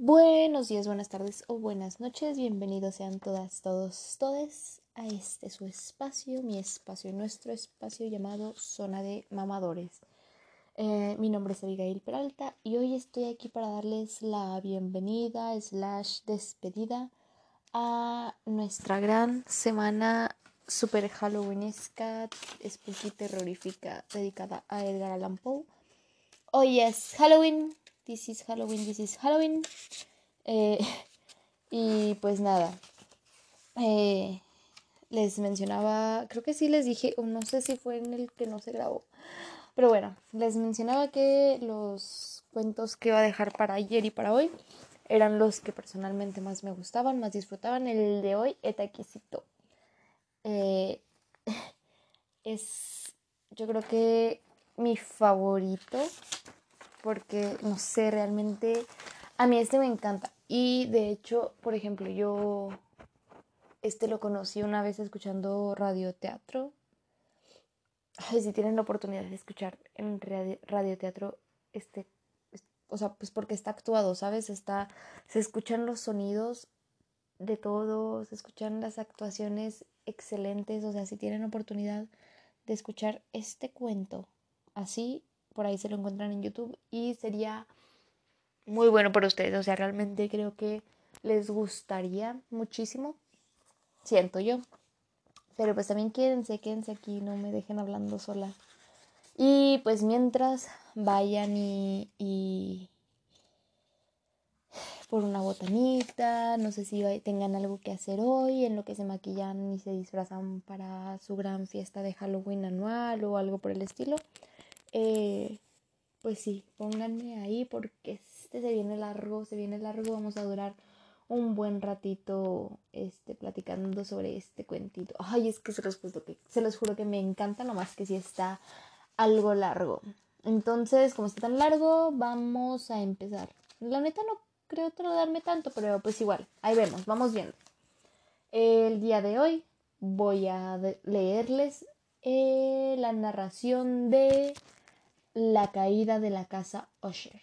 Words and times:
Buenos 0.00 0.68
días, 0.68 0.86
buenas 0.86 1.08
tardes 1.08 1.42
o 1.48 1.58
buenas 1.58 1.98
noches. 1.98 2.38
Bienvenidos 2.38 2.94
sean 2.94 3.18
todas, 3.18 3.62
todos, 3.62 4.14
todes 4.20 4.80
a 4.94 5.04
este 5.08 5.50
su 5.50 5.64
espacio, 5.64 6.40
mi 6.44 6.56
espacio, 6.56 7.12
nuestro 7.12 7.50
espacio 7.50 8.06
llamado 8.06 8.54
Zona 8.56 9.02
de 9.02 9.26
Mamadores. 9.30 9.90
Eh, 10.76 11.16
mi 11.18 11.30
nombre 11.30 11.54
es 11.54 11.64
Abigail 11.64 11.98
Peralta 11.98 12.54
y 12.62 12.76
hoy 12.76 12.94
estoy 12.94 13.24
aquí 13.24 13.48
para 13.48 13.70
darles 13.70 14.22
la 14.22 14.60
bienvenida 14.60 15.60
slash 15.60 16.20
despedida 16.26 17.10
a 17.72 18.36
nuestra 18.46 19.00
gran 19.00 19.44
semana 19.48 20.36
super 20.68 21.08
halloweenesca, 21.08 22.28
spooky, 22.64 23.10
terrorífica, 23.10 24.04
dedicada 24.14 24.62
a 24.68 24.84
Edgar 24.84 25.10
Allan 25.10 25.38
Poe. 25.38 25.64
Hoy 26.50 26.80
es 26.80 27.14
Halloween, 27.18 27.76
this 28.08 28.30
is 28.30 28.42
Halloween, 28.44 28.86
this 28.86 28.98
is 29.00 29.18
Halloween. 29.18 29.62
Eh, 30.46 30.78
y 31.70 32.14
pues 32.14 32.40
nada, 32.40 32.72
eh, 33.76 34.40
les 35.10 35.38
mencionaba, 35.38 36.26
creo 36.28 36.42
que 36.42 36.54
sí 36.54 36.70
les 36.70 36.86
dije, 36.86 37.14
no 37.22 37.42
sé 37.42 37.60
si 37.60 37.76
fue 37.76 37.98
en 37.98 38.14
el 38.14 38.32
que 38.32 38.46
no 38.46 38.60
se 38.60 38.72
grabó, 38.72 39.04
pero 39.74 39.90
bueno, 39.90 40.16
les 40.32 40.56
mencionaba 40.56 41.08
que 41.08 41.58
los 41.60 42.44
cuentos 42.50 42.96
que 42.96 43.10
iba 43.10 43.18
a 43.18 43.22
dejar 43.22 43.52
para 43.52 43.74
ayer 43.74 44.06
y 44.06 44.10
para 44.10 44.32
hoy 44.32 44.50
eran 45.10 45.38
los 45.38 45.60
que 45.60 45.72
personalmente 45.72 46.40
más 46.40 46.64
me 46.64 46.72
gustaban, 46.72 47.20
más 47.20 47.32
disfrutaban. 47.32 47.86
El 47.86 48.22
de 48.22 48.36
hoy, 48.36 48.56
Etaquisito. 48.62 49.44
Eh, 50.44 51.00
es, 52.44 53.12
yo 53.50 53.66
creo 53.66 53.82
que 53.82 54.40
mi 54.76 54.96
favorito, 54.96 55.98
porque 57.02 57.56
no 57.62 57.78
sé, 57.78 58.10
realmente 58.10 58.86
a 59.36 59.46
mí 59.46 59.58
este 59.58 59.78
me 59.78 59.86
encanta. 59.86 60.32
Y 60.48 60.86
de 60.86 61.10
hecho, 61.10 61.54
por 61.60 61.74
ejemplo, 61.74 62.08
yo 62.08 62.70
este 63.82 64.08
lo 64.08 64.20
conocí 64.20 64.62
una 64.62 64.82
vez 64.82 64.98
escuchando 64.98 65.74
radioteatro. 65.74 66.72
Ay, 68.16 68.42
si 68.42 68.52
tienen 68.52 68.76
la 68.76 68.82
oportunidad 68.82 69.22
de 69.22 69.34
escuchar 69.34 69.78
en 69.94 70.20
radioteatro, 70.66 71.38
este, 71.72 72.06
o 72.88 72.96
sea, 72.96 73.14
pues 73.14 73.30
porque 73.30 73.54
está 73.54 73.70
actuado, 73.70 74.14
¿sabes? 74.14 74.50
Está, 74.50 74.88
se 75.28 75.38
escuchan 75.38 75.86
los 75.86 76.00
sonidos 76.00 76.66
de 77.38 77.56
todo, 77.56 78.24
se 78.24 78.34
escuchan 78.34 78.80
las 78.80 78.98
actuaciones 78.98 79.84
excelentes, 80.06 80.82
o 80.84 80.92
sea, 80.92 81.06
si 81.06 81.16
tienen 81.16 81.44
oportunidad 81.44 82.06
de 82.66 82.74
escuchar 82.74 83.22
este 83.32 83.70
cuento 83.70 84.26
así, 84.74 85.22
por 85.54 85.66
ahí 85.66 85.78
se 85.78 85.88
lo 85.88 85.96
encuentran 85.96 86.32
en 86.32 86.42
YouTube 86.42 86.76
y 86.90 87.14
sería 87.14 87.66
muy 88.66 88.88
bueno 88.88 89.12
para 89.12 89.26
ustedes, 89.26 89.58
o 89.58 89.62
sea, 89.62 89.76
realmente 89.76 90.28
creo 90.28 90.54
que 90.54 90.82
les 91.22 91.50
gustaría 91.50 92.38
muchísimo, 92.50 93.14
siento 94.04 94.40
yo. 94.40 94.60
Pero 95.56 95.74
pues 95.74 95.88
también 95.88 96.12
quédense, 96.12 96.60
quédense 96.60 96.92
aquí, 96.92 97.20
no 97.20 97.36
me 97.36 97.50
dejen 97.50 97.78
hablando 97.78 98.18
sola. 98.18 98.52
Y 99.36 99.80
pues 99.84 100.02
mientras 100.02 100.68
vayan 100.94 101.56
y, 101.56 102.10
y 102.18 102.88
por 105.08 105.24
una 105.24 105.40
botanita, 105.40 106.58
no 106.58 106.70
sé 106.70 106.84
si 106.84 107.02
tengan 107.20 107.56
algo 107.56 107.78
que 107.78 107.92
hacer 107.92 108.20
hoy, 108.20 108.66
en 108.66 108.76
lo 108.76 108.84
que 108.84 108.94
se 108.94 109.04
maquillan 109.04 109.74
y 109.74 109.78
se 109.78 109.90
disfrazan 109.90 110.60
para 110.60 111.18
su 111.18 111.34
gran 111.34 111.66
fiesta 111.66 112.02
de 112.02 112.12
Halloween 112.12 112.64
anual 112.66 113.24
o 113.24 113.38
algo 113.38 113.58
por 113.58 113.72
el 113.72 113.80
estilo. 113.80 114.16
Eh, 114.92 115.58
pues 116.22 116.40
sí, 116.40 116.64
pónganme 116.76 117.40
ahí 117.40 117.64
porque 117.64 118.12
este 118.12 118.60
se 118.60 118.72
viene 118.72 118.96
largo, 118.96 119.44
se 119.44 119.56
viene 119.56 119.78
largo, 119.78 120.12
vamos 120.12 120.36
a 120.36 120.44
durar 120.44 120.74
un 121.28 121.54
buen 121.54 121.80
ratito 121.80 122.78
este 122.92 123.34
platicando 123.34 124.04
sobre 124.04 124.36
este 124.36 124.64
cuentito. 124.64 125.14
Ay, 125.18 125.48
es 125.48 125.60
que 125.60 125.72
se 125.72 125.82
los 125.82 125.96
juro 125.96 126.24
que 126.24 126.38
se 126.48 126.60
los 126.60 126.76
juro 126.76 126.96
que 126.96 127.04
me 127.04 127.20
encanta, 127.20 127.64
nomás 127.64 127.94
que 127.94 128.06
si 128.06 128.16
está 128.16 128.60
algo 129.16 129.54
largo. 129.54 130.00
Entonces, 130.44 131.14
como 131.14 131.28
está 131.28 131.42
tan 131.42 131.58
largo, 131.58 132.10
vamos 132.12 132.90
a 132.90 133.02
empezar. 133.02 133.50
La 133.80 134.00
neta 134.00 134.22
no 134.26 134.40
creo 134.66 134.90
darme 135.14 135.40
tanto, 135.40 135.70
pero 135.74 136.00
pues 136.00 136.20
igual, 136.20 136.46
ahí 136.62 136.74
vemos, 136.74 137.04
vamos 137.06 137.32
viendo. 137.32 137.54
El 138.50 139.00
día 139.00 139.20
de 139.20 139.38
hoy 139.38 139.64
voy 140.00 140.48
a 140.48 140.80
leerles 141.02 141.84
eh, 142.22 142.96
la 142.98 143.12
narración 143.12 144.10
de 144.10 144.54
La 145.40 145.70
caída 145.70 146.18
de 146.18 146.30
la 146.30 146.46
casa 146.46 146.88
Usher. 147.00 147.40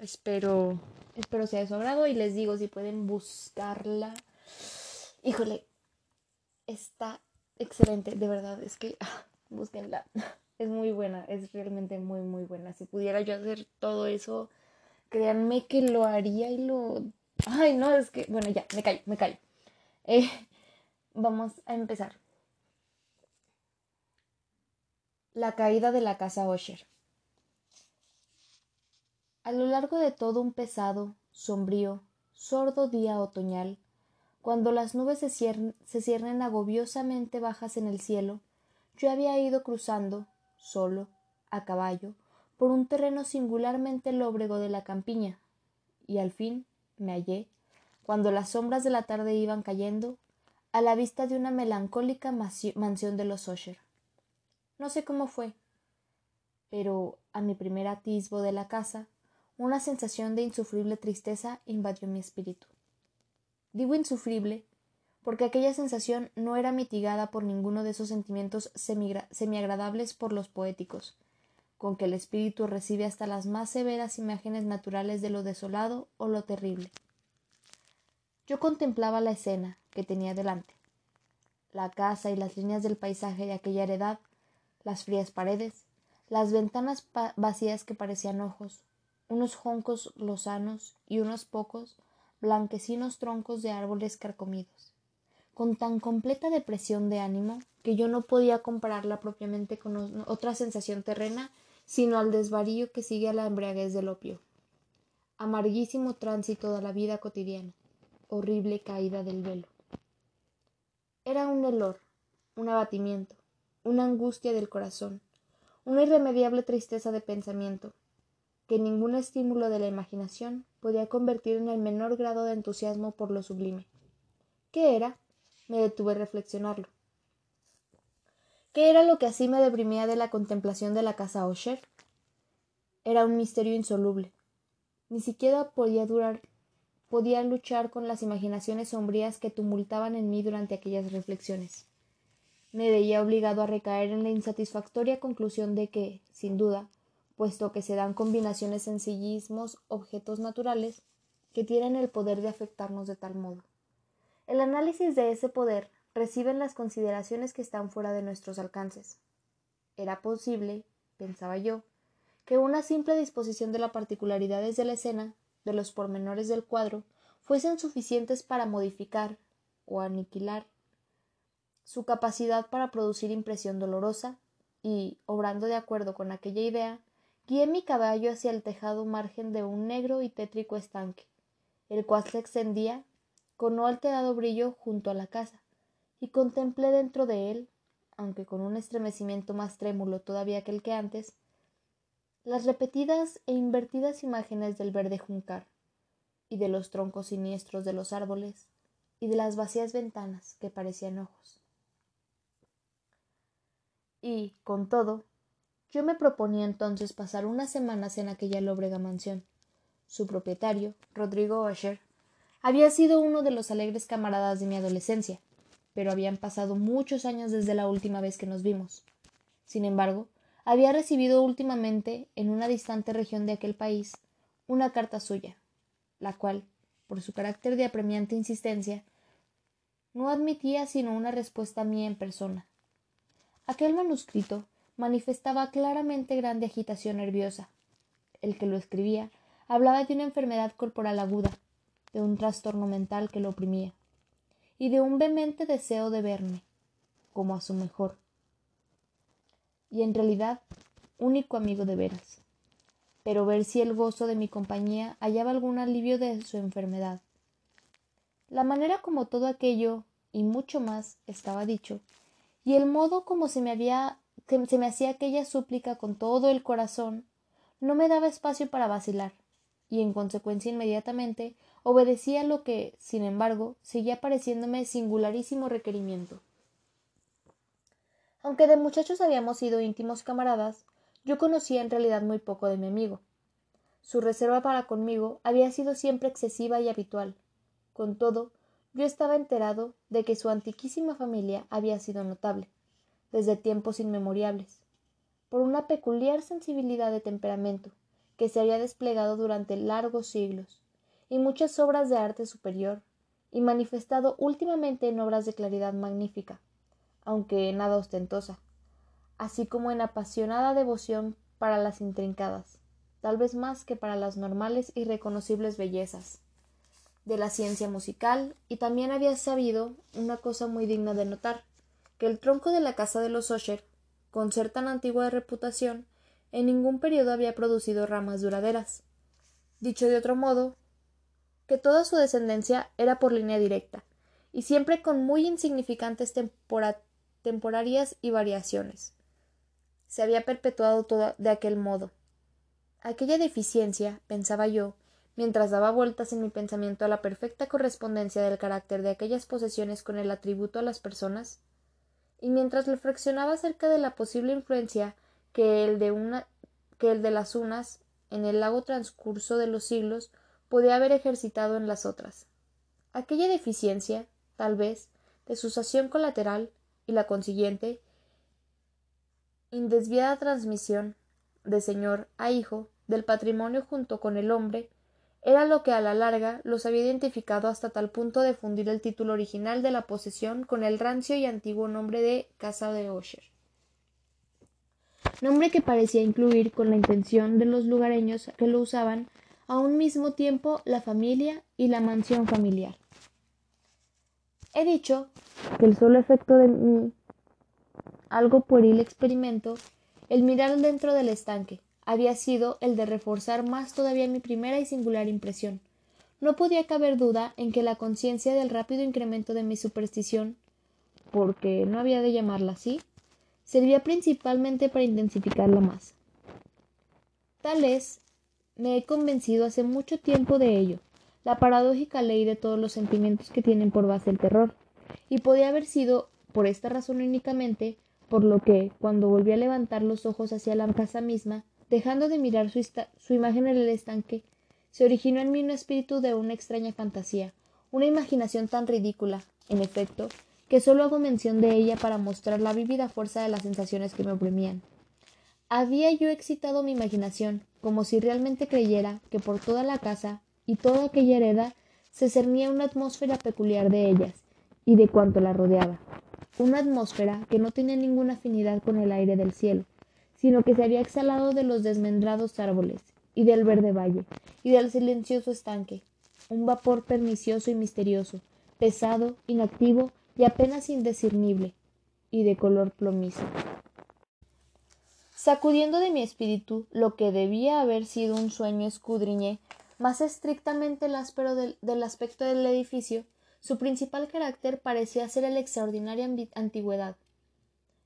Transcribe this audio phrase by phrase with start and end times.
[0.00, 0.80] Espero,
[1.14, 4.12] espero sea de su agrado y les digo si pueden buscarla.
[5.22, 5.64] Híjole,
[6.66, 7.20] está
[7.56, 10.04] excelente, de verdad, es que ah, búsquenla.
[10.58, 12.72] Es muy buena, es realmente muy, muy buena.
[12.72, 14.50] Si pudiera yo hacer todo eso
[15.08, 17.02] créanme que lo haría y lo...
[17.46, 18.26] Ay, no, es que...
[18.28, 19.36] Bueno, ya, me callo, me callo.
[20.04, 20.28] Eh,
[21.14, 22.19] vamos a empezar.
[25.40, 26.86] La caída de la casa Osher.
[29.42, 32.02] A lo largo de todo un pesado, sombrío,
[32.34, 33.78] sordo día otoñal,
[34.42, 38.40] cuando las nubes se, se ciernen agobiosamente bajas en el cielo,
[38.98, 40.26] yo había ido cruzando,
[40.58, 41.08] solo,
[41.50, 42.12] a caballo,
[42.58, 45.38] por un terreno singularmente lóbrego de la campiña,
[46.06, 46.66] y al fin
[46.98, 47.48] me hallé,
[48.02, 50.18] cuando las sombras de la tarde iban cayendo,
[50.72, 53.78] a la vista de una melancólica mansión de los Osher.
[54.80, 55.52] No sé cómo fue,
[56.70, 59.08] pero a mi primer atisbo de la casa,
[59.58, 62.66] una sensación de insufrible tristeza invadió mi espíritu.
[63.74, 64.64] Digo insufrible
[65.22, 71.14] porque aquella sensación no era mitigada por ninguno de esos sentimientos semiagradables por los poéticos,
[71.76, 76.26] con que el espíritu recibe hasta las más severas imágenes naturales de lo desolado o
[76.26, 76.90] lo terrible.
[78.46, 80.72] Yo contemplaba la escena que tenía delante,
[81.74, 84.20] la casa y las líneas del paisaje de aquella heredad,
[84.84, 85.84] las frías paredes,
[86.28, 88.80] las ventanas vacías que parecían ojos,
[89.28, 91.96] unos joncos lozanos y unos pocos
[92.40, 94.92] blanquecinos troncos de árboles carcomidos,
[95.54, 101.02] con tan completa depresión de ánimo que yo no podía compararla propiamente con otra sensación
[101.02, 101.50] terrena
[101.90, 104.40] sino al desvarío que sigue a la embriaguez del opio.
[105.38, 107.72] Amarguísimo tránsito de la vida cotidiana,
[108.28, 109.66] horrible caída del velo.
[111.24, 111.98] Era un helor,
[112.54, 113.34] un abatimiento,
[113.82, 115.20] una angustia del corazón,
[115.84, 117.92] una irremediable tristeza de pensamiento,
[118.66, 123.30] que ningún estímulo de la imaginación podía convertir en el menor grado de entusiasmo por
[123.30, 123.86] lo sublime.
[124.70, 125.18] ¿Qué era?
[125.68, 126.86] Me detuve a reflexionarlo.
[128.72, 131.80] ¿Qué era lo que así me deprimía de la contemplación de la casa Osher?
[133.04, 134.32] Era un misterio insoluble.
[135.08, 136.40] Ni siquiera podía durar,
[137.08, 141.89] podía luchar con las imaginaciones sombrías que tumultaban en mí durante aquellas reflexiones.
[142.72, 146.88] Me veía obligado a recaer en la insatisfactoria conclusión de que, sin duda,
[147.36, 151.02] puesto que se dan combinaciones sencillismos objetos naturales
[151.52, 153.62] que tienen el poder de afectarnos de tal modo.
[154.46, 159.18] El análisis de ese poder recibe las consideraciones que están fuera de nuestros alcances.
[159.96, 160.84] Era posible,
[161.18, 161.82] pensaba yo,
[162.44, 165.34] que una simple disposición de las particularidades de la escena,
[165.64, 167.02] de los pormenores del cuadro,
[167.42, 169.38] fuesen suficientes para modificar
[169.86, 170.66] o aniquilar
[171.90, 174.38] su capacidad para producir impresión dolorosa,
[174.80, 177.00] y, obrando de acuerdo con aquella idea,
[177.48, 181.26] guié mi caballo hacia el tejado margen de un negro y tétrico estanque,
[181.88, 183.02] el cual se extendía
[183.56, 185.60] con no alterado brillo junto a la casa,
[186.20, 187.68] y contemplé dentro de él,
[188.16, 191.32] aunque con un estremecimiento más trémulo todavía que el que antes,
[192.44, 195.66] las repetidas e invertidas imágenes del verde juncar,
[196.48, 198.68] y de los troncos siniestros de los árboles,
[199.18, 201.59] y de las vacías ventanas que parecían ojos.
[204.22, 205.24] Y, con todo,
[205.92, 209.42] yo me proponía entonces pasar unas semanas en aquella lóbrega mansión.
[210.06, 212.00] Su propietario, Rodrigo Osher,
[212.62, 215.40] había sido uno de los alegres camaradas de mi adolescencia,
[215.94, 219.02] pero habían pasado muchos años desde la última vez que nos vimos.
[219.64, 220.28] Sin embargo,
[220.64, 224.12] había recibido últimamente, en una distante región de aquel país,
[224.66, 225.56] una carta suya,
[226.18, 226.64] la cual,
[227.08, 229.02] por su carácter de apremiante insistencia,
[230.12, 232.66] no admitía sino una respuesta mía en persona.
[233.70, 234.64] Aquel manuscrito
[234.96, 237.68] manifestaba claramente grande agitación nerviosa.
[238.42, 239.30] El que lo escribía
[239.68, 241.52] hablaba de una enfermedad corporal aguda,
[242.12, 243.92] de un trastorno mental que lo oprimía,
[244.76, 246.62] y de un vehemente deseo de verme,
[247.32, 248.16] como a su mejor,
[249.88, 250.58] y en realidad
[251.18, 252.40] único amigo de veras,
[253.22, 257.20] pero ver si el gozo de mi compañía hallaba algún alivio de su enfermedad.
[258.48, 260.02] La manera como todo aquello,
[260.32, 262.00] y mucho más, estaba dicho,
[262.64, 264.18] y el modo como se me había
[264.68, 267.24] se me hacía aquella súplica con todo el corazón,
[267.78, 269.32] no me daba espacio para vacilar,
[269.88, 271.54] y en consecuencia inmediatamente
[271.84, 276.40] obedecía lo que, sin embargo, seguía pareciéndome singularísimo requerimiento.
[278.42, 280.84] Aunque de muchachos habíamos sido íntimos camaradas,
[281.24, 283.20] yo conocía en realidad muy poco de mi amigo.
[284.00, 287.34] Su reserva para conmigo había sido siempre excesiva y habitual.
[287.92, 288.50] Con todo,
[288.92, 292.68] yo estaba enterado de que su antiquísima familia había sido notable,
[293.30, 294.80] desde tiempos inmemoriales,
[295.48, 297.90] por una peculiar sensibilidad de temperamento
[298.36, 300.82] que se había desplegado durante largos siglos,
[301.28, 303.02] y muchas obras de arte superior,
[303.52, 306.60] y manifestado últimamente en obras de claridad magnífica,
[307.24, 308.58] aunque nada ostentosa,
[309.38, 312.78] así como en apasionada devoción para las intrincadas,
[313.20, 316.40] tal vez más que para las normales y reconocibles bellezas
[317.30, 321.62] de la ciencia musical, y también había sabido una cosa muy digna de notar,
[322.18, 323.84] que el tronco de la casa de los Osher,
[324.32, 326.06] con ser tan antigua de reputación,
[326.50, 329.04] en ningún periodo había producido ramas duraderas.
[329.78, 330.74] Dicho de otro modo,
[331.68, 334.02] que toda su descendencia era por línea directa,
[334.52, 336.34] y siempre con muy insignificantes
[337.42, 339.12] temporarias y variaciones.
[340.08, 342.10] Se había perpetuado todo de aquel modo.
[343.02, 344.96] Aquella deficiencia, pensaba yo,
[345.40, 350.02] mientras daba vueltas en mi pensamiento a la perfecta correspondencia del carácter de aquellas posesiones
[350.02, 351.60] con el atributo a las personas,
[352.42, 355.16] y mientras reflexionaba acerca de la posible influencia
[355.54, 356.46] que el de una
[356.98, 360.30] que el de las unas en el largo transcurso de los siglos
[360.68, 362.44] podía haber ejercitado en las otras.
[363.14, 365.08] Aquella deficiencia, tal vez,
[365.46, 366.68] de sucesión colateral
[367.06, 368.02] y la consiguiente
[369.70, 371.16] indesviada transmisión
[371.64, 374.90] de señor a hijo del patrimonio junto con el hombre
[375.42, 379.00] era lo que a la larga los había identificado hasta tal punto de fundir el
[379.00, 383.44] título original de la posesión con el rancio y antiguo nombre de Casa de Osher.
[385.40, 389.28] Nombre que parecía incluir con la intención de los lugareños que lo usaban
[389.66, 392.96] a un mismo tiempo la familia y la mansión familiar.
[394.74, 395.28] He dicho
[395.78, 397.12] que el solo efecto de mi
[398.28, 399.74] algo pueril experimento,
[400.28, 404.84] el mirar dentro del estanque, había sido el de reforzar más todavía mi primera y
[404.84, 405.78] singular impresión.
[406.40, 410.56] No podía caber duda en que la conciencia del rápido incremento de mi superstición,
[411.30, 413.00] porque no había de llamarla así,
[413.62, 416.14] servía principalmente para intensificarla más.
[417.60, 418.18] Tal es,
[418.74, 420.98] me he convencido hace mucho tiempo de ello,
[421.44, 424.74] la paradójica ley de todos los sentimientos que tienen por base el terror,
[425.28, 427.98] y podía haber sido, por esta razón únicamente,
[428.28, 432.38] por lo que, cuando volví a levantar los ojos hacia la casa misma, dejando de
[432.38, 432.80] mirar su,
[433.18, 434.42] su imagen en el estanque,
[434.90, 437.52] se originó en mí un espíritu de una extraña fantasía,
[437.90, 440.28] una imaginación tan ridícula, en efecto,
[440.68, 444.24] que solo hago mención de ella para mostrar la vívida fuerza de las sensaciones que
[444.24, 444.82] me oprimían.
[445.68, 450.76] había yo excitado mi imaginación, como si realmente creyera que por toda la casa y
[450.76, 451.74] toda aquella hereda
[452.12, 454.34] se cernía una atmósfera peculiar de ellas
[454.84, 456.00] y de cuanto la rodeaba,
[456.58, 459.84] una atmósfera que no tenía ninguna afinidad con el aire del cielo,
[460.40, 463.02] sino que se había exhalado de los desmendrados árboles,
[463.34, 464.24] y del verde valle,
[464.62, 466.02] y del silencioso estanque,
[466.48, 468.40] un vapor pernicioso y misterioso,
[468.78, 471.74] pesado, inactivo y apenas indiscernible,
[472.30, 473.42] y de color plomizo.
[475.34, 479.58] Sacudiendo de mi espíritu lo que debía haber sido un sueño escudriñé
[479.98, 483.24] más estrictamente el áspero del, aspecto del edificio,
[483.60, 487.16] su principal carácter parecía ser la extraordinaria antigüedad,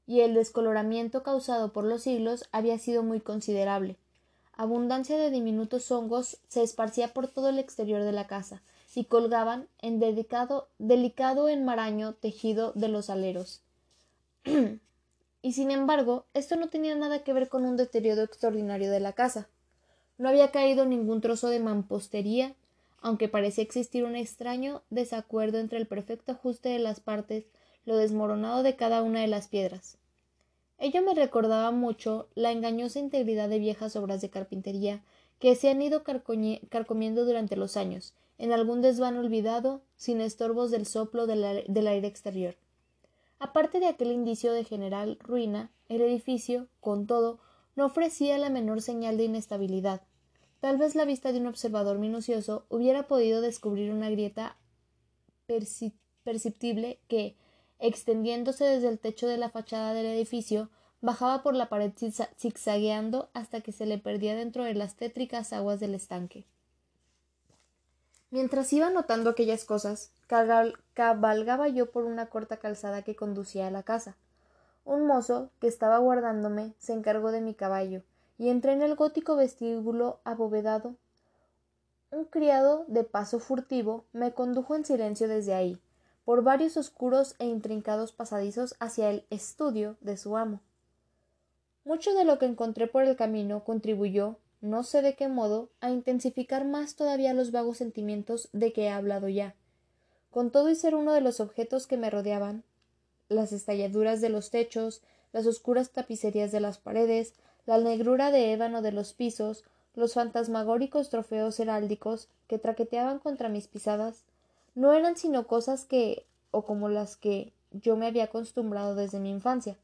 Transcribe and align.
y 0.06 0.20
el 0.20 0.34
descoloramiento 0.34 1.23
causado 1.23 1.73
por 1.73 1.84
los 1.84 2.02
siglos 2.02 2.44
había 2.52 2.78
sido 2.78 3.02
muy 3.02 3.20
considerable. 3.20 3.96
Abundancia 4.56 5.18
de 5.18 5.30
diminutos 5.30 5.90
hongos 5.90 6.38
se 6.49 6.62
esparcía 6.62 7.12
por 7.12 7.28
todo 7.28 7.49
el 7.49 7.58
exterior 7.58 8.02
de 8.02 8.12
la 8.12 8.26
casa, 8.26 8.62
y 8.96 9.04
colgaban 9.04 9.66
en 9.80 9.99
delicado, 9.99 10.68
delicado 10.78 11.49
enmaraño 11.49 12.14
tejido 12.14 12.73
de 12.75 12.88
los 12.88 13.11
aleros. 13.11 13.62
Y 15.42 15.52
sin 15.52 15.70
embargo, 15.70 16.25
esto 16.32 16.56
no 16.56 16.70
tenía 16.70 16.94
nada 16.94 17.23
que 17.23 17.34
ver 17.34 17.50
con 17.50 17.66
un 17.66 17.76
deterioro 17.76 18.23
extraordinario 18.23 18.90
de 18.90 18.99
la 18.99 19.12
casa. 19.12 19.46
No 20.16 20.30
había 20.30 20.50
caído 20.50 20.87
ningún 20.87 21.20
trozo 21.20 21.49
de 21.49 21.61
mampostería, 21.61 22.54
aunque 23.02 23.28
parecía 23.28 23.62
existir 23.62 24.04
un 24.04 24.16
extraño 24.16 24.80
desacuerdo 24.88 25.58
entre 25.58 25.76
el 25.76 25.87
perfecto 25.87 26.32
ajuste 26.32 26.70
de 26.70 26.78
las 26.78 27.00
partes, 27.00 27.44
lo 27.85 27.97
desmoronado 27.97 28.62
de 28.62 28.76
cada 28.76 29.03
una 29.03 29.21
de 29.21 29.29
las 29.29 29.49
piedras. 29.49 29.99
Ello 30.79 31.03
me 31.03 31.14
recordaba 31.14 31.71
mucho 31.71 32.29
la 32.35 32.50
engañosa 32.50 32.99
integridad 32.99 33.49
de 33.49 33.59
viejas 33.59 33.97
obras 33.97 34.21
de 34.21 34.31
carpintería 34.31 35.03
que 35.38 35.55
se 35.55 35.71
han 35.71 35.83
ido 35.83 36.03
carcomiendo 36.05 37.25
durante 37.25 37.57
los 37.57 37.76
años, 37.76 38.14
en 38.38 38.53
algún 38.53 38.83
desván 38.83 39.17
olvidado, 39.17 39.83
sin 39.97 40.21
estorbos 40.21 40.71
del 40.71 40.87
soplo 40.87 41.26
del 41.26 41.87
aire 41.87 42.09
exterior. 42.09 42.57
Aparte 43.38 43.79
de 43.79 43.87
aquel 43.87 44.12
indicio 44.12 44.53
de 44.53 44.64
general 44.64 45.19
ruina, 45.21 45.71
el 45.88 46.00
edificio, 46.00 46.69
con 46.81 47.07
todo, 47.07 47.38
no 47.76 47.87
ofrecía 47.87 48.38
la 48.38 48.50
menor 48.50 48.81
señal 48.81 49.17
de 49.17 49.25
inestabilidad. 49.25 50.03
Tal 50.61 50.79
vez 50.79 50.95
la 50.95 51.05
vista 51.05 51.33
de 51.33 51.41
un 51.41 51.47
observador 51.47 51.99
minucioso 51.99 52.64
hubiera 52.69 53.07
podido 53.07 53.41
descubrir 53.41 53.93
una 53.93 54.09
grieta 54.09 54.57
perceptible 56.25 57.00
que, 57.07 57.37
extendiéndose 57.78 58.64
desde 58.64 58.88
el 58.88 58.99
techo 58.99 59.26
de 59.26 59.37
la 59.37 59.50
fachada 59.50 59.95
del 59.95 60.07
edificio, 60.07 60.71
bajaba 61.00 61.43
por 61.43 61.54
la 61.54 61.69
pared 61.69 61.93
zigzagueando 62.38 63.28
hasta 63.35 63.61
que 63.61 63.73
se 63.73 63.85
le 63.85 63.99
perdía 63.99 64.35
dentro 64.35 64.64
de 64.64 64.75
las 64.75 64.97
tétricas 64.97 65.52
aguas 65.52 65.78
del 65.81 65.95
estanque. 65.95 66.47
Mientras 68.31 68.73
iba 68.73 68.90
notando 68.90 69.31
aquellas 69.31 69.64
cosas, 69.64 70.11
cabalgaba 70.95 71.69
yo 71.69 71.90
por 71.93 72.04
una 72.04 72.26
corta 72.26 72.57
calzada 72.57 73.02
que 73.02 73.14
conducía 73.14 73.69
a 73.69 73.71
la 73.71 73.83
casa. 73.83 74.16
Un 74.85 75.07
mozo, 75.07 75.50
que 75.61 75.69
estaba 75.69 75.99
guardándome, 75.99 76.75
se 76.78 76.95
encargó 76.95 77.31
de 77.31 77.40
mi 77.40 77.54
caballo, 77.54 78.02
y 78.38 78.49
entré 78.49 78.73
en 78.73 78.83
el 78.83 78.97
gótico 78.97 79.37
vestíbulo 79.37 80.19
abovedado. 80.25 80.97
Un 82.11 82.25
criado, 82.25 82.85
de 82.88 83.04
paso 83.04 83.38
furtivo, 83.38 84.04
me 84.12 84.33
condujo 84.33 84.75
en 84.75 84.85
silencio 84.85 85.28
desde 85.28 85.54
ahí, 85.54 85.81
por 86.25 86.43
varios 86.43 86.76
oscuros 86.76 87.35
e 87.38 87.47
intrincados 87.47 88.12
pasadizos 88.12 88.75
hacia 88.81 89.11
el 89.11 89.25
estudio 89.31 89.97
de 90.00 90.16
su 90.16 90.37
amo. 90.37 90.61
Mucho 91.85 92.14
de 92.14 92.25
lo 92.25 92.38
que 92.38 92.47
encontré 92.47 92.87
por 92.87 93.02
el 93.02 93.14
camino 93.14 93.62
contribuyó, 93.62 94.37
no 94.62 94.83
sé 94.83 95.02
de 95.02 95.14
qué 95.14 95.28
modo, 95.28 95.69
a 95.81 95.90
intensificar 95.90 96.64
más 96.64 96.97
todavía 96.97 97.35
los 97.35 97.52
vagos 97.52 97.76
sentimientos 97.76 98.49
de 98.52 98.73
que 98.73 98.85
he 98.85 98.90
hablado 98.90 99.28
ya. 99.28 99.54
Con 100.31 100.50
todo 100.50 100.71
y 100.71 100.75
ser 100.75 100.95
uno 100.95 101.12
de 101.12 101.21
los 101.21 101.40
objetos 101.40 101.87
que 101.87 101.99
me 101.99 102.09
rodeaban, 102.09 102.64
las 103.28 103.52
estalladuras 103.52 104.23
de 104.23 104.31
los 104.31 104.50
techos, 104.50 105.02
las 105.33 105.47
oscuras 105.47 105.90
tapicerías 105.90 106.52
de 106.52 106.61
las 106.61 106.78
paredes, 106.78 107.35
la 107.66 107.78
negrura 107.78 108.31
de 108.31 108.52
ébano 108.52 108.81
de 108.81 108.93
los 108.93 109.12
pisos, 109.12 109.64
los 109.95 110.14
fantasmagóricos 110.14 111.11
trofeos 111.11 111.61
heráldicos 111.61 112.28
que 112.49 112.59
traqueteaban 112.59 113.19
contra 113.19 113.49
mis 113.49 113.69
pisadas, 113.69 114.25
no 114.75 114.93
eran 114.93 115.16
sino 115.16 115.47
cosas 115.47 115.85
que, 115.85 116.26
o 116.50 116.64
como 116.64 116.88
las 116.88 117.16
que 117.16 117.52
yo 117.71 117.97
me 117.97 118.07
había 118.07 118.25
acostumbrado 118.25 118.95
desde 118.95 119.21
mi 119.21 119.31
infancia. 119.31 119.76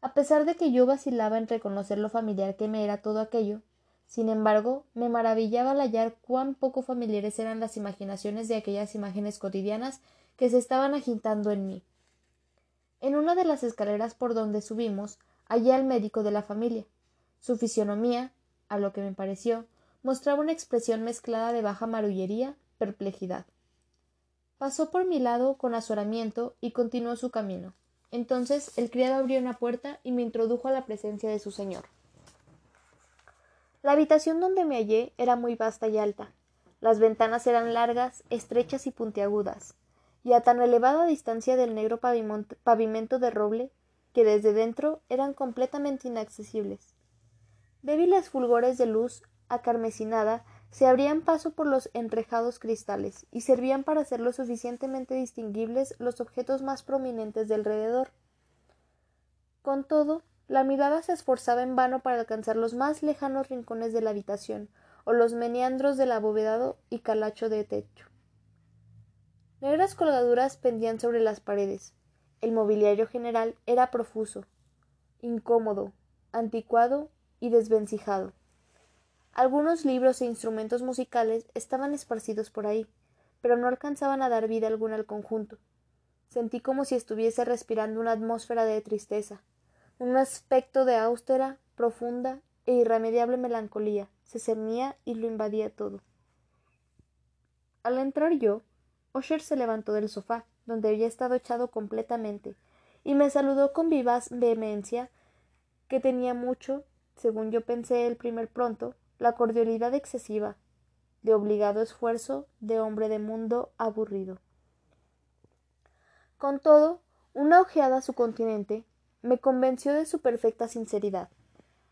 A 0.00 0.14
pesar 0.14 0.44
de 0.44 0.56
que 0.56 0.72
yo 0.72 0.86
vacilaba 0.86 1.38
en 1.38 1.48
reconocer 1.48 1.98
lo 1.98 2.08
familiar 2.08 2.56
que 2.56 2.68
me 2.68 2.84
era 2.84 3.02
todo 3.02 3.20
aquello, 3.20 3.60
sin 4.12 4.28
embargo, 4.28 4.84
me 4.92 5.08
maravillaba 5.08 5.70
al 5.70 5.80
hallar 5.80 6.16
cuán 6.20 6.54
poco 6.54 6.82
familiares 6.82 7.38
eran 7.38 7.60
las 7.60 7.78
imaginaciones 7.78 8.46
de 8.46 8.56
aquellas 8.56 8.94
imágenes 8.94 9.38
cotidianas 9.38 10.00
que 10.36 10.50
se 10.50 10.58
estaban 10.58 10.92
agitando 10.94 11.50
en 11.50 11.66
mí. 11.66 11.82
En 13.00 13.16
una 13.16 13.34
de 13.34 13.44
las 13.44 13.62
escaleras 13.62 14.14
por 14.14 14.34
donde 14.34 14.60
subimos, 14.60 15.18
hallé 15.48 15.72
al 15.72 15.84
médico 15.84 16.22
de 16.22 16.30
la 16.30 16.42
familia. 16.42 16.84
Su 17.40 17.56
fisionomía, 17.56 18.32
a 18.68 18.78
lo 18.78 18.92
que 18.92 19.00
me 19.00 19.12
pareció, 19.12 19.64
mostraba 20.02 20.40
una 20.40 20.52
expresión 20.52 21.02
mezclada 21.02 21.52
de 21.52 21.62
baja 21.62 21.86
marullería, 21.86 22.54
perplejidad. 22.76 23.46
Pasó 24.62 24.92
por 24.92 25.04
mi 25.04 25.18
lado 25.18 25.56
con 25.56 25.74
azoramiento 25.74 26.54
y 26.60 26.70
continuó 26.70 27.16
su 27.16 27.32
camino. 27.32 27.74
Entonces 28.12 28.70
el 28.78 28.92
criado 28.92 29.16
abrió 29.16 29.40
una 29.40 29.54
puerta 29.54 29.98
y 30.04 30.12
me 30.12 30.22
introdujo 30.22 30.68
a 30.68 30.70
la 30.70 30.86
presencia 30.86 31.28
de 31.28 31.40
su 31.40 31.50
señor. 31.50 31.86
La 33.82 33.90
habitación 33.90 34.38
donde 34.38 34.64
me 34.64 34.76
hallé 34.76 35.14
era 35.18 35.34
muy 35.34 35.56
vasta 35.56 35.88
y 35.88 35.98
alta. 35.98 36.30
Las 36.80 37.00
ventanas 37.00 37.44
eran 37.48 37.74
largas, 37.74 38.22
estrechas 38.30 38.86
y 38.86 38.92
puntiagudas, 38.92 39.74
y 40.22 40.32
a 40.32 40.42
tan 40.42 40.62
elevada 40.62 41.06
distancia 41.06 41.56
del 41.56 41.74
negro 41.74 41.98
pavimento 41.98 43.18
de 43.18 43.30
roble 43.30 43.72
que 44.12 44.22
desde 44.22 44.52
dentro 44.52 45.00
eran 45.08 45.34
completamente 45.34 46.06
inaccesibles. 46.06 46.94
Débiles 47.82 48.28
fulgores 48.28 48.78
de 48.78 48.86
luz 48.86 49.24
acarmesinada 49.48 50.44
se 50.72 50.86
abrían 50.86 51.20
paso 51.20 51.52
por 51.52 51.66
los 51.66 51.90
enrejados 51.92 52.58
cristales 52.58 53.26
y 53.30 53.42
servían 53.42 53.84
para 53.84 54.00
hacer 54.00 54.20
lo 54.20 54.32
suficientemente 54.32 55.14
distinguibles 55.14 55.94
los 55.98 56.20
objetos 56.22 56.62
más 56.62 56.82
prominentes 56.82 57.46
de 57.46 57.54
alrededor. 57.54 58.08
Con 59.60 59.84
todo, 59.84 60.22
la 60.48 60.64
mirada 60.64 61.02
se 61.02 61.12
esforzaba 61.12 61.62
en 61.62 61.76
vano 61.76 62.00
para 62.00 62.18
alcanzar 62.18 62.56
los 62.56 62.72
más 62.72 63.02
lejanos 63.02 63.50
rincones 63.50 63.92
de 63.92 64.00
la 64.00 64.10
habitación 64.10 64.70
o 65.04 65.12
los 65.12 65.34
meneandros 65.34 65.98
del 65.98 66.10
abovedado 66.10 66.78
y 66.88 67.00
calacho 67.00 67.50
de 67.50 67.64
techo. 67.64 68.06
Negras 69.60 69.94
colgaduras 69.94 70.56
pendían 70.56 70.98
sobre 70.98 71.20
las 71.20 71.40
paredes. 71.40 71.92
El 72.40 72.52
mobiliario 72.52 73.06
general 73.06 73.56
era 73.66 73.90
profuso, 73.90 74.46
incómodo, 75.20 75.92
anticuado 76.32 77.10
y 77.40 77.50
desvencijado. 77.50 78.32
Algunos 79.32 79.84
libros 79.84 80.20
e 80.20 80.26
instrumentos 80.26 80.82
musicales 80.82 81.46
estaban 81.54 81.94
esparcidos 81.94 82.50
por 82.50 82.66
ahí, 82.66 82.86
pero 83.40 83.56
no 83.56 83.68
alcanzaban 83.68 84.22
a 84.22 84.28
dar 84.28 84.48
vida 84.48 84.66
alguna 84.66 84.96
al 84.96 85.06
conjunto. 85.06 85.58
Sentí 86.28 86.60
como 86.60 86.84
si 86.84 86.94
estuviese 86.94 87.44
respirando 87.44 88.00
una 88.00 88.12
atmósfera 88.12 88.64
de 88.64 88.80
tristeza, 88.80 89.42
un 89.98 90.16
aspecto 90.16 90.84
de 90.84 90.96
austera, 90.96 91.58
profunda 91.76 92.40
e 92.66 92.74
irremediable 92.74 93.36
melancolía 93.36 94.08
se 94.32 94.38
cernía 94.38 94.96
y 95.04 95.14
lo 95.14 95.26
invadía 95.26 95.68
todo. 95.68 96.00
Al 97.82 97.98
entrar 97.98 98.32
yo, 98.32 98.62
Osher 99.12 99.42
se 99.42 99.56
levantó 99.56 99.92
del 99.92 100.08
sofá, 100.08 100.46
donde 100.64 100.88
había 100.88 101.06
estado 101.06 101.34
echado 101.34 101.68
completamente, 101.68 102.56
y 103.04 103.14
me 103.14 103.28
saludó 103.28 103.74
con 103.74 103.90
vivaz 103.90 104.28
vehemencia, 104.30 105.10
que 105.88 106.00
tenía 106.00 106.32
mucho, 106.32 106.84
según 107.16 107.50
yo 107.50 107.60
pensé 107.60 108.06
el 108.06 108.16
primer 108.16 108.48
pronto, 108.48 108.94
la 109.22 109.32
cordialidad 109.32 109.94
excesiva, 109.94 110.56
de 111.22 111.32
obligado 111.32 111.80
esfuerzo 111.80 112.48
de 112.58 112.80
hombre 112.80 113.08
de 113.08 113.20
mundo 113.20 113.70
aburrido. 113.78 114.38
Con 116.38 116.58
todo, 116.58 117.00
una 117.32 117.60
ojeada 117.60 117.98
a 117.98 118.02
su 118.02 118.14
continente 118.14 118.84
me 119.22 119.38
convenció 119.38 119.92
de 119.92 120.06
su 120.06 120.20
perfecta 120.20 120.66
sinceridad. 120.66 121.28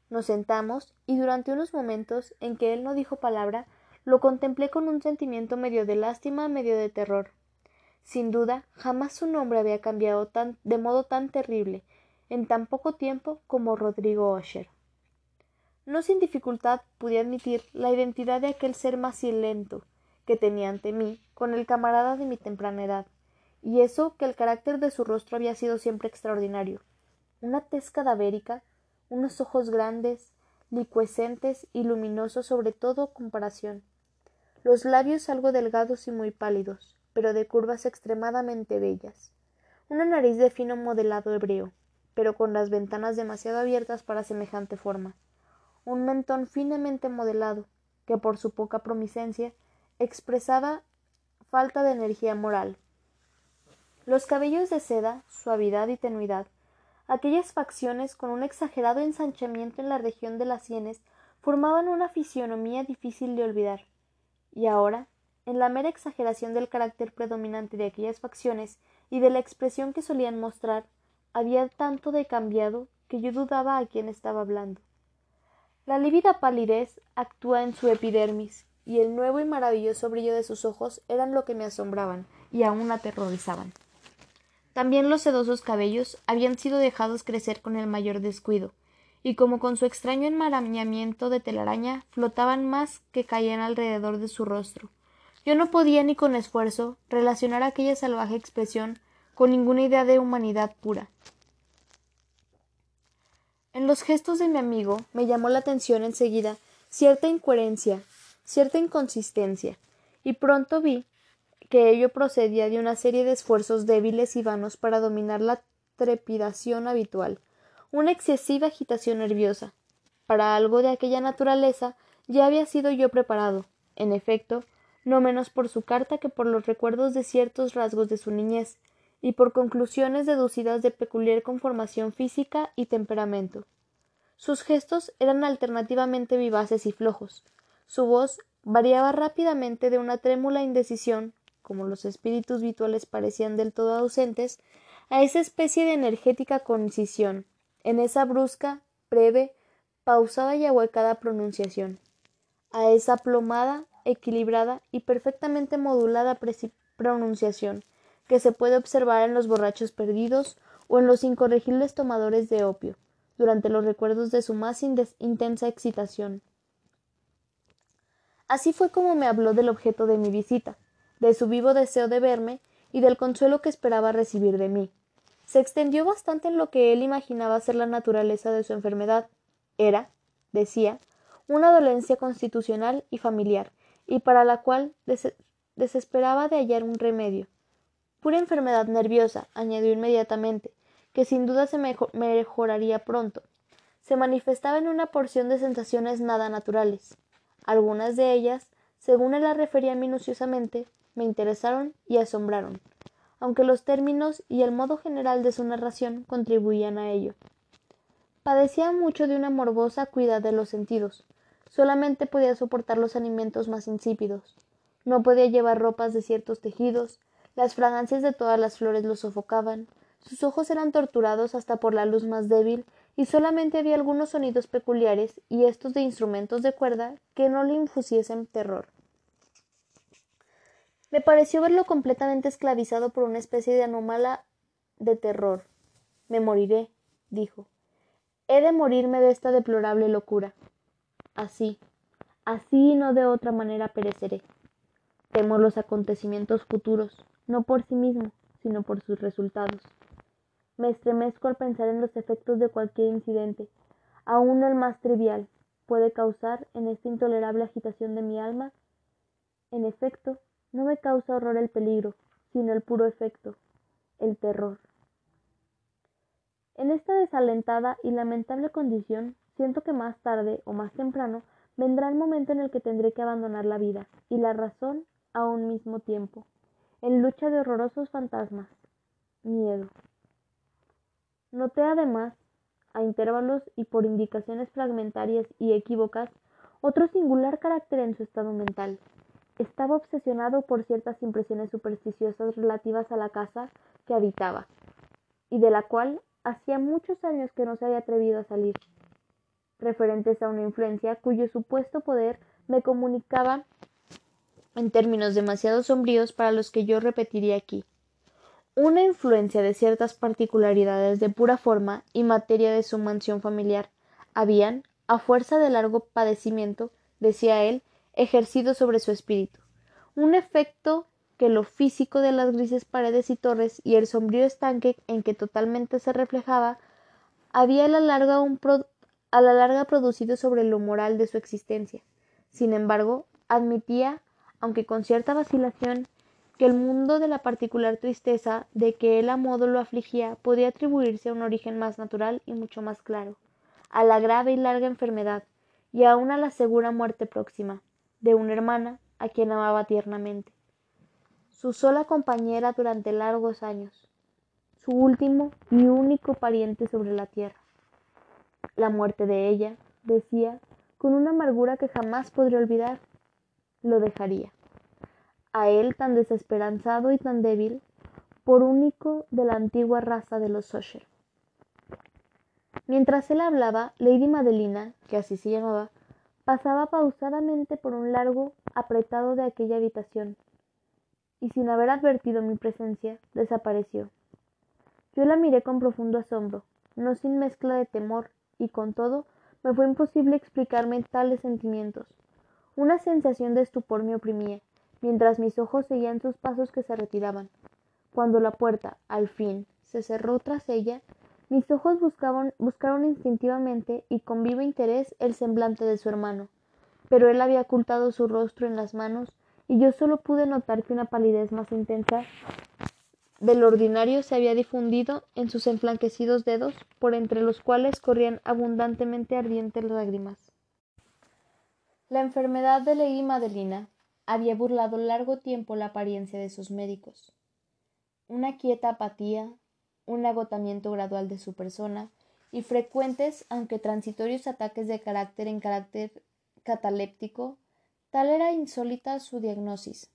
Nos 0.09 0.27
sentamos 0.27 0.93
y 1.07 1.19
durante 1.19 1.53
unos 1.53 1.73
momentos 1.73 2.35
en 2.41 2.57
que 2.57 2.73
él 2.73 2.83
no 2.83 2.95
dijo 2.95 3.17
palabra, 3.17 3.69
lo 4.05 4.19
contemplé 4.19 4.69
con 4.69 4.89
un 4.89 5.01
sentimiento 5.01 5.57
medio 5.57 5.87
de 5.87 5.95
lástima, 5.95 6.49
medio 6.49 6.77
de 6.77 6.89
terror. 6.89 7.31
Sin 8.03 8.33
duda, 8.33 8.65
jamás 8.73 9.15
su 9.15 9.29
nombre 9.29 9.61
había 9.61 9.81
cambiado 9.81 10.27
tan, 10.27 10.59
de 10.65 10.79
modo 10.79 11.05
tan 11.05 11.29
terrible 11.29 11.85
en 12.29 12.47
tan 12.47 12.67
poco 12.67 12.95
tiempo 12.97 13.41
como 13.47 13.77
Rodrigo 13.77 14.31
Osher. 14.31 14.69
No 15.87 16.03
sin 16.03 16.21
dificultad 16.21 16.83
pude 16.99 17.19
admitir 17.19 17.63
la 17.73 17.91
identidad 17.91 18.41
de 18.41 18.49
aquel 18.49 18.75
ser 18.75 18.97
macilento 18.97 19.85
que 20.27 20.37
tenía 20.37 20.69
ante 20.69 20.93
mí 20.93 21.21
con 21.35 21.55
el 21.55 21.67
camarada 21.67 22.17
de 22.17 22.27
mi 22.27 22.37
temprana 22.37 22.85
edad, 22.85 23.07
y 23.63 23.81
eso 23.81 24.17
que 24.17 24.25
el 24.25 24.37
carácter 24.37 24.79
de 24.79 24.91
su 24.91 25.05
rostro 25.05 25.37
había 25.37 25.55
sido 25.55 25.79
siempre 25.79 26.09
extraordinario. 26.09 26.81
Una 27.41 27.63
tez 27.63 27.91
cadavérica, 27.91 28.63
unos 29.09 29.41
ojos 29.41 29.71
grandes, 29.71 30.33
licuescentes 30.71 31.67
y 31.73 31.83
luminosos 31.83 32.47
sobre 32.47 32.73
todo 32.73 33.13
comparación, 33.13 33.83
los 34.63 34.85
labios 34.85 35.29
algo 35.29 35.53
delgados 35.53 36.07
y 36.07 36.13
muy 36.13 36.31
pálidos, 36.31 36.97
pero 37.13 37.33
de 37.33 37.47
curvas 37.47 37.87
extremadamente 37.87 38.79
bellas, 38.79 39.33
una 39.89 40.05
nariz 40.05 40.37
de 40.37 40.51
fino 40.51 40.77
modelado 40.77 41.35
hebreo, 41.35 41.73
pero 42.15 42.35
con 42.35 42.53
las 42.53 42.71
ventanas 42.71 43.17
demasiado 43.17 43.59
abiertas 43.59 44.03
para 44.03 44.23
semejante 44.23 44.77
forma, 44.77 45.17
un 45.91 46.05
mentón 46.05 46.47
finamente 46.47 47.09
modelado, 47.09 47.67
que 48.07 48.17
por 48.17 48.39
su 48.39 48.51
poca 48.51 48.79
promisencia 48.79 49.53
expresaba 49.99 50.83
falta 51.51 51.83
de 51.83 51.91
energía 51.91 52.37
moral. 52.37 52.77
Los 54.07 54.27
cabellos 54.27 54.71
de 54.71 54.79
seda, 54.79 55.25
suavidad 55.29 55.89
y 55.89 55.97
tenuidad, 55.97 56.47
aquellas 57.09 57.53
facciones 57.53 58.15
con 58.15 58.31
un 58.31 58.45
exagerado 58.45 59.01
ensanchamiento 59.01 59.83
en 59.83 59.89
la 59.89 59.99
región 59.99 60.39
de 60.39 60.45
las 60.45 60.63
sienes, 60.63 61.01
formaban 61.43 61.89
una 61.89 62.09
fisionomía 62.09 62.85
difícil 62.85 63.35
de 63.35 63.43
olvidar. 63.43 63.81
Y 64.53 64.69
ahora, 64.69 65.09
en 65.45 65.59
la 65.59 65.69
mera 65.69 65.89
exageración 65.89 66.55
del 66.55 66.69
carácter 66.69 67.13
predominante 67.13 67.77
de 67.77 67.87
aquellas 67.87 68.21
facciones 68.21 68.79
y 69.11 69.19
de 69.19 69.31
la 69.31 69.41
expresión 69.41 69.93
que 69.93 70.03
solían 70.03 70.39
mostrar, 70.39 70.87
había 71.33 71.69
tanto 71.69 72.13
de 72.13 72.27
cambiado 72.27 72.87
que 73.09 73.21
yo 73.21 73.33
dudaba 73.33 73.77
a 73.77 73.87
quién 73.87 74.09
estaba 74.09 74.43
hablando. 74.43 74.81
La 75.87 75.99
lívida 75.99 76.41
palidez 76.41 77.01
actúa 77.15 77.63
en 77.63 77.75
su 77.75 77.89
epidermis, 77.89 78.67
y 78.85 79.01
el 79.01 79.15
nuevo 79.15 79.41
y 79.41 79.45
maravilloso 79.45 80.11
brillo 80.11 80.35
de 80.35 80.43
sus 80.43 80.65
ojos 80.65 81.03
eran 81.09 81.33
lo 81.33 81.45
que 81.45 81.55
me 81.55 81.65
asombraban 81.65 82.27
y 82.51 82.65
aún 82.65 82.91
aterrorizaban. 82.91 83.73
También 84.73 85.11
los 85.11 85.23
sedosos 85.23 85.63
cabellos 85.63 86.19
habían 86.27 86.59
sido 86.59 86.79
dejados 86.79 87.23
crecer 87.23 87.61
con 87.61 87.77
el 87.77 87.87
mayor 87.87 88.21
descuido, 88.21 88.73
y 89.23 89.35
como 89.35 89.59
con 89.59 89.77
su 89.77 89.85
extraño 89.85 90.27
enmarañamiento 90.27 91.29
de 91.29 91.41
telaraña 91.41 92.05
flotaban 92.11 92.69
más 92.69 93.01
que 93.13 93.25
caían 93.25 93.61
alrededor 93.61 94.19
de 94.19 94.29
su 94.29 94.45
rostro. 94.45 94.91
Yo 95.45 95.55
no 95.55 95.71
podía 95.71 96.03
ni 96.03 96.17
con 96.17 96.35
esfuerzo 96.35 96.99
relacionar 97.09 97.63
aquella 97.63 97.97
salvaje 97.97 98.37
expresión 98.37 98.99
con 99.35 99.51
ninguna 99.51 99.83
idea 99.83 100.05
de 100.05 100.19
humanidad 100.19 100.75
pura. 100.81 101.11
En 103.73 103.87
los 103.87 104.03
gestos 104.03 104.41
de 104.41 104.49
mi 104.49 104.59
amigo 104.59 104.97
me 105.13 105.27
llamó 105.27 105.49
la 105.49 105.61
atención 105.61 106.03
enseguida 106.03 106.57
cierta 106.89 107.29
incoherencia, 107.29 108.03
cierta 108.45 108.79
inconsistencia, 108.79 109.79
y 110.25 110.33
pronto 110.33 110.81
vi 110.81 111.05
que 111.69 111.91
ello 111.91 112.09
procedía 112.09 112.69
de 112.69 112.81
una 112.81 112.97
serie 112.97 113.25
de 113.25 113.31
esfuerzos 113.31 113.87
débiles 113.87 114.35
y 114.35 114.43
vanos 114.43 114.77
para 114.77 114.99
dominar 114.99 115.41
la 115.41 115.63
trepidación 115.95 116.89
habitual, 116.89 117.39
una 117.93 118.11
excesiva 118.11 118.67
agitación 118.67 119.19
nerviosa. 119.19 119.73
Para 120.27 120.57
algo 120.57 120.83
de 120.83 120.89
aquella 120.89 121.21
naturaleza 121.21 121.95
ya 122.27 122.47
había 122.47 122.67
sido 122.67 122.91
yo 122.91 123.09
preparado, 123.09 123.67
en 123.95 124.13
efecto, 124.13 124.65
no 125.05 125.21
menos 125.21 125.49
por 125.49 125.69
su 125.69 125.83
carta 125.83 126.19
que 126.19 126.29
por 126.29 126.47
los 126.47 126.67
recuerdos 126.67 127.15
de 127.15 127.23
ciertos 127.23 127.75
rasgos 127.75 128.09
de 128.09 128.17
su 128.17 128.33
niñez, 128.33 128.79
y 129.23 129.33
por 129.33 129.53
conclusiones 129.53 130.27
deducidas 130.27 130.83
de 130.83 130.91
peculiar 130.91 131.43
conformación 131.43 132.13
física 132.13 132.73
y 132.77 132.87
temperamento. 132.87 133.67
Sus 134.37 134.63
gestos 134.63 135.13
eran 135.19 135.45
alternativamente 135.45 136.37
vivaces 136.39 136.87
y 136.87 136.93
flojos. 136.93 137.45
Su 137.87 138.07
voz 138.07 138.39
variaba 138.63 139.13
rápidamente 139.13 139.91
de 139.91 139.99
una 139.99 140.19
trémula 140.19 140.63
indecisión, 140.63 141.35
como 141.63 141.85
los 141.85 142.05
espíritus 142.05 142.63
virtuales 142.63 143.07
parecían 143.07 143.57
del 143.57 143.73
todo 143.73 143.95
ausentes, 143.95 144.61
a 145.11 145.23
esa 145.23 145.41
especie 145.41 145.85
de 145.85 145.93
energética 145.93 146.61
concisión, 146.61 147.45
en 147.85 147.99
esa 147.99 148.25
brusca, 148.25 148.81
breve, 149.11 149.53
pausada 150.05 150.57
y 150.57 150.65
ahuecada 150.65 151.17
pronunciación, 151.17 151.99
a 152.73 152.91
esa 152.91 153.17
plomada, 153.17 153.85
equilibrada 154.05 154.81
y 154.91 155.01
perfectamente 155.01 155.79
modulada 155.79 156.39
pronunciación, 156.97 157.85
que 158.31 158.39
se 158.39 158.53
puede 158.53 158.77
observar 158.77 159.29
en 159.29 159.35
los 159.35 159.49
borrachos 159.49 159.91
perdidos 159.91 160.57
o 160.87 161.01
en 161.01 161.09
los 161.09 161.25
incorregibles 161.25 161.95
tomadores 161.95 162.49
de 162.49 162.63
opio, 162.63 162.95
durante 163.37 163.69
los 163.69 163.85
recuerdos 163.85 164.31
de 164.31 164.41
su 164.41 164.55
más 164.55 164.85
intensa 164.85 165.67
excitación. 165.67 166.41
Así 168.47 168.73
fue 168.73 168.91
como 168.91 169.17
me 169.17 169.27
habló 169.27 169.53
del 169.53 169.69
objeto 169.69 170.07
de 170.07 170.17
mi 170.17 170.31
visita, 170.31 170.79
de 171.19 171.35
su 171.35 171.49
vivo 171.49 171.75
deseo 171.75 172.07
de 172.07 172.21
verme 172.21 172.61
y 172.93 173.01
del 173.01 173.17
consuelo 173.17 173.63
que 173.63 173.69
esperaba 173.69 174.13
recibir 174.13 174.59
de 174.59 174.69
mí. 174.69 174.93
Se 175.45 175.59
extendió 175.59 176.05
bastante 176.05 176.47
en 176.47 176.57
lo 176.57 176.71
que 176.71 176.93
él 176.93 177.03
imaginaba 177.03 177.59
ser 177.59 177.75
la 177.75 177.87
naturaleza 177.87 178.53
de 178.53 178.63
su 178.63 178.75
enfermedad. 178.75 179.27
Era, 179.77 180.09
decía, 180.53 181.01
una 181.49 181.73
dolencia 181.73 182.15
constitucional 182.15 183.03
y 183.11 183.19
familiar, 183.19 183.73
y 184.07 184.21
para 184.21 184.45
la 184.45 184.63
cual 184.63 184.95
desesperaba 185.75 186.47
de 186.47 186.59
hallar 186.59 186.85
un 186.85 186.95
remedio. 186.95 187.49
Pura 188.21 188.39
enfermedad 188.39 188.87
nerviosa, 188.87 189.49
añadió 189.55 189.93
inmediatamente, 189.93 190.71
que 191.13 191.25
sin 191.25 191.47
duda 191.47 191.67
se 191.67 191.79
mejoraría 191.79 192.99
pronto. 193.01 193.43
Se 194.03 194.17
manifestaba 194.17 194.79
en 194.79 194.89
una 194.89 195.07
porción 195.07 195.49
de 195.49 195.59
sensaciones 195.59 196.21
nada 196.21 196.49
naturales. 196.49 197.17
Algunas 197.65 198.17
de 198.17 198.33
ellas, 198.33 198.69
según 198.99 199.35
él 199.35 199.43
las 199.43 199.57
refería 199.57 199.95
minuciosamente, 199.95 200.87
me 201.15 201.25
interesaron 201.25 201.95
y 202.07 202.19
asombraron, 202.19 202.81
aunque 203.41 203.65
los 203.65 203.85
términos 203.85 204.43
y 204.49 204.63
el 204.63 204.73
modo 204.73 204.97
general 204.99 205.43
de 205.43 205.53
su 205.53 205.65
narración 205.65 206.25
contribuían 206.25 206.99
a 206.99 207.11
ello. 207.11 207.35
Padecía 208.43 208.93
mucho 208.93 209.27
de 209.29 209.37
una 209.37 209.51
morbosa 209.51 210.07
cuidad 210.07 210.43
de 210.43 210.53
los 210.53 210.69
sentidos. 210.69 211.25
Solamente 211.69 212.27
podía 212.27 212.55
soportar 212.57 212.99
los 212.99 213.17
alimentos 213.17 213.69
más 213.69 213.87
insípidos. 213.87 214.57
No 215.05 215.23
podía 215.23 215.47
llevar 215.47 215.79
ropas 215.79 216.13
de 216.13 216.23
ciertos 216.23 216.61
tejidos, 216.61 217.21
las 217.55 217.75
fragancias 217.75 218.23
de 218.23 218.33
todas 218.33 218.59
las 218.59 218.79
flores 218.79 219.05
lo 219.05 219.17
sofocaban, 219.17 219.89
sus 220.21 220.43
ojos 220.43 220.71
eran 220.71 220.93
torturados 220.93 221.55
hasta 221.55 221.77
por 221.77 221.95
la 221.95 222.07
luz 222.07 222.25
más 222.25 222.49
débil, 222.49 222.85
y 223.17 223.27
solamente 223.27 223.79
había 223.79 223.95
algunos 223.95 224.31
sonidos 224.31 224.67
peculiares, 224.67 225.41
y 225.49 225.65
estos 225.65 225.95
de 225.95 226.03
instrumentos 226.03 226.63
de 226.63 226.73
cuerda, 226.73 227.15
que 227.35 227.49
no 227.49 227.65
le 227.65 227.75
infusiesen 227.75 228.47
terror. 228.47 228.89
Me 231.11 231.21
pareció 231.21 231.61
verlo 231.61 231.85
completamente 231.85 232.49
esclavizado 232.49 233.11
por 233.11 233.25
una 233.25 233.39
especie 233.39 233.75
de 233.75 233.83
anómala 233.83 234.45
de 234.99 235.17
terror. 235.17 235.65
Me 236.29 236.39
moriré, 236.39 236.89
dijo. 237.31 237.67
He 238.47 238.61
de 238.61 238.73
morirme 238.73 239.21
de 239.21 239.31
esta 239.31 239.51
deplorable 239.51 240.09
locura. 240.09 240.55
Así, 241.35 241.79
así 242.45 242.93
y 242.93 242.95
no 242.95 243.13
de 243.13 243.27
otra 243.27 243.51
manera 243.51 243.89
pereceré. 243.89 244.43
Temo 245.33 245.59
los 245.59 245.79
acontecimientos 245.79 246.65
futuros, 246.65 247.25
no 247.47 247.63
por 247.63 247.85
sí 247.85 247.95
mismo, 247.95 248.33
sino 248.63 248.83
por 248.83 249.01
sus 249.01 249.21
resultados. 249.21 249.81
Me 250.77 250.91
estremezco 250.91 251.47
al 251.47 251.55
pensar 251.55 251.89
en 251.89 252.01
los 252.01 252.17
efectos 252.17 252.59
de 252.59 252.69
cualquier 252.69 253.09
incidente, 253.09 253.69
aun 254.25 254.63
el 254.65 254.75
más 254.75 255.01
trivial, 255.01 255.47
puede 255.87 256.13
causar 256.13 256.67
en 256.75 256.89
esta 256.89 257.09
intolerable 257.09 257.65
agitación 257.65 258.15
de 258.15 258.23
mi 258.23 258.39
alma. 258.39 258.73
En 259.71 259.85
efecto, 259.85 260.39
no 260.73 260.85
me 260.85 260.97
causa 260.97 261.37
horror 261.37 261.57
el 261.57 261.69
peligro, 261.69 262.15
sino 262.53 262.73
el 262.73 262.81
puro 262.81 263.07
efecto, 263.07 263.57
el 264.19 264.37
terror. 264.37 264.79
En 266.75 266.91
esta 266.91 267.15
desalentada 267.15 267.99
y 268.03 268.11
lamentable 268.11 268.71
condición, 268.71 269.37
siento 269.57 269.83
que 269.83 269.93
más 269.93 270.19
tarde 270.21 270.63
o 270.65 270.73
más 270.73 270.93
temprano 270.93 271.43
vendrá 271.77 272.09
el 272.09 272.15
momento 272.15 272.53
en 272.53 272.61
el 272.61 272.71
que 272.71 272.81
tendré 272.81 273.13
que 273.13 273.23
abandonar 273.23 273.65
la 273.65 273.79
vida 273.79 274.09
y 274.29 274.39
la 274.39 274.53
razón 274.53 275.05
a 275.33 275.45
un 275.45 275.69
mismo 275.69 276.01
tiempo 276.01 276.47
en 277.03 277.23
lucha 277.23 277.49
de 277.51 277.61
horrorosos 277.61 278.09
fantasmas. 278.11 278.69
Miedo. 279.43 279.89
Noté 281.53 281.83
además, 281.83 282.35
a 282.93 283.03
intervalos 283.03 283.63
y 283.77 283.85
por 283.85 284.05
indicaciones 284.05 284.69
fragmentarias 284.71 285.47
y 285.59 285.73
equívocas, 285.73 286.31
otro 286.81 287.09
singular 287.09 287.59
carácter 287.59 288.01
en 288.01 288.17
su 288.17 288.23
estado 288.23 288.53
mental. 288.53 288.99
Estaba 289.59 289.97
obsesionado 289.97 290.63
por 290.63 290.85
ciertas 290.85 291.23
impresiones 291.23 291.71
supersticiosas 291.71 292.57
relativas 292.57 293.11
a 293.13 293.17
la 293.17 293.29
casa 293.29 293.71
que 294.07 294.15
habitaba, 294.15 294.67
y 295.51 295.59
de 295.59 295.71
la 295.71 295.83
cual 295.83 296.21
hacía 296.45 296.79
muchos 296.79 297.23
años 297.25 297.51
que 297.53 297.67
no 297.67 297.77
se 297.77 297.85
había 297.85 297.99
atrevido 297.99 298.41
a 298.41 298.45
salir, 298.45 298.75
referentes 299.79 300.41
a 300.43 300.49
una 300.49 300.63
influencia 300.63 301.17
cuyo 301.17 301.49
supuesto 301.49 302.01
poder 302.01 302.39
me 302.69 302.83
comunicaba 302.83 303.65
en 304.75 304.91
términos 304.91 305.35
demasiado 305.35 305.83
sombríos 305.83 306.33
para 306.33 306.53
los 306.53 306.71
que 306.71 306.85
yo 306.85 307.01
repetiría 307.01 307.57
aquí. 307.57 307.85
Una 308.75 309.03
influencia 309.03 309.63
de 309.63 309.75
ciertas 309.75 310.15
particularidades 310.15 311.21
de 311.21 311.29
pura 311.29 311.57
forma 311.57 312.05
y 312.13 312.23
materia 312.23 312.73
de 312.73 312.83
su 312.83 312.99
mansión 312.99 313.41
familiar 313.41 313.91
habían, 314.35 314.85
a 315.07 315.19
fuerza 315.19 315.59
de 315.59 315.71
largo 315.71 316.01
padecimiento, 316.01 316.91
decía 317.19 317.65
él, 317.65 317.83
ejercido 318.15 318.75
sobre 318.75 319.01
su 319.01 319.11
espíritu. 319.11 319.61
Un 320.15 320.35
efecto 320.35 321.07
que 321.37 321.49
lo 321.49 321.65
físico 321.65 322.21
de 322.21 322.33
las 322.33 322.53
grises 322.53 322.85
paredes 322.85 323.31
y 323.31 323.37
torres 323.37 323.81
y 323.83 323.97
el 323.97 324.07
sombrío 324.07 324.45
estanque 324.45 324.97
en 325.07 325.23
que 325.23 325.35
totalmente 325.35 325.99
se 325.99 326.13
reflejaba 326.13 326.79
había 327.53 327.87
a 327.87 327.89
la 327.89 328.01
larga, 328.01 328.41
un 328.41 328.61
a 329.31 329.41
la 329.41 329.53
larga 329.53 329.85
producido 329.87 330.37
sobre 330.37 330.65
lo 330.65 330.79
moral 330.79 331.19
de 331.19 331.27
su 331.27 331.39
existencia. 331.39 332.03
Sin 332.51 332.73
embargo, 332.73 333.27
admitía, 333.49 334.23
aunque 334.61 334.87
con 334.87 335.05
cierta 335.05 335.35
vacilación, 335.35 336.07
que 336.59 336.67
el 336.67 336.75
mundo 336.75 337.19
de 337.19 337.29
la 337.29 337.39
particular 337.39 337.97
tristeza 337.97 338.67
de 338.75 338.95
que 338.95 339.19
él 339.19 339.29
a 339.31 339.37
modo 339.37 339.67
lo 339.67 339.81
afligía 339.81 340.37
podía 340.43 340.69
atribuirse 340.69 341.31
a 341.31 341.33
un 341.33 341.43
origen 341.43 341.79
más 341.79 341.99
natural 341.99 342.43
y 342.47 342.53
mucho 342.53 342.83
más 342.83 343.03
claro, 343.03 343.37
a 343.91 344.05
la 344.05 344.21
grave 344.21 344.53
y 344.53 344.57
larga 344.57 344.87
enfermedad, 344.87 345.45
y 345.93 346.05
aun 346.05 346.31
a 346.31 346.39
la 346.39 346.51
segura 346.51 346.91
muerte 346.91 347.27
próxima, 347.27 347.83
de 348.21 348.35
una 348.35 348.53
hermana 348.53 348.99
a 349.19 349.29
quien 349.29 349.51
amaba 349.53 349.85
tiernamente 349.85 350.53
su 351.61 351.75
sola 351.75 352.05
compañera 352.05 352.73
durante 352.73 353.13
largos 353.13 353.63
años, 353.63 354.09
su 354.83 354.93
último 354.93 355.51
y 355.71 355.89
único 355.89 356.33
pariente 356.33 356.87
sobre 356.87 357.13
la 357.13 357.27
tierra. 357.27 357.61
La 358.77 358.89
muerte 358.89 359.27
de 359.27 359.49
ella, 359.49 359.77
decía, 360.03 360.59
con 360.97 361.13
una 361.13 361.33
amargura 361.33 361.77
que 361.77 361.89
jamás 361.89 362.31
podría 362.31 362.57
olvidar, 362.57 362.99
lo 363.83 364.01
dejaría. 364.01 364.53
A 365.53 365.69
él 365.69 365.97
tan 365.97 366.15
desesperanzado 366.15 367.13
y 367.13 367.19
tan 367.19 367.43
débil, 367.43 367.83
por 368.45 368.63
único 368.63 369.27
de 369.31 369.45
la 369.45 369.55
antigua 369.55 370.01
raza 370.01 370.39
de 370.39 370.49
los 370.49 370.67
Sosher. 370.67 371.07
Mientras 372.87 373.31
él 373.31 373.41
hablaba, 373.41 373.93
Lady 373.99 374.27
Madelina, 374.27 374.95
que 375.09 375.17
así 375.17 375.37
se 375.37 375.51
llamaba, 375.51 375.91
pasaba 376.45 376.87
pausadamente 376.87 377.77
por 377.77 377.95
un 377.95 378.13
largo 378.13 378.53
apretado 378.75 379.37
de 379.37 379.45
aquella 379.45 379.77
habitación, 379.77 380.37
y 381.41 381.51
sin 381.51 381.69
haber 381.69 381.91
advertido 381.91 382.43
mi 382.43 382.57
presencia, 382.57 383.19
desapareció. 383.35 384.11
Yo 385.15 385.25
la 385.25 385.37
miré 385.37 385.63
con 385.63 385.79
profundo 385.79 386.19
asombro, 386.19 386.65
no 386.97 387.15
sin 387.15 387.39
mezcla 387.39 387.77
de 387.77 387.87
temor, 387.87 388.31
y 388.59 388.69
con 388.69 388.93
todo 388.93 389.27
me 389.63 389.73
fue 389.75 389.87
imposible 389.87 390.37
explicarme 390.37 391.03
tales 391.03 391.41
sentimientos. 391.41 392.07
Una 392.77 392.99
sensación 392.99 393.55
de 393.55 393.63
estupor 393.63 394.03
me 394.03 394.15
oprimía, 394.15 394.61
mientras 395.01 395.39
mis 395.39 395.59
ojos 395.59 395.87
seguían 395.87 396.21
sus 396.21 396.37
pasos 396.37 396.71
que 396.71 396.83
se 396.83 396.97
retiraban. 396.97 397.49
Cuando 398.13 398.41
la 398.41 398.53
puerta, 398.53 398.97
al 399.09 399.29
fin, 399.29 399.67
se 399.85 400.03
cerró 400.03 400.39
tras 400.39 400.69
ella, 400.69 401.01
mis 401.49 401.69
ojos 401.71 401.99
buscaron 401.99 403.05
instintivamente 403.05 404.05
y 404.09 404.21
con 404.21 404.45
vivo 404.45 404.61
interés 404.61 405.15
el 405.19 405.35
semblante 405.35 405.85
de 405.85 405.99
su 405.99 406.09
hermano, 406.09 406.49
pero 407.09 407.29
él 407.29 407.41
había 407.41 407.63
ocultado 407.63 408.13
su 408.13 408.29
rostro 408.29 408.69
en 408.69 408.77
las 408.77 408.95
manos 408.95 409.33
y 409.67 409.79
yo 409.81 409.91
solo 409.91 410.19
pude 410.19 410.47
notar 410.47 410.85
que 410.85 410.93
una 410.93 411.07
palidez 411.07 411.51
más 411.51 411.73
intensa 411.73 412.25
del 413.41 413.65
ordinario 413.65 414.23
se 414.23 414.35
había 414.35 414.55
difundido 414.55 415.25
en 415.35 415.49
sus 415.49 415.67
enflanquecidos 415.67 416.45
dedos, 416.45 416.75
por 416.99 417.15
entre 417.15 417.41
los 417.41 417.61
cuales 417.61 418.01
corrían 418.01 418.41
abundantemente 418.45 419.37
ardientes 419.37 419.83
lágrimas. 419.85 420.50
La 422.11 422.21
enfermedad 422.21 422.83
de 422.83 422.97
Lady 422.97 423.23
Madelina 423.23 423.89
había 424.27 424.57
burlado 424.57 424.99
largo 424.99 425.39
tiempo 425.39 425.77
la 425.77 425.87
apariencia 425.87 426.41
de 426.41 426.51
sus 426.51 426.73
médicos. 426.73 427.33
Una 428.27 428.59
quieta 428.59 428.89
apatía, 428.89 429.49
un 430.07 430.27
agotamiento 430.27 430.91
gradual 430.91 431.29
de 431.29 431.39
su 431.39 431.55
persona 431.55 432.11
y 432.51 432.63
frecuentes, 432.63 433.47
aunque 433.49 433.79
transitorios 433.79 434.49
ataques 434.49 434.89
de 434.89 435.01
carácter 435.01 435.47
en 435.47 435.61
carácter 435.61 436.25
cataléptico 436.65 437.59
Tal 438.11 438.29
era 438.29 438.51
insólita 438.51 439.21
su 439.21 439.39
diagnosis. 439.39 440.11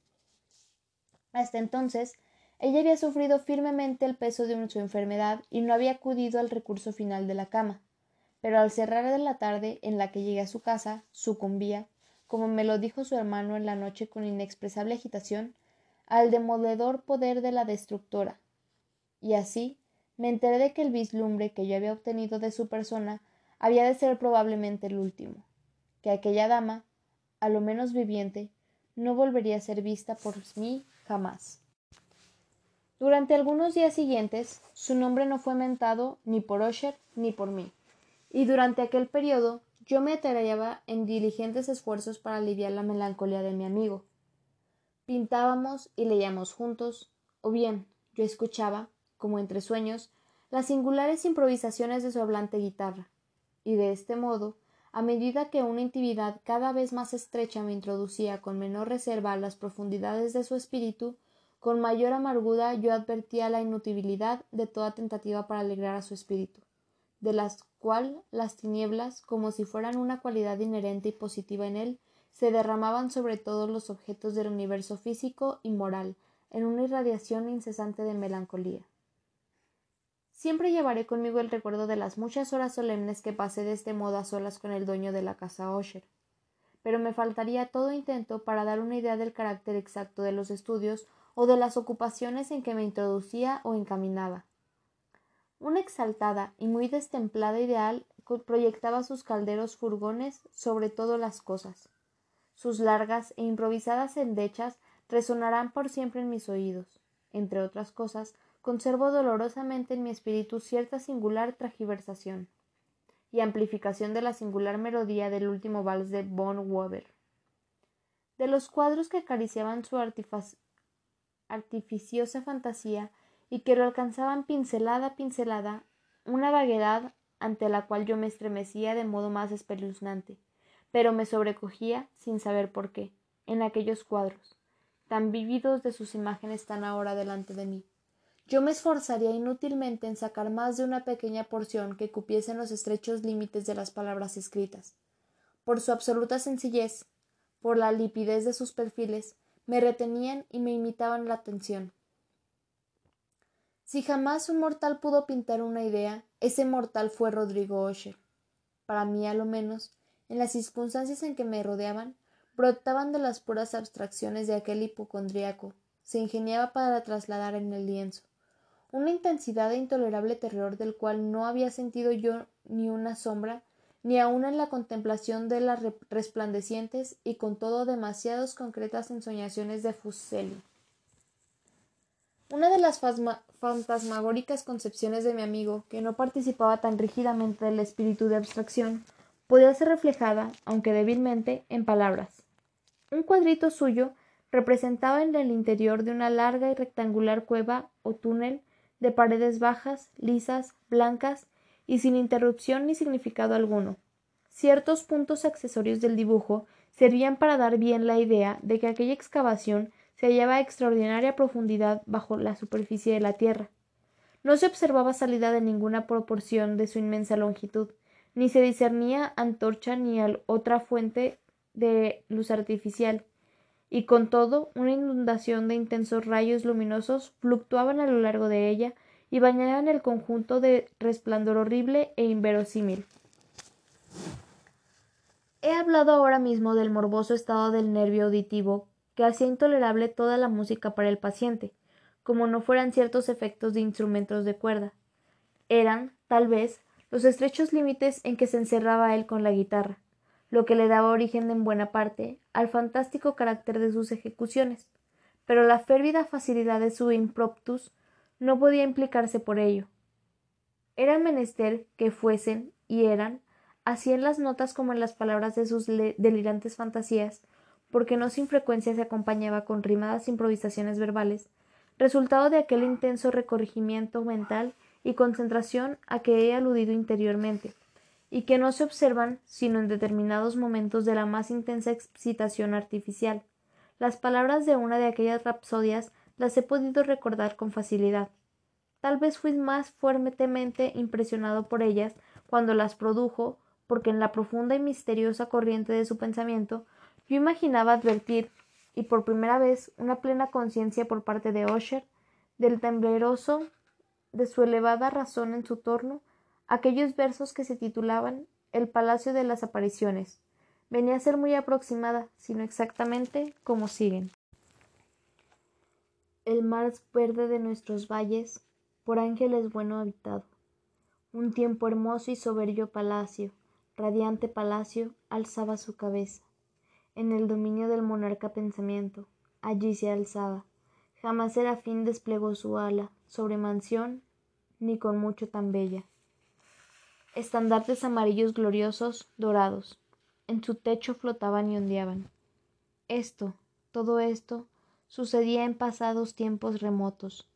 Hasta 1.32 1.60
entonces, 1.60 2.16
ella 2.60 2.82
había 2.82 2.98
sufrido 2.98 3.40
firmemente 3.40 4.04
el 4.04 4.18
peso 4.18 4.46
de 4.46 4.70
su 4.70 4.80
enfermedad 4.80 5.42
y 5.50 5.62
no 5.62 5.74
había 5.74 5.92
acudido 5.92 6.42
al 6.42 6.50
recurso 6.50 6.92
final 6.92 7.26
de 7.26 7.36
la 7.36 7.46
cama. 7.46 7.85
Pero 8.46 8.60
al 8.60 8.70
cerrar 8.70 9.12
de 9.12 9.18
la 9.18 9.40
tarde 9.40 9.80
en 9.82 9.98
la 9.98 10.12
que 10.12 10.22
llegué 10.22 10.40
a 10.40 10.46
su 10.46 10.62
casa, 10.62 11.04
sucumbía, 11.12 11.88
como 12.28 12.48
me 12.48 12.64
lo 12.64 12.78
dijo 12.78 13.04
su 13.04 13.16
hermano 13.16 13.58
en 13.58 13.66
la 13.66 13.76
noche 13.76 14.08
con 14.08 14.24
inexpresable 14.24 14.94
agitación, 14.94 15.56
al 16.06 16.30
demoledor 16.30 17.02
poder 17.02 17.42
de 17.42 17.52
la 17.52 17.66
destructora. 17.66 18.40
Y 19.20 19.34
así 19.34 19.80
me 20.18 20.30
enteré 20.30 20.60
de 20.60 20.74
que 20.74 20.84
el 20.84 20.92
vislumbre 20.92 21.54
que 21.54 21.66
yo 21.66 21.76
había 21.76 21.94
obtenido 21.94 22.38
de 22.38 22.52
su 22.52 22.68
persona 22.68 23.20
había 23.58 23.84
de 23.84 23.96
ser 23.96 24.20
probablemente 24.20 24.86
el 24.86 25.00
último, 25.00 25.44
que 26.04 26.12
aquella 26.12 26.48
dama 26.48 26.84
a 27.40 27.50
lo 27.50 27.62
menos 27.62 27.94
viviente, 27.94 28.52
no 28.96 29.16
volvería 29.16 29.56
a 29.56 29.60
ser 29.60 29.82
vista 29.82 30.14
por 30.14 30.36
mí 30.56 30.86
jamás. 31.06 31.62
Durante 33.00 33.34
algunos 33.34 33.74
días 33.74 33.96
siguientes, 33.96 34.62
su 34.74 34.94
nombre 34.94 35.26
no 35.26 35.40
fue 35.40 35.56
mentado 35.56 36.20
ni 36.26 36.42
por 36.42 36.62
Osher 36.62 36.96
ni 37.16 37.32
por 37.32 37.50
mí, 37.50 37.72
y 38.36 38.44
durante 38.44 38.82
aquel 38.82 39.08
periodo 39.08 39.62
yo 39.86 40.02
me 40.02 40.12
atareaba 40.12 40.82
en 40.88 41.06
diligentes 41.06 41.70
esfuerzos 41.70 42.20
para 42.20 42.36
aliviar 42.36 42.74
la 42.74 42.84
melancolía 42.84 43.42
de 43.42 43.54
mi 43.54 43.64
amigo. 43.64 44.04
Pintábamos 45.06 45.90
y 45.96 46.04
leíamos 46.04 46.52
juntos, 46.52 47.14
o 47.40 47.52
bien 47.52 47.86
yo 48.14 48.26
escuchaba, 48.26 48.90
como 49.16 49.40
entre 49.40 49.62
sueños, 49.62 50.12
las 50.52 50.66
singulares 50.66 51.24
improvisaciones 51.24 52.04
de 52.04 52.12
su 52.12 52.20
hablante 52.20 52.58
guitarra, 52.58 53.10
y 53.64 53.76
de 53.76 53.94
este 53.94 54.18
modo 54.18 54.58
a 54.92 55.02
medida 55.02 55.50
que 55.50 55.64
una 55.64 55.80
intimidad 55.80 56.42
cada 56.44 56.74
vez 56.74 56.92
más 56.92 57.14
estrecha 57.14 57.64
me 57.64 57.72
introducía 57.72 58.42
con 58.42 58.60
menor 58.60 58.90
reserva 58.90 59.32
a 59.32 59.38
las 59.38 59.56
profundidades 59.56 60.34
de 60.34 60.44
su 60.44 60.56
espíritu, 60.56 61.16
con 61.62 61.80
mayor 61.80 62.12
amargura 62.12 62.74
yo 62.74 62.92
advertía 62.92 63.50
la 63.50 63.62
inutilidad 63.62 64.44
de 64.52 64.68
toda 64.68 64.94
tentativa 64.94 65.48
para 65.48 65.62
alegrar 65.62 65.96
a 65.96 66.02
su 66.02 66.14
espíritu, 66.14 66.60
de 67.22 67.32
las 67.32 67.64
cual 67.86 68.24
las 68.32 68.58
tinieblas, 68.58 69.22
como 69.22 69.52
si 69.52 69.64
fueran 69.64 69.98
una 69.98 70.20
cualidad 70.20 70.58
inherente 70.58 71.10
y 71.10 71.12
positiva 71.12 71.68
en 71.68 71.78
él, 71.78 72.00
se 72.32 72.50
derramaban 72.50 73.12
sobre 73.12 73.38
todos 73.38 73.70
los 73.70 73.92
objetos 73.92 74.34
del 74.34 74.48
universo 74.48 74.98
físico 74.98 75.60
y 75.62 75.70
moral, 75.70 76.16
en 76.50 76.66
una 76.66 76.82
irradiación 76.82 77.48
incesante 77.48 78.02
de 78.02 78.16
melancolía. 78.16 78.82
Siempre 80.32 80.72
llevaré 80.72 81.06
conmigo 81.06 81.40
el 81.40 81.52
recuerdo 81.52 81.86
de 81.86 81.96
las 81.96 82.18
muchas 82.18 82.54
horas 82.54 82.74
solemnes 82.74 83.22
que 83.22 83.34
pasé 83.34 83.64
de 83.64 83.74
este 83.74 83.94
modo 83.94 84.18
a 84.18 84.24
solas 84.26 84.58
con 84.58 84.72
el 84.72 84.88
dueño 84.88 85.12
de 85.12 85.22
la 85.22 85.36
casa 85.36 85.70
Osher. 85.70 86.06
Pero 86.82 86.98
me 86.98 87.14
faltaría 87.14 87.68
todo 87.68 87.92
intento 87.92 88.44
para 88.44 88.64
dar 88.64 88.80
una 88.80 88.98
idea 88.98 89.16
del 89.16 89.32
carácter 89.32 89.76
exacto 89.76 90.24
de 90.24 90.32
los 90.32 90.50
estudios 90.50 91.06
o 91.36 91.46
de 91.46 91.56
las 91.56 91.78
ocupaciones 91.78 92.50
en 92.50 92.64
que 92.64 92.74
me 92.74 92.84
introducía 92.84 93.62
o 93.64 93.76
encaminaba. 93.76 94.46
Una 95.60 95.80
exaltada 95.80 96.54
y 96.58 96.68
muy 96.68 96.88
destemplada 96.88 97.60
ideal 97.60 98.06
proyectaba 98.46 99.04
sus 99.04 99.24
calderos 99.24 99.78
furgones 99.78 100.42
sobre 100.52 100.90
todas 100.90 101.20
las 101.20 101.42
cosas. 101.42 101.90
Sus 102.56 102.80
largas 102.80 103.34
e 103.38 103.44
improvisadas 103.44 104.18
endechas 104.18 104.80
resonarán 105.10 105.72
por 105.72 105.90
siempre 105.90 106.22
en 106.22 106.30
mis 106.30 106.50
oídos. 106.50 107.02
Entre 107.34 107.62
otras 107.62 107.92
cosas, 107.92 108.34
conservo 108.62 109.12
dolorosamente 109.12 109.94
en 109.94 110.04
mi 110.04 110.10
espíritu 110.10 110.60
cierta 110.60 111.00
singular 111.00 111.54
tragiversación 111.54 112.48
y 113.32 113.42
amplificación 113.42 114.14
de 114.14 114.22
la 114.22 114.34
singular 114.34 114.78
melodía 114.78 115.30
del 115.30 115.48
último 115.48 115.84
vals 115.84 116.10
de 116.10 116.24
Von 116.24 116.72
Weber. 116.72 117.06
De 118.38 118.48
los 118.48 118.70
cuadros 118.70 119.10
que 119.10 119.18
acariciaban 119.18 119.86
su 119.86 119.98
artificiosa 121.48 122.42
fantasía 122.42 123.12
y 123.56 123.62
que 123.62 123.78
lo 123.78 123.86
alcanzaban 123.86 124.44
pincelada 124.44 125.06
a 125.06 125.16
pincelada, 125.16 125.86
una 126.26 126.52
vaguedad 126.52 127.14
ante 127.40 127.70
la 127.70 127.88
cual 127.88 128.06
yo 128.06 128.18
me 128.18 128.28
estremecía 128.28 128.96
de 128.96 129.06
modo 129.06 129.30
más 129.30 129.54
espeluznante, 129.54 130.38
pero 130.92 131.14
me 131.14 131.26
sobrecogía 131.26 132.10
sin 132.18 132.42
saber 132.42 132.74
por 132.74 132.92
qué, 132.92 133.14
en 133.46 133.62
aquellos 133.62 134.04
cuadros, 134.04 134.58
tan 135.08 135.32
vívidos 135.32 135.84
de 135.84 135.94
sus 135.94 136.16
imágenes 136.16 136.66
tan 136.66 136.84
ahora 136.84 137.16
delante 137.16 137.54
de 137.54 137.66
mí. 137.66 137.86
Yo 138.46 138.62
me 138.62 138.72
esforzaría 138.72 139.32
inútilmente 139.32 140.06
en 140.08 140.18
sacar 140.18 140.50
más 140.50 140.76
de 140.76 140.84
una 140.84 141.06
pequeña 141.06 141.46
porción 141.46 141.96
que 141.96 142.12
cupiese 142.12 142.52
en 142.52 142.58
los 142.58 142.72
estrechos 142.72 143.24
límites 143.24 143.66
de 143.66 143.76
las 143.76 143.90
palabras 143.90 144.36
escritas. 144.36 144.98
Por 145.64 145.80
su 145.80 145.94
absoluta 145.94 146.40
sencillez, 146.40 147.06
por 147.62 147.78
la 147.78 147.94
lipidez 147.94 148.44
de 148.44 148.52
sus 148.52 148.74
perfiles, 148.74 149.38
me 149.66 149.80
retenían 149.80 150.46
y 150.52 150.60
me 150.60 150.74
imitaban 150.74 151.30
la 151.30 151.36
atención. 151.36 151.94
Si 153.86 154.02
jamás 154.02 154.50
un 154.50 154.60
mortal 154.60 155.00
pudo 155.00 155.26
pintar 155.26 155.62
una 155.62 155.84
idea, 155.84 156.26
ese 156.42 156.66
mortal 156.66 157.10
fue 157.10 157.32
Rodrigo 157.32 157.82
Osher. 157.82 158.18
Para 158.86 159.06
mí, 159.06 159.26
a 159.28 159.34
lo 159.34 159.46
menos, 159.46 159.94
en 160.28 160.40
las 160.40 160.52
circunstancias 160.52 161.24
en 161.24 161.36
que 161.36 161.46
me 161.46 161.64
rodeaban, 161.64 162.16
brotaban 162.58 163.12
de 163.12 163.20
las 163.20 163.40
puras 163.40 163.74
abstracciones 163.74 164.48
de 164.48 164.56
aquel 164.56 164.84
hipocondríaco, 164.84 165.74
se 166.04 166.20
ingeniaba 166.20 166.74
para 166.74 167.04
trasladar 167.04 167.56
en 167.56 167.74
el 167.74 167.86
lienzo 167.86 168.24
una 168.96 169.12
intensidad 169.12 169.70
de 169.70 169.76
intolerable 169.76 170.36
terror 170.36 170.78
del 170.78 170.96
cual 170.96 171.30
no 171.30 171.46
había 171.46 171.70
sentido 171.70 172.14
yo 172.14 172.46
ni 172.64 172.90
una 172.90 173.18
sombra, 173.18 173.62
ni 174.04 174.20
aun 174.20 174.46
en 174.46 174.58
la 174.58 174.70
contemplación 174.70 175.50
de 175.50 175.60
las 175.60 175.82
resplandecientes 176.10 177.18
y 177.26 177.36
con 177.36 177.58
todo 177.58 177.86
demasiados 177.86 178.56
concretas 178.56 179.12
ensoñaciones 179.12 179.84
de 179.84 179.92
Fuseli. 179.92 180.62
Una 182.56 182.70
de 182.70 182.78
las 182.78 183.02
fantasmagóricas 183.60 184.64
concepciones 184.64 185.26
de 185.26 185.34
mi 185.34 185.42
amigo, 185.42 185.84
que 185.90 186.02
no 186.02 186.14
participaba 186.14 186.78
tan 186.78 186.98
rígidamente 186.98 187.66
del 187.66 187.82
espíritu 187.82 188.30
de 188.30 188.38
abstracción, 188.38 189.04
podía 189.48 189.74
ser 189.74 189.90
reflejada, 189.90 190.54
aunque 190.64 190.94
débilmente, 190.94 191.66
en 191.68 191.84
palabras. 191.84 192.30
Un 193.12 193.24
cuadrito 193.24 193.72
suyo 193.72 194.14
representaba 194.54 195.22
en 195.22 195.36
el 195.36 195.52
interior 195.52 196.04
de 196.04 196.12
una 196.12 196.30
larga 196.30 196.72
y 196.72 196.76
rectangular 196.76 197.44
cueva 197.44 197.90
o 198.04 198.14
túnel 198.14 198.62
de 199.02 199.12
paredes 199.12 199.60
bajas, 199.60 200.08
lisas, 200.16 200.76
blancas 200.90 201.48
y 201.86 202.00
sin 202.00 202.16
interrupción 202.16 202.86
ni 202.86 202.96
significado 202.96 203.56
alguno. 203.56 203.98
Ciertos 204.50 205.04
puntos 205.04 205.44
accesorios 205.44 206.00
del 206.00 206.16
dibujo 206.16 206.68
servían 206.92 207.36
para 207.36 207.58
dar 207.58 207.78
bien 207.78 208.08
la 208.08 208.18
idea 208.18 208.60
de 208.62 208.80
que 208.80 208.88
aquella 208.88 209.12
excavación 209.12 209.92
se 210.16 210.28
hallaba 210.28 210.56
a 210.56 210.60
extraordinaria 210.62 211.36
profundidad 211.36 212.02
bajo 212.06 212.38
la 212.38 212.56
superficie 212.56 213.14
de 213.14 213.20
la 213.20 213.34
tierra. 213.34 213.70
No 214.44 214.58
se 214.58 214.68
observaba 214.68 215.14
salida 215.14 215.52
de 215.52 215.62
ninguna 215.62 216.08
proporción 216.08 216.78
de 216.78 216.88
su 216.88 217.00
inmensa 217.00 217.36
longitud, 217.36 217.90
ni 218.34 218.50
se 218.50 218.62
discernía 218.62 219.34
antorcha 219.36 219.96
ni 219.96 220.20
otra 220.46 220.80
fuente 220.80 221.40
de 221.74 222.24
luz 222.30 222.52
artificial, 222.52 223.24
y 223.90 224.04
con 224.04 224.30
todo 224.30 224.72
una 224.76 224.92
inundación 224.92 225.68
de 225.68 225.76
intensos 225.76 226.26
rayos 226.26 226.66
luminosos 226.66 227.34
fluctuaban 227.40 228.00
a 228.00 228.08
lo 228.08 228.20
largo 228.20 228.48
de 228.48 228.70
ella 228.70 228.94
y 229.32 229.40
bañaban 229.40 229.88
el 229.88 230.02
conjunto 230.02 230.60
de 230.60 230.88
resplandor 231.00 231.58
horrible 231.58 232.12
e 232.16 232.26
inverosímil. 232.26 233.06
He 235.62 235.72
hablado 235.74 236.12
ahora 236.12 236.40
mismo 236.40 236.76
del 236.76 236.92
morboso 236.92 237.34
estado 237.34 237.72
del 237.72 237.92
nervio 237.92 238.26
auditivo 238.26 238.88
que 239.16 239.24
hacía 239.24 239.48
intolerable 239.48 240.10
toda 240.10 240.38
la 240.38 240.50
música 240.50 240.94
para 240.94 241.10
el 241.10 241.18
paciente, 241.18 241.74
como 242.24 242.48
no 242.48 242.62
fueran 242.62 242.92
ciertos 242.92 243.30
efectos 243.30 243.74
de 243.74 243.82
instrumentos 243.82 244.46
de 244.46 244.56
cuerda. 244.56 244.94
Eran, 245.70 246.14
tal 246.28 246.48
vez, 246.48 246.82
los 247.12 247.24
estrechos 247.24 247.72
límites 247.72 248.22
en 248.24 248.36
que 248.38 248.48
se 248.48 248.58
encerraba 248.58 249.16
él 249.16 249.26
con 249.26 249.44
la 249.44 249.52
guitarra, 249.52 250.00
lo 250.50 250.66
que 250.66 250.76
le 250.76 250.88
daba 250.88 251.10
origen 251.10 251.50
en 251.50 251.64
buena 251.64 251.92
parte 251.92 252.40
al 252.54 252.68
fantástico 252.68 253.36
carácter 253.36 253.80
de 253.80 253.92
sus 253.92 254.12
ejecuciones, 254.12 254.88
pero 255.46 255.64
la 255.64 255.80
férvida 255.80 256.26
facilidad 256.26 256.80
de 256.80 256.92
su 256.92 257.12
impromptus 257.12 257.94
no 258.40 258.60
podía 258.60 258.84
implicarse 258.84 259.40
por 259.40 259.60
ello. 259.60 259.88
Era 260.96 261.20
menester 261.20 261.86
que 261.98 262.12
fuesen, 262.12 262.72
y 262.88 263.06
eran, 263.06 263.42
así 263.84 264.14
en 264.14 264.22
las 264.22 264.40
notas 264.40 264.74
como 264.74 264.94
en 264.94 265.00
las 265.00 265.14
palabras 265.14 265.56
de 265.56 265.66
sus 265.66 265.86
delirantes 265.86 266.76
fantasías, 266.76 267.42
porque 267.96 268.18
no 268.18 268.30
sin 268.30 268.50
frecuencia 268.50 268.94
se 268.94 269.02
acompañaba 269.02 269.64
con 269.64 269.82
rimadas 269.82 270.28
improvisaciones 270.28 271.00
verbales, 271.00 271.48
resultado 271.98 272.50
de 272.50 272.58
aquel 272.58 272.84
intenso 272.84 273.32
recorrigimiento 273.32 274.22
mental 274.26 274.74
y 275.06 275.14
concentración 275.14 275.98
a 276.06 276.20
que 276.20 276.46
he 276.46 276.54
aludido 276.54 276.92
interiormente, 276.92 277.74
y 278.30 278.42
que 278.42 278.58
no 278.58 278.74
se 278.74 278.84
observan 278.84 279.40
sino 279.46 279.80
en 279.80 279.88
determinados 279.88 280.58
momentos 280.58 281.06
de 281.06 281.16
la 281.16 281.26
más 281.26 281.50
intensa 281.50 281.92
excitación 281.92 282.74
artificial. 282.74 283.44
Las 283.98 284.18
palabras 284.18 284.66
de 284.66 284.76
una 284.76 284.98
de 284.98 285.06
aquellas 285.06 285.46
rapsodias 285.46 286.12
las 286.36 286.58
he 286.58 286.64
podido 286.64 287.02
recordar 287.02 287.56
con 287.56 287.72
facilidad. 287.72 288.28
Tal 289.00 289.20
vez 289.20 289.38
fui 289.38 289.54
más 289.54 289.92
fuertemente 289.92 290.92
impresionado 290.96 291.70
por 291.70 291.82
ellas 291.82 292.14
cuando 292.48 292.74
las 292.74 292.94
produjo, 292.94 293.58
porque 293.88 294.10
en 294.10 294.20
la 294.20 294.34
profunda 294.34 294.76
y 294.76 294.80
misteriosa 294.80 295.46
corriente 295.46 295.94
de 295.94 296.04
su 296.04 296.18
pensamiento 296.18 296.86
yo 297.28 297.36
imaginaba 297.36 297.94
advertir, 297.94 298.52
y 298.94 299.04
por 299.04 299.26
primera 299.26 299.60
vez, 299.60 299.92
una 299.98 300.22
plena 300.22 300.48
conciencia 300.52 301.06
por 301.06 301.24
parte 301.24 301.52
de 301.52 301.66
Osher 301.66 302.06
del 302.58 302.80
tembloroso 302.80 303.68
de 304.32 304.48
su 304.48 304.64
elevada 304.64 305.10
razón 305.10 305.54
en 305.54 305.66
su 305.66 305.78
torno, 305.78 306.22
aquellos 306.68 307.16
versos 307.16 307.54
que 307.54 307.64
se 307.64 307.76
titulaban 307.76 308.48
El 308.72 308.88
Palacio 308.88 309.34
de 309.34 309.44
las 309.44 309.64
Apariciones. 309.64 310.40
Venía 310.90 311.16
a 311.16 311.20
ser 311.20 311.38
muy 311.38 311.56
aproximada, 311.56 312.28
sino 312.38 312.64
exactamente 312.64 313.54
como 313.64 313.88
siguen. 313.88 314.32
El 316.46 316.64
mar 316.64 316.94
verde 317.14 317.48
de 317.48 317.60
nuestros 317.60 318.08
valles, 318.08 318.62
por 319.04 319.20
ángeles 319.20 319.72
bueno 319.72 320.00
habitado. 320.00 320.44
Un 321.34 321.54
tiempo 321.54 321.88
hermoso 321.88 322.32
y 322.32 322.36
soberbio 322.36 322.88
palacio, 322.88 323.52
radiante 323.98 324.48
palacio, 324.48 325.12
alzaba 325.30 325.78
su 325.78 325.96
cabeza. 325.96 326.42
En 327.16 327.32
el 327.32 327.48
dominio 327.48 327.88
del 327.88 328.02
monarca 328.02 328.52
pensamiento, 328.52 329.28
allí 329.62 329.96
se 329.96 330.12
alzaba. 330.12 330.66
Jamás 331.22 331.54
Serafín 331.54 332.04
desplegó 332.04 332.54
su 332.56 332.78
ala 332.78 333.10
sobre 333.28 333.56
mansión, 333.56 334.22
ni 334.80 334.98
con 334.98 335.18
mucho 335.18 335.48
tan 335.48 335.72
bella. 335.72 336.04
Estandartes 337.34 338.04
amarillos 338.04 338.54
gloriosos, 338.54 339.30
dorados, 339.38 339.98
en 340.48 340.62
su 340.62 340.76
techo 340.76 341.16
flotaban 341.16 341.72
y 341.72 341.78
ondeaban. 341.78 342.30
Esto, 343.08 343.54
todo 343.92 344.20
esto, 344.20 344.68
sucedía 345.08 345.64
en 345.64 345.74
pasados 345.74 346.36
tiempos 346.36 346.82
remotos, 346.82 347.48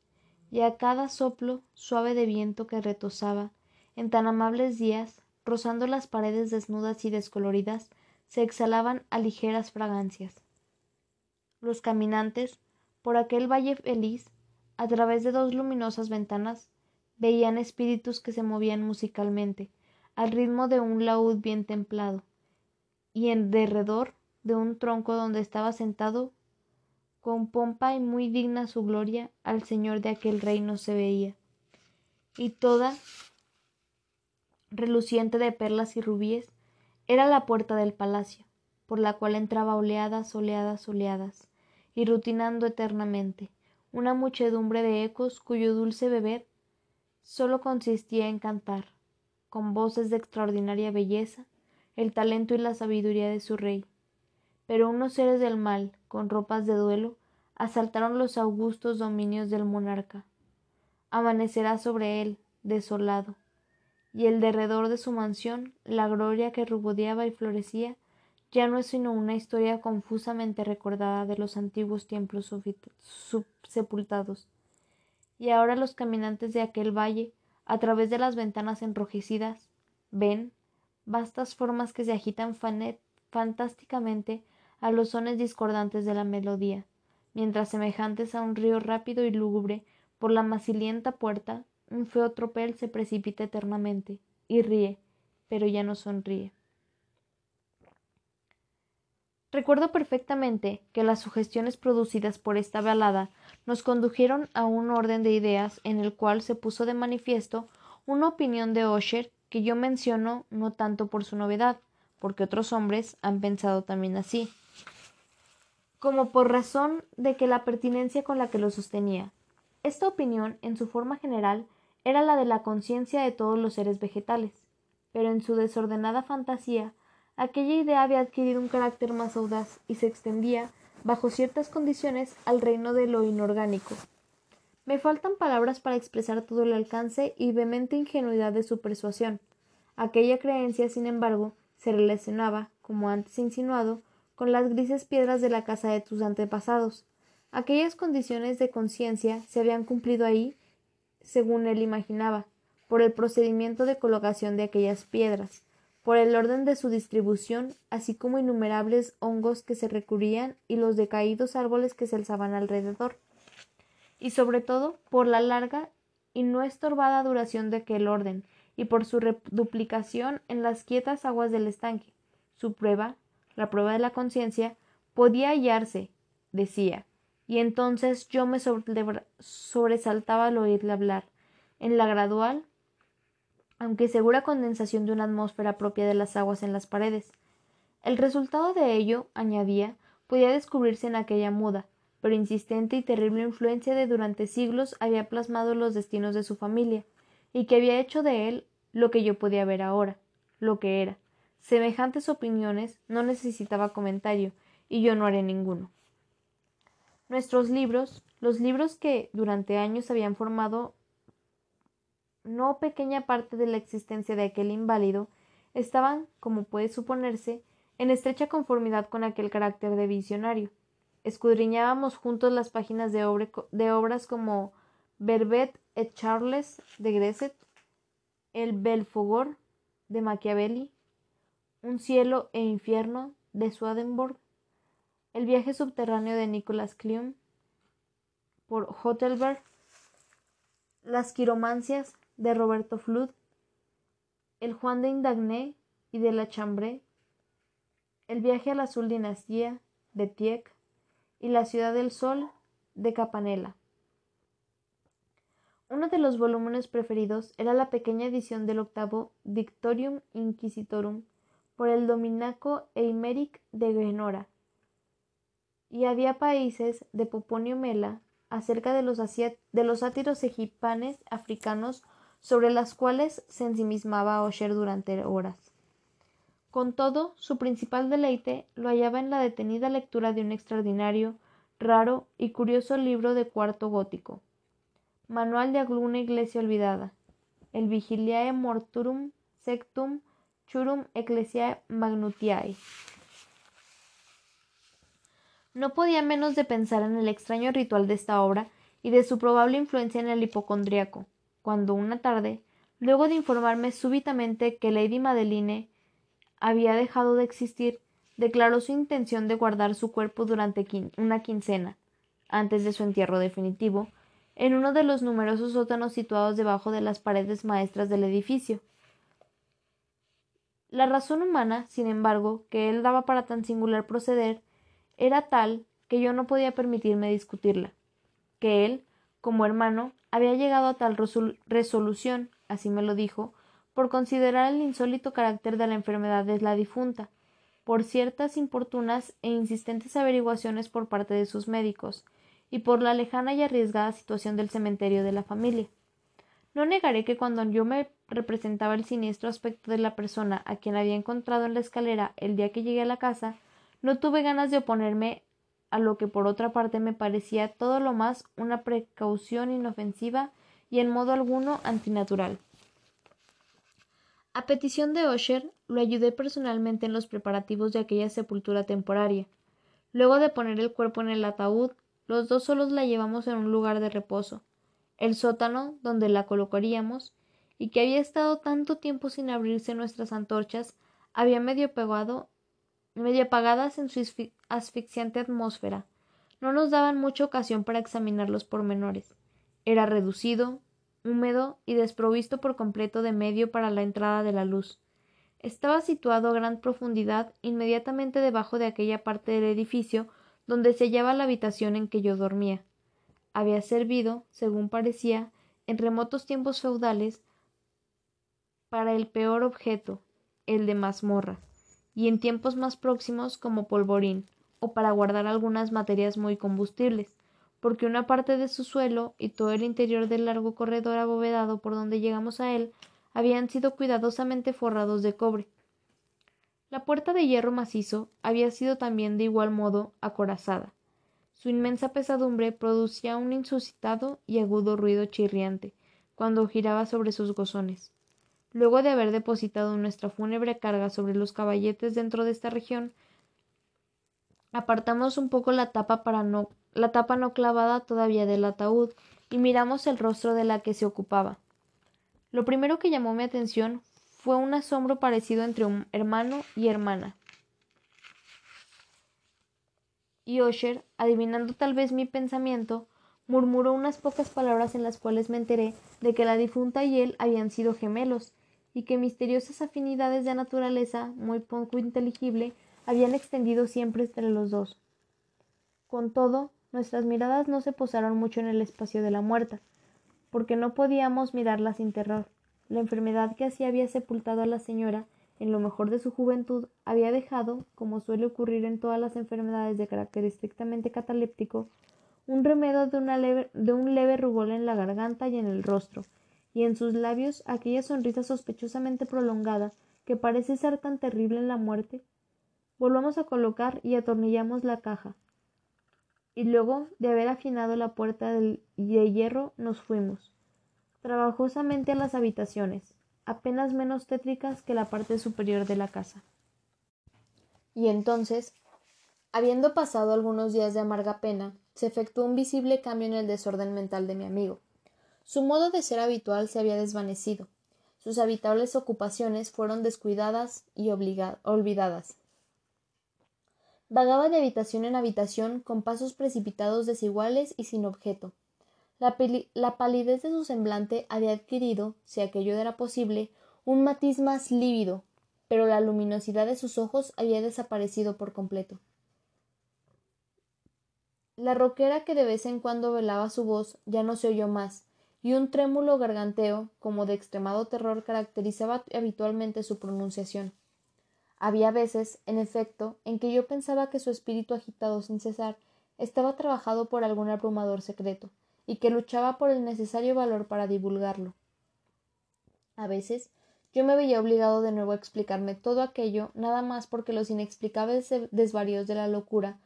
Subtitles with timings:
[0.52, 3.52] y a cada soplo suave de viento que retosaba,
[3.98, 7.90] en tan amables días, rozando las paredes desnudas y descoloridas,
[8.30, 10.42] se exhalaban a ligeras fragancias.
[11.62, 12.60] Los caminantes,
[13.02, 14.30] por aquel valle feliz,
[14.78, 16.70] a través de dos luminosas ventanas,
[17.18, 19.72] veían espíritus que se movían musicalmente,
[20.16, 22.24] al ritmo de un laúd bien templado,
[23.14, 24.14] y en derredor
[24.44, 26.32] de un tronco donde estaba sentado
[27.22, 31.36] con pompa y muy digna su gloria al señor de aquel reino se veía,
[32.38, 32.96] y toda
[34.70, 36.54] reluciente de perlas y rubíes,
[37.10, 38.46] era la puerta del palacio,
[38.86, 41.50] por la cual entraba oleadas, oleadas, oleadas,
[41.96, 43.50] y rutinando eternamente,
[43.92, 46.48] una muchedumbre de ecos cuyo dulce beber
[47.24, 48.94] sólo consistía en cantar,
[49.50, 51.48] con voces de extraordinaria belleza,
[51.96, 53.86] el talento y la sabiduría de su rey,
[54.68, 57.18] pero unos seres del mal, con ropas de duelo,
[57.56, 60.28] asaltaron los augustos dominios del monarca.
[61.10, 63.36] Amanecerá sobre él, desolado,
[64.14, 67.96] y el derredor de su mansión, la gloria que rubodeaba y florecía,
[68.52, 72.54] ya no es sino una historia confusamente recordada de los antiguos templos
[73.64, 74.48] sepultados.
[75.38, 77.32] Y ahora los caminantes de aquel valle,
[77.66, 79.70] a través de las ventanas enrojecidas,
[80.10, 80.52] ven
[81.06, 82.56] vastas formas que se agitan
[83.30, 84.44] fantásticamente
[84.82, 86.86] a los sones discordantes de la melodía,
[87.34, 89.84] mientras semejantes a un río rápido y lúgubre
[90.18, 94.98] por la macilienta puerta, un feo tropel se precipita eternamente, y ríe,
[95.48, 96.52] pero ya no sonríe.
[99.52, 103.32] Recuerdo perfectamente que las sugestiones producidas por esta balada
[103.66, 107.68] nos condujeron a un orden de ideas en el cual se puso de manifiesto
[108.06, 111.80] una opinión de Osher que yo menciono no tanto por su novedad,
[112.20, 114.54] porque otros hombres han pensado también así,
[115.98, 119.32] como por razón de que la pertinencia con la que lo sostenía.
[119.82, 121.66] Esta opinión, en su forma general,
[122.04, 124.52] era la de la conciencia de todos los seres vegetales.
[125.12, 126.94] pero en su desordenada fantasía
[127.36, 130.70] aquella idea había adquirido un carácter más audaz y se extendía,
[131.04, 133.96] bajo ciertas condiciones, al reino de lo inorgánico.
[134.86, 139.40] Me faltan palabras para expresar todo el alcance y vehemente ingenuidad de su persuasión.
[139.96, 144.02] Aquella creencia, sin embargo, se relacionaba, como antes insinuado,
[144.36, 147.06] con las grises piedras de la casa de tus antepasados.
[147.52, 150.56] Aquellas condiciones de conciencia se habían cumplido ahí,
[151.22, 152.46] según él imaginaba,
[152.88, 155.64] por el procedimiento de colocación de aquellas piedras,
[156.04, 160.96] por el orden de su distribución, así como innumerables hongos que se recurrían y los
[160.96, 163.18] decaídos árboles que se alzaban alrededor,
[164.18, 165.90] y sobre todo por la larga
[166.34, 168.44] y no estorbada duración de aquel orden,
[168.76, 172.14] y por su reduplicación en las quietas aguas del estanque.
[172.56, 173.16] Su prueba,
[173.56, 174.78] la prueba de la conciencia,
[175.14, 176.10] podía hallarse,
[176.54, 177.06] decía,
[177.50, 178.60] y entonces yo me
[179.40, 181.26] sobresaltaba al oírle hablar,
[181.80, 182.64] en la gradual
[183.80, 187.32] aunque segura condensación de una atmósfera propia de las aguas en las paredes.
[188.04, 189.96] El resultado de ello, añadía,
[190.28, 191.88] podía descubrirse en aquella muda,
[192.22, 197.04] pero insistente y terrible influencia de durante siglos había plasmado los destinos de su familia,
[197.52, 200.18] y que había hecho de él lo que yo podía ver ahora,
[200.60, 201.18] lo que era.
[201.62, 204.52] Semejantes opiniones no necesitaba comentario,
[204.88, 205.90] y yo no haré ninguno.
[207.30, 210.96] Nuestros libros, los libros que durante años habían formado
[212.44, 215.30] no pequeña parte de la existencia de aquel inválido,
[215.76, 217.64] estaban, como puede suponerse,
[218.00, 220.72] en estrecha conformidad con aquel carácter de visionario.
[221.24, 224.74] Escudriñábamos juntos las páginas de, obras como
[225.20, 227.56] Verbet et Charles de Gresset,
[228.54, 229.58] El Belfogor
[230.08, 230.92] de Machiavelli,
[231.84, 234.38] Un cielo e infierno de Swedenborg,
[235.32, 237.36] El viaje subterráneo de Nicolas Klein
[238.68, 239.62] por Hotelberg,
[241.04, 243.30] Las quiromancias de Roberto Flood,
[244.60, 245.76] El Juan de Indagné
[246.12, 247.04] y de la Chambre,
[248.28, 249.80] El viaje a la azul dinastía
[250.14, 250.74] de Tieck
[251.40, 252.50] y La ciudad del sol
[252.96, 253.76] de Capanela.
[255.90, 261.24] Uno de los volúmenes preferidos era la pequeña edición del octavo Dictorium Inquisitorum
[261.76, 264.48] por el Dominaco Eimeric de Genora.
[265.90, 272.04] Y había países de Poponio Mela acerca de los, de los sátiros egiptanes africanos
[272.40, 275.72] sobre las cuales se ensimismaba Osher durante horas.
[276.72, 281.36] Con todo, su principal deleite lo hallaba en la detenida lectura de un extraordinario,
[281.80, 284.42] raro y curioso libro de cuarto gótico,
[285.28, 287.14] Manual de alguna iglesia olvidada,
[287.72, 290.22] el Vigiliae Morturum Sectum
[290.68, 292.76] Churum Ecclesiae Magnutiae.
[295.80, 298.68] No podía menos de pensar en el extraño ritual de esta obra
[299.02, 301.26] y de su probable influencia en el hipocondriaco,
[301.62, 302.60] cuando una tarde,
[303.00, 305.88] luego de informarme súbitamente que Lady Madeline
[306.60, 308.02] había dejado de existir,
[308.36, 311.96] declaró su intención de guardar su cuerpo durante una quincena,
[312.50, 314.10] antes de su entierro definitivo,
[314.58, 318.82] en uno de los numerosos sótanos situados debajo de las paredes maestras del edificio.
[320.90, 324.62] La razón humana, sin embargo, que él daba para tan singular proceder,
[325.20, 327.94] era tal que yo no podía permitirme discutirla,
[328.58, 329.04] que él,
[329.42, 331.18] como hermano, había llegado a tal
[331.68, 333.54] resolución, así me lo dijo,
[333.94, 337.30] por considerar el insólito carácter de la enfermedad de la difunta,
[337.84, 342.26] por ciertas importunas e insistentes averiguaciones por parte de sus médicos,
[342.72, 345.88] y por la lejana y arriesgada situación del cementerio de la familia.
[346.74, 350.96] No negaré que cuando yo me representaba el siniestro aspecto de la persona a quien
[350.96, 353.56] había encontrado en la escalera el día que llegué a la casa,
[354.02, 355.44] no tuve ganas de oponerme
[355.90, 360.52] a lo que por otra parte me parecía todo lo más una precaución inofensiva
[360.90, 362.60] y en modo alguno antinatural.
[364.54, 369.48] A petición de Osher, lo ayudé personalmente en los preparativos de aquella sepultura temporaria.
[370.12, 371.92] Luego de poner el cuerpo en el ataúd,
[372.28, 374.64] los dos solos la llevamos en un lugar de reposo,
[375.18, 377.34] el sótano donde la colocaríamos,
[377.78, 380.96] y que había estado tanto tiempo sin abrirse nuestras antorchas,
[381.34, 382.50] había medio pegado
[383.20, 384.22] medio apagadas en su
[384.70, 386.06] asfixiante atmósfera,
[386.62, 389.36] no nos daban mucha ocasión para examinar los pormenores.
[389.86, 390.80] Era reducido,
[391.24, 395.00] húmedo y desprovisto por completo de medio para la entrada de la luz.
[395.60, 400.28] Estaba situado a gran profundidad inmediatamente debajo de aquella parte del edificio
[400.68, 402.84] donde se hallaba la habitación en que yo dormía.
[403.54, 405.52] Había servido, según parecía,
[405.88, 407.42] en remotos tiempos feudales,
[408.90, 410.22] para el peor objeto,
[410.66, 411.60] el de mazmorra
[412.16, 414.46] y en tiempos más próximos como polvorín,
[414.80, 417.36] o para guardar algunas materias muy combustibles,
[417.80, 421.94] porque una parte de su suelo y todo el interior del largo corredor abovedado por
[421.94, 422.92] donde llegamos a él
[423.34, 425.68] habían sido cuidadosamente forrados de cobre.
[426.90, 430.94] La puerta de hierro macizo había sido también de igual modo acorazada.
[431.54, 435.94] Su inmensa pesadumbre producía un insuscitado y agudo ruido chirriante
[436.36, 438.12] cuando giraba sobre sus gozones.
[438.72, 443.14] Luego de haber depositado nuestra fúnebre carga sobre los caballetes dentro de esta región,
[444.72, 449.12] apartamos un poco la tapa para no la tapa no clavada todavía del ataúd
[449.50, 451.60] y miramos el rostro de la que se ocupaba.
[452.52, 454.02] Lo primero que llamó mi atención
[454.32, 457.36] fue un asombro parecido entre un hermano y hermana.
[460.46, 463.08] Y Osher, adivinando tal vez mi pensamiento,
[463.50, 467.36] murmuró unas pocas palabras en las cuales me enteré de que la difunta y él
[467.40, 468.54] habían sido gemelos,
[468.94, 472.74] y que misteriosas afinidades de naturaleza muy poco inteligible
[473.06, 475.00] habían extendido siempre entre los dos.
[476.08, 479.82] Con todo, nuestras miradas no se posaron mucho en el espacio de la muerta,
[480.52, 482.48] porque no podíamos mirarla sin terror.
[482.88, 485.26] La enfermedad que así había sepultado a la señora
[485.60, 489.98] en lo mejor de su juventud había dejado, como suele ocurrir en todas las enfermedades
[489.98, 491.90] de carácter estrictamente cataléptico,
[492.50, 496.24] un remedio de, de un leve rubor en la garganta y en el rostro,
[496.74, 499.94] y en sus labios aquella sonrisa sospechosamente prolongada
[500.26, 502.24] que parece ser tan terrible en la muerte.
[502.98, 505.36] Volvamos a colocar y atornillamos la caja,
[506.56, 510.52] y luego de haber afinado la puerta de hierro nos fuimos
[511.22, 513.14] trabajosamente a las habitaciones,
[513.46, 516.44] apenas menos tétricas que la parte superior de la casa.
[517.94, 518.74] Y entonces,
[519.52, 523.94] habiendo pasado algunos días de amarga pena, se efectuó un visible cambio en el desorden
[523.94, 524.80] mental de mi amigo.
[525.44, 527.68] Su modo de ser habitual se había desvanecido.
[528.20, 532.38] Sus habitables ocupaciones fueron descuidadas y olvidadas.
[534.08, 538.54] Vagaba de habitación en habitación con pasos precipitados desiguales y sin objeto.
[539.20, 539.36] La,
[539.74, 543.52] la, palidez de su semblante había adquirido, si aquello era posible,
[543.84, 545.26] un matiz más lívido,
[545.68, 549.00] pero la luminosidad de sus ojos había desaparecido por completo.
[551.60, 555.04] La roquera que de vez en cuando velaba su voz ya no se oyó más,
[555.42, 560.72] y un trémulo garganteo, como de extremado terror, caracterizaba habitualmente su pronunciación.
[561.58, 565.76] Había veces, en efecto, en que yo pensaba que su espíritu agitado sin cesar
[566.18, 568.50] estaba trabajado por algún abrumador secreto,
[568.86, 571.56] y que luchaba por el necesario valor para divulgarlo.
[572.96, 573.50] A veces
[573.94, 578.34] yo me veía obligado de nuevo a explicarme todo aquello, nada más porque los inexplicables
[578.52, 579.78] desvaríos de la locura,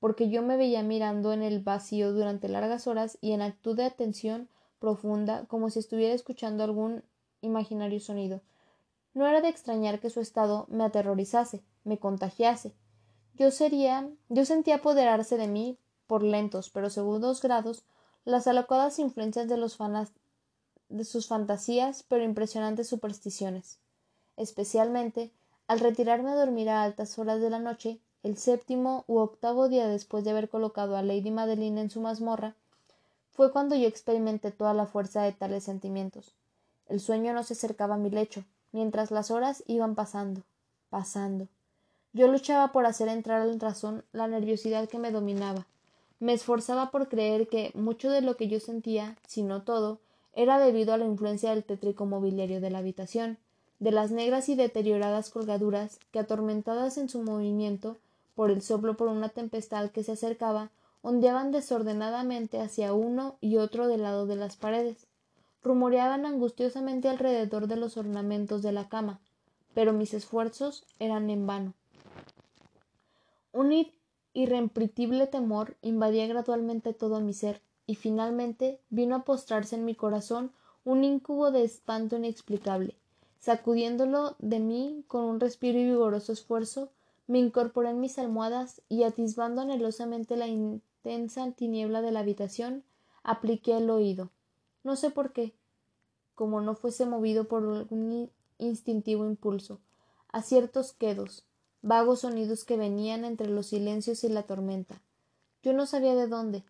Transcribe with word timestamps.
porque 0.00 0.28
yo 0.28 0.42
me 0.42 0.56
veía 0.56 0.82
mirando 0.82 1.32
en 1.32 1.42
el 1.42 1.60
vacío 1.60 2.12
durante 2.12 2.48
largas 2.48 2.86
horas 2.86 3.18
y 3.20 3.32
en 3.32 3.42
actitud 3.42 3.76
de 3.76 3.84
atención 3.84 4.48
profunda, 4.78 5.46
como 5.46 5.70
si 5.70 5.78
estuviera 5.78 6.14
escuchando 6.14 6.64
algún 6.64 7.02
imaginario 7.40 8.00
sonido, 8.00 8.42
no 9.14 9.26
era 9.26 9.40
de 9.40 9.48
extrañar 9.48 9.98
que 10.00 10.10
su 10.10 10.20
estado 10.20 10.66
me 10.68 10.84
aterrorizase, 10.84 11.62
me 11.84 11.98
contagiase. 11.98 12.74
Yo 13.34 13.50
sería, 13.50 14.08
yo 14.28 14.44
sentía 14.44 14.76
apoderarse 14.76 15.38
de 15.38 15.48
mí, 15.48 15.78
por 16.06 16.22
lentos 16.22 16.70
pero 16.70 16.90
segundos 16.90 17.40
grados, 17.40 17.84
las 18.24 18.46
alocadas 18.46 18.98
influencias 18.98 19.48
de, 19.48 19.56
los 19.56 19.78
de 20.88 21.04
sus 21.04 21.26
fantasías 21.26 22.04
pero 22.08 22.24
impresionantes 22.24 22.88
supersticiones. 22.88 23.78
Especialmente, 24.36 25.32
al 25.66 25.80
retirarme 25.80 26.30
a 26.30 26.34
dormir 26.34 26.68
a 26.68 26.82
altas 26.82 27.18
horas 27.18 27.40
de 27.40 27.50
la 27.50 27.58
noche, 27.58 28.00
el 28.26 28.36
séptimo 28.38 29.04
u 29.06 29.18
octavo 29.18 29.68
día 29.68 29.86
después 29.86 30.24
de 30.24 30.30
haber 30.30 30.48
colocado 30.48 30.96
a 30.96 31.02
Lady 31.02 31.30
Madeline 31.30 31.78
en 31.78 31.90
su 31.90 32.00
mazmorra, 32.00 32.56
fue 33.30 33.52
cuando 33.52 33.76
yo 33.76 33.86
experimenté 33.86 34.50
toda 34.50 34.74
la 34.74 34.86
fuerza 34.86 35.22
de 35.22 35.30
tales 35.30 35.62
sentimientos. 35.62 36.34
El 36.88 36.98
sueño 36.98 37.32
no 37.32 37.44
se 37.44 37.52
acercaba 37.52 37.94
a 37.94 37.98
mi 37.98 38.10
lecho, 38.10 38.42
mientras 38.72 39.12
las 39.12 39.30
horas 39.30 39.62
iban 39.68 39.94
pasando, 39.94 40.42
pasando. 40.90 41.46
Yo 42.14 42.26
luchaba 42.26 42.72
por 42.72 42.84
hacer 42.84 43.06
entrar 43.06 43.46
en 43.46 43.60
razón 43.60 44.04
la 44.12 44.26
nerviosidad 44.26 44.88
que 44.88 44.98
me 44.98 45.12
dominaba. 45.12 45.68
Me 46.18 46.32
esforzaba 46.32 46.90
por 46.90 47.08
creer 47.08 47.46
que 47.46 47.70
mucho 47.74 48.10
de 48.10 48.22
lo 48.22 48.36
que 48.36 48.48
yo 48.48 48.58
sentía, 48.58 49.16
si 49.28 49.44
no 49.44 49.62
todo, 49.62 50.00
era 50.32 50.58
debido 50.58 50.92
a 50.92 50.98
la 50.98 51.04
influencia 51.04 51.50
del 51.50 51.62
tétrico 51.62 52.06
mobiliario 52.06 52.60
de 52.60 52.70
la 52.70 52.78
habitación, 52.78 53.38
de 53.78 53.92
las 53.92 54.10
negras 54.10 54.48
y 54.48 54.56
deterioradas 54.56 55.30
colgaduras 55.30 56.00
que, 56.10 56.18
atormentadas 56.18 56.98
en 56.98 57.08
su 57.08 57.22
movimiento 57.22 57.98
por 58.36 58.52
el 58.52 58.62
soplo 58.62 58.96
por 58.96 59.08
una 59.08 59.30
tempestad 59.30 59.90
que 59.90 60.04
se 60.04 60.12
acercaba, 60.12 60.70
ondeaban 61.02 61.50
desordenadamente 61.50 62.60
hacia 62.60 62.92
uno 62.92 63.36
y 63.40 63.56
otro 63.56 63.88
del 63.88 64.02
lado 64.02 64.26
de 64.26 64.36
las 64.36 64.56
paredes 64.56 65.08
rumoreaban 65.66 66.24
angustiosamente 66.24 67.08
alrededor 67.08 67.66
de 67.66 67.74
los 67.74 67.96
ornamentos 67.96 68.62
de 68.62 68.70
la 68.70 68.88
cama, 68.88 69.18
pero 69.74 69.92
mis 69.92 70.14
esfuerzos 70.14 70.84
eran 71.00 71.28
en 71.28 71.46
vano. 71.46 71.74
Un 73.52 73.86
irrempritible 74.32 75.26
temor 75.26 75.76
invadía 75.82 76.28
gradualmente 76.28 76.92
todo 76.92 77.20
mi 77.20 77.32
ser, 77.32 77.60
y 77.84 77.96
finalmente 77.96 78.80
vino 78.90 79.16
a 79.16 79.24
postrarse 79.24 79.74
en 79.74 79.84
mi 79.84 79.96
corazón 79.96 80.52
un 80.84 81.02
incubo 81.02 81.50
de 81.50 81.64
espanto 81.64 82.16
inexplicable. 82.16 82.94
Sacudiéndolo 83.40 84.36
de 84.38 84.60
mí 84.60 85.04
con 85.08 85.24
un 85.24 85.40
respiro 85.40 85.78
y 85.78 85.84
vigoroso 85.84 86.32
esfuerzo, 86.32 86.90
me 87.26 87.38
incorporé 87.38 87.90
en 87.90 88.00
mis 88.00 88.18
almohadas 88.18 88.82
y 88.88 89.02
atisbando 89.02 89.62
anhelosamente 89.62 90.36
la 90.36 90.46
intensa 90.46 91.50
tiniebla 91.52 92.02
de 92.02 92.12
la 92.12 92.20
habitación, 92.20 92.84
apliqué 93.22 93.76
el 93.76 93.90
oído 93.90 94.30
no 94.86 94.94
sé 94.94 95.10
por 95.10 95.32
qué, 95.32 95.52
como 96.36 96.60
no 96.60 96.76
fuese 96.76 97.06
movido 97.06 97.48
por 97.48 97.64
algún 97.64 98.30
instintivo 98.58 99.26
impulso, 99.26 99.80
a 100.28 100.42
ciertos 100.42 100.92
quedos, 100.92 101.44
vagos 101.82 102.20
sonidos 102.20 102.62
que 102.62 102.76
venían 102.76 103.24
entre 103.24 103.48
los 103.48 103.66
silencios 103.66 104.22
y 104.22 104.28
la 104.28 104.44
tormenta. 104.44 105.02
Yo 105.64 105.72
no 105.72 105.86
sabía 105.86 106.14
de 106.14 106.28
dónde. 106.28 106.62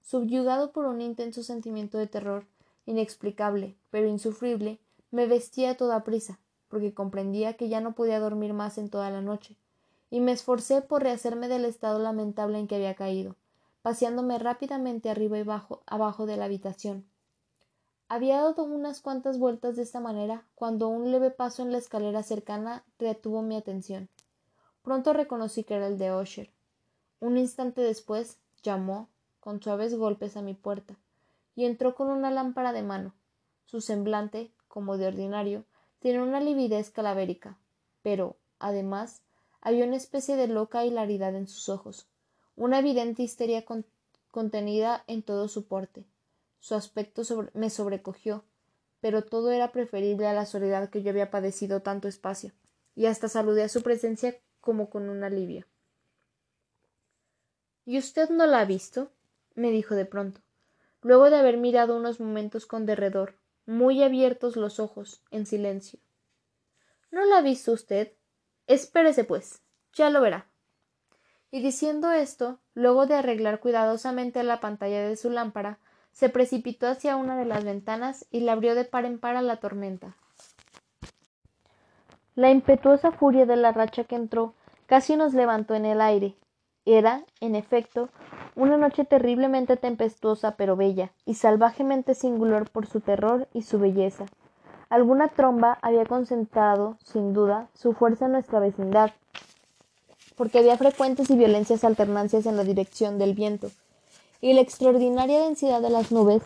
Subyugado 0.00 0.72
por 0.72 0.86
un 0.86 1.00
intenso 1.00 1.44
sentimiento 1.44 1.96
de 1.96 2.08
terror, 2.08 2.44
inexplicable, 2.86 3.76
pero 3.92 4.08
insufrible, 4.08 4.80
me 5.12 5.28
vestía 5.28 5.70
a 5.70 5.76
toda 5.76 6.02
prisa, 6.02 6.40
porque 6.66 6.92
comprendía 6.92 7.56
que 7.56 7.68
ya 7.68 7.80
no 7.80 7.94
podía 7.94 8.18
dormir 8.18 8.52
más 8.52 8.78
en 8.78 8.90
toda 8.90 9.10
la 9.10 9.20
noche, 9.20 9.54
y 10.10 10.20
me 10.20 10.32
esforcé 10.32 10.82
por 10.82 11.02
rehacerme 11.02 11.48
del 11.48 11.64
estado 11.64 11.98
lamentable 11.98 12.58
en 12.58 12.66
que 12.66 12.76
había 12.76 12.94
caído, 12.94 13.36
paseándome 13.82 14.38
rápidamente 14.38 15.08
arriba 15.08 15.38
y 15.38 15.46
abajo 15.86 16.26
de 16.26 16.36
la 16.36 16.46
habitación, 16.46 17.06
había 18.08 18.42
dado 18.42 18.64
unas 18.64 19.00
cuantas 19.00 19.38
vueltas 19.38 19.76
de 19.76 19.82
esta 19.82 20.00
manera 20.00 20.44
cuando 20.56 20.88
un 20.88 21.12
leve 21.12 21.30
paso 21.30 21.62
en 21.62 21.70
la 21.70 21.78
escalera 21.78 22.22
cercana 22.24 22.84
retuvo 22.98 23.40
mi 23.42 23.56
atención. 23.56 24.08
Pronto 24.82 25.12
reconocí 25.12 25.62
que 25.62 25.76
era 25.76 25.86
el 25.86 25.96
de 25.96 26.10
Osher. 26.10 26.50
Un 27.20 27.36
instante 27.36 27.80
después 27.80 28.38
llamó 28.64 29.08
con 29.38 29.62
suaves 29.62 29.96
golpes 29.96 30.36
a 30.36 30.42
mi 30.42 30.54
puerta 30.54 30.96
y 31.54 31.66
entró 31.66 31.94
con 31.94 32.08
una 32.08 32.32
lámpara 32.32 32.72
de 32.72 32.82
mano. 32.82 33.14
Su 33.64 33.80
semblante, 33.80 34.50
como 34.66 34.96
de 34.96 35.06
ordinario, 35.06 35.64
Tenía 36.00 36.22
una 36.22 36.40
lividez 36.40 36.90
calabérica, 36.90 37.58
pero, 38.02 38.38
además, 38.58 39.20
había 39.60 39.84
una 39.84 39.96
especie 39.96 40.36
de 40.36 40.48
loca 40.48 40.84
hilaridad 40.84 41.34
en 41.34 41.46
sus 41.46 41.68
ojos, 41.68 42.08
una 42.56 42.78
evidente 42.78 43.22
histeria 43.22 43.64
contenida 44.30 45.04
en 45.06 45.22
todo 45.22 45.48
su 45.48 45.66
porte. 45.66 46.04
Su 46.58 46.74
aspecto 46.74 47.22
me 47.54 47.70
sobrecogió, 47.70 48.44
pero 49.00 49.24
todo 49.24 49.50
era 49.50 49.72
preferible 49.72 50.26
a 50.26 50.34
la 50.34 50.46
soledad 50.46 50.90
que 50.90 51.02
yo 51.02 51.10
había 51.10 51.30
padecido 51.30 51.80
tanto 51.80 52.08
espacio, 52.08 52.52
y 52.94 53.06
hasta 53.06 53.28
saludé 53.28 53.62
a 53.62 53.68
su 53.68 53.82
presencia 53.82 54.36
como 54.60 54.90
con 54.90 55.08
un 55.08 55.24
alivio. 55.24 55.66
¿Y 57.86 57.98
usted 57.98 58.28
no 58.30 58.46
la 58.46 58.60
ha 58.60 58.64
visto? 58.64 59.10
me 59.54 59.70
dijo 59.70 59.94
de 59.94 60.04
pronto, 60.04 60.40
luego 61.02 61.30
de 61.30 61.36
haber 61.36 61.56
mirado 61.56 61.96
unos 61.96 62.20
momentos 62.20 62.66
con 62.66 62.86
derredor, 62.86 63.36
muy 63.66 64.02
abiertos 64.02 64.56
los 64.56 64.80
ojos, 64.80 65.22
en 65.30 65.46
silencio. 65.46 65.98
¿No 67.10 67.24
la 67.24 67.38
ha 67.38 67.42
visto 67.42 67.72
usted? 67.72 68.12
Espérese, 68.70 69.24
pues. 69.24 69.62
Ya 69.94 70.10
lo 70.10 70.20
verá. 70.20 70.46
Y 71.50 71.60
diciendo 71.60 72.12
esto, 72.12 72.60
luego 72.74 73.06
de 73.06 73.16
arreglar 73.16 73.58
cuidadosamente 73.58 74.44
la 74.44 74.60
pantalla 74.60 75.02
de 75.08 75.16
su 75.16 75.28
lámpara, 75.28 75.80
se 76.12 76.28
precipitó 76.28 76.86
hacia 76.86 77.16
una 77.16 77.36
de 77.36 77.46
las 77.46 77.64
ventanas 77.64 78.28
y 78.30 78.40
la 78.40 78.52
abrió 78.52 78.76
de 78.76 78.84
par 78.84 79.06
en 79.06 79.18
par 79.18 79.34
a 79.34 79.42
la 79.42 79.56
tormenta. 79.56 80.14
La 82.36 82.50
impetuosa 82.50 83.10
furia 83.10 83.44
de 83.44 83.56
la 83.56 83.72
racha 83.72 84.04
que 84.04 84.14
entró 84.14 84.54
casi 84.86 85.16
nos 85.16 85.34
levantó 85.34 85.74
en 85.74 85.84
el 85.84 86.00
aire. 86.00 86.36
Era, 86.84 87.24
en 87.40 87.56
efecto, 87.56 88.08
una 88.54 88.76
noche 88.76 89.04
terriblemente 89.04 89.78
tempestuosa 89.78 90.54
pero 90.54 90.76
bella, 90.76 91.10
y 91.24 91.34
salvajemente 91.34 92.14
singular 92.14 92.70
por 92.70 92.86
su 92.86 93.00
terror 93.00 93.48
y 93.52 93.62
su 93.62 93.80
belleza. 93.80 94.26
Alguna 94.90 95.28
tromba 95.28 95.78
había 95.82 96.04
concentrado, 96.04 96.96
sin 97.04 97.32
duda, 97.32 97.68
su 97.74 97.92
fuerza 97.92 98.26
en 98.26 98.32
nuestra 98.32 98.58
vecindad, 98.58 99.12
porque 100.36 100.58
había 100.58 100.76
frecuentes 100.76 101.30
y 101.30 101.36
violencias 101.36 101.84
alternancias 101.84 102.44
en 102.44 102.56
la 102.56 102.64
dirección 102.64 103.16
del 103.16 103.34
viento, 103.34 103.70
y 104.40 104.52
la 104.52 104.62
extraordinaria 104.62 105.38
densidad 105.38 105.80
de 105.80 105.90
las 105.90 106.10
nubes 106.10 106.42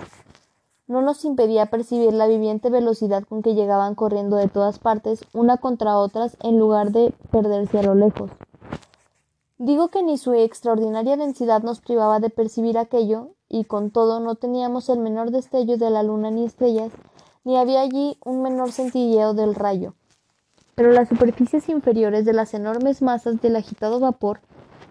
no 0.87 1.01
nos 1.01 1.25
impedía 1.25 1.67
percibir 1.67 2.13
la 2.13 2.27
viviente 2.27 2.69
velocidad 2.69 3.25
con 3.25 3.41
que 3.41 3.55
llegaban 3.55 3.95
corriendo 3.95 4.37
de 4.37 4.49
todas 4.49 4.79
partes, 4.79 5.25
una 5.33 5.57
contra 5.57 5.97
otras, 5.97 6.37
en 6.43 6.59
lugar 6.59 6.93
de 6.93 7.15
perderse 7.31 7.79
a 7.79 7.83
lo 7.83 7.95
lejos. 7.95 8.31
Digo 9.57 9.89
que 9.89 10.03
ni 10.03 10.19
su 10.19 10.35
extraordinaria 10.35 11.17
densidad 11.17 11.63
nos 11.63 11.81
privaba 11.81 12.21
de 12.21 12.29
percibir 12.29 12.77
aquello, 12.77 13.29
y 13.49 13.65
con 13.65 13.91
todo 13.91 14.21
no 14.21 14.35
teníamos 14.35 14.91
el 14.91 14.99
menor 14.99 15.31
destello 15.31 15.79
de 15.79 15.89
la 15.89 16.03
luna 16.03 16.31
ni 16.31 16.45
estrellas, 16.45 16.93
ni 17.45 17.57
había 17.57 17.81
allí 17.81 18.19
un 18.25 18.43
menor 18.43 18.73
centilleo 18.73 19.35
del 19.35 19.55
rayo. 19.55 19.95
Pero 20.75 20.91
las 20.93 21.09
superficies 21.09 21.69
inferiores 21.69 22.25
de 22.25 22.33
las 22.33 22.55
enormes 22.55 23.03
masas 23.03 23.41
del 23.41 23.57
agitado 23.57 24.01
vapor, 24.01 24.41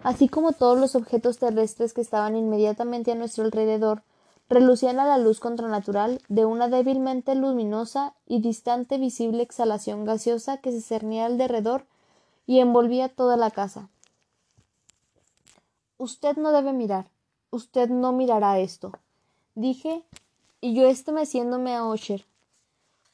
así 0.02 0.28
como 0.28 0.52
todos 0.52 0.78
los 0.78 0.94
objetos 0.94 1.38
terrestres 1.38 1.92
que 1.92 2.00
estaban 2.00 2.36
inmediatamente 2.36 3.12
a 3.12 3.16
nuestro 3.16 3.44
alrededor, 3.44 4.02
relucían 4.48 5.00
a 5.00 5.06
la 5.06 5.18
luz 5.18 5.40
contranatural 5.40 6.20
de 6.28 6.44
una 6.44 6.68
débilmente 6.68 7.34
luminosa 7.34 8.14
y 8.26 8.40
distante 8.40 8.98
visible 8.98 9.42
exhalación 9.42 10.04
gaseosa 10.04 10.58
que 10.58 10.72
se 10.72 10.80
cernía 10.80 11.26
al 11.26 11.38
derredor 11.38 11.86
y 12.46 12.60
envolvía 12.60 13.08
toda 13.08 13.36
la 13.36 13.50
casa. 13.50 13.88
Usted 15.96 16.36
no 16.36 16.52
debe 16.52 16.72
mirar. 16.72 17.06
Usted 17.50 17.88
no 17.88 18.12
mirará 18.12 18.58
esto. 18.58 18.92
Dije, 19.54 20.04
y 20.60 20.74
yo 20.74 20.88
estremeciéndome 20.88 21.74
a 21.74 21.84
Osher. 21.84 22.26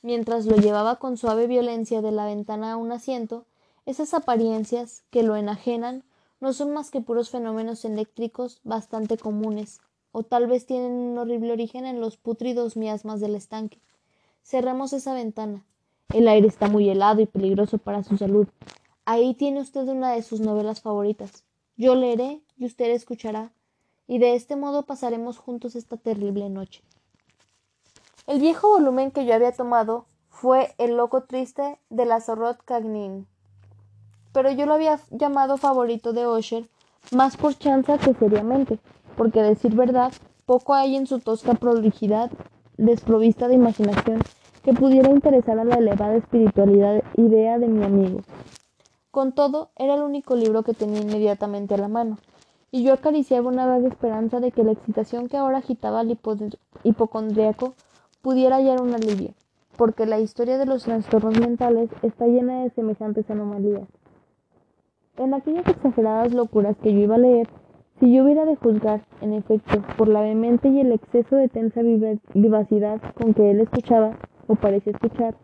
Mientras 0.03 0.47
lo 0.47 0.57
llevaba 0.57 0.97
con 0.97 1.17
suave 1.17 1.47
violencia 1.47 2.01
de 2.01 2.11
la 2.11 2.25
ventana 2.25 2.73
a 2.73 2.77
un 2.77 2.91
asiento, 2.91 3.45
esas 3.85 4.15
apariencias 4.15 5.03
que 5.11 5.23
lo 5.23 5.37
enajenan 5.37 6.05
no 6.41 6.55
son 6.55 6.73
más 6.73 6.91
que 6.91 7.03
puros 7.03 7.29
fenómenos 7.29 7.85
eléctricos 7.85 8.61
bastante 8.65 9.19
comunes, 9.19 9.81
o 10.13 10.23
tal 10.23 10.47
vez 10.47 10.65
tienen 10.65 10.93
un 10.93 11.19
horrible 11.19 11.53
origen 11.53 11.85
en 11.85 12.01
los 12.01 12.17
pútridos 12.17 12.77
miasmas 12.77 13.21
del 13.21 13.35
estanque. 13.35 13.79
Cerremos 14.43 14.93
esa 14.95 15.13
ventana. 15.13 15.65
El 16.15 16.29
aire 16.29 16.49
está 16.49 16.69
muy 16.69 16.89
helado 16.89 17.21
y 17.21 17.27
peligroso 17.27 17.79
para 17.79 18.03
su 18.03 18.17
salud. 18.17 18.49
Ahí 19.05 19.35
tiene 19.35 19.61
usted 19.61 19.87
una 19.87 20.13
de 20.13 20.23
sus 20.23 20.41
novelas 20.41 20.81
favoritas. 20.81 21.45
Yo 21.77 21.95
leeré 21.95 22.41
y 22.57 22.65
usted 22.65 22.91
escuchará, 22.91 23.53
y 24.07 24.19
de 24.19 24.35
este 24.35 24.57
modo 24.57 24.87
pasaremos 24.87 25.39
juntos 25.39 25.77
esta 25.77 25.97
terrible 25.97 26.49
noche. 26.49 26.83
El 28.31 28.39
viejo 28.39 28.69
volumen 28.69 29.11
que 29.11 29.25
yo 29.25 29.35
había 29.35 29.51
tomado 29.51 30.07
fue 30.29 30.73
El 30.79 30.97
loco 30.97 31.25
triste 31.25 31.81
de 31.91 32.05
la 32.05 32.21
Sorrot 32.21 32.63
Cagnin, 32.65 33.27
pero 34.33 34.53
yo 34.53 34.67
lo 34.67 34.75
había 34.75 35.01
llamado 35.11 35.57
favorito 35.57 36.13
de 36.13 36.27
Osher 36.27 36.69
más 37.11 37.37
por 37.37 37.59
chanza 37.59 37.99
que 37.99 38.15
seriamente, 38.15 38.79
porque 39.17 39.43
decir 39.43 39.75
verdad, 39.75 40.13
poco 40.47 40.75
hay 40.75 40.95
en 40.95 41.09
su 41.09 41.19
tosca 41.19 41.55
prolijidad 41.55 42.31
desprovista 42.77 43.49
de 43.49 43.55
imaginación 43.55 44.23
que 44.63 44.75
pudiera 44.75 45.11
interesar 45.11 45.59
a 45.59 45.65
la 45.65 45.79
elevada 45.79 46.15
espiritualidad 46.15 47.03
idea 47.17 47.59
de 47.59 47.67
mi 47.67 47.85
amigo. 47.85 48.21
Con 49.11 49.33
todo, 49.33 49.73
era 49.75 49.95
el 49.95 50.03
único 50.03 50.37
libro 50.37 50.63
que 50.63 50.73
tenía 50.73 51.01
inmediatamente 51.01 51.75
a 51.75 51.79
la 51.79 51.89
mano, 51.89 52.17
y 52.71 52.85
yo 52.85 52.93
acariciaba 52.93 53.49
una 53.49 53.67
vaga 53.67 53.89
esperanza 53.89 54.39
de 54.39 54.53
que 54.53 54.63
la 54.63 54.71
excitación 54.71 55.29
que 55.29 55.37
ahora 55.37 55.59
agitaba 55.59 55.99
al 55.99 56.17
hipocondriaco 56.85 57.75
pudiera 58.23 58.57
hallar 58.57 58.83
un 58.83 58.95
alivio, 58.95 59.35
porque 59.77 60.07
la 60.07 60.21
historia 60.21 60.59
de 60.59 60.67
los 60.67 60.85
trastornos 60.85 61.39
mentales 61.41 61.91
está 62.03 62.27
llena 62.27 62.63
de 62.63 62.71
semejantes 62.71 63.31
anomalías. 63.31 63.89
En 65.17 65.35
aquellas 65.35 65.67
exageradas 65.69 66.33
locuras 66.33 66.77
que 66.83 66.93
yo 66.93 67.01
iba 67.01 67.17
a 67.17 67.19
leer, 67.19 67.49
si 67.99 68.13
yo 68.13 68.25
hubiera 68.25 68.47
de 68.47 68.57
juzgar, 68.57 69.05
en 69.21 69.35
efecto, 69.35 69.83
por 69.99 70.09
la 70.09 70.23
vehemente 70.23 70.69
y 70.69 70.81
el 70.81 70.93
exceso 70.93 71.37
de 71.37 71.49
tensa 71.49 71.83
vivacidad 72.35 73.01
con 73.15 73.35
que 73.35 73.51
él 73.51 73.61
escuchaba, 73.61 74.17
o 74.47 74.55
parecía 74.55 74.93
escuchar, 74.93 75.35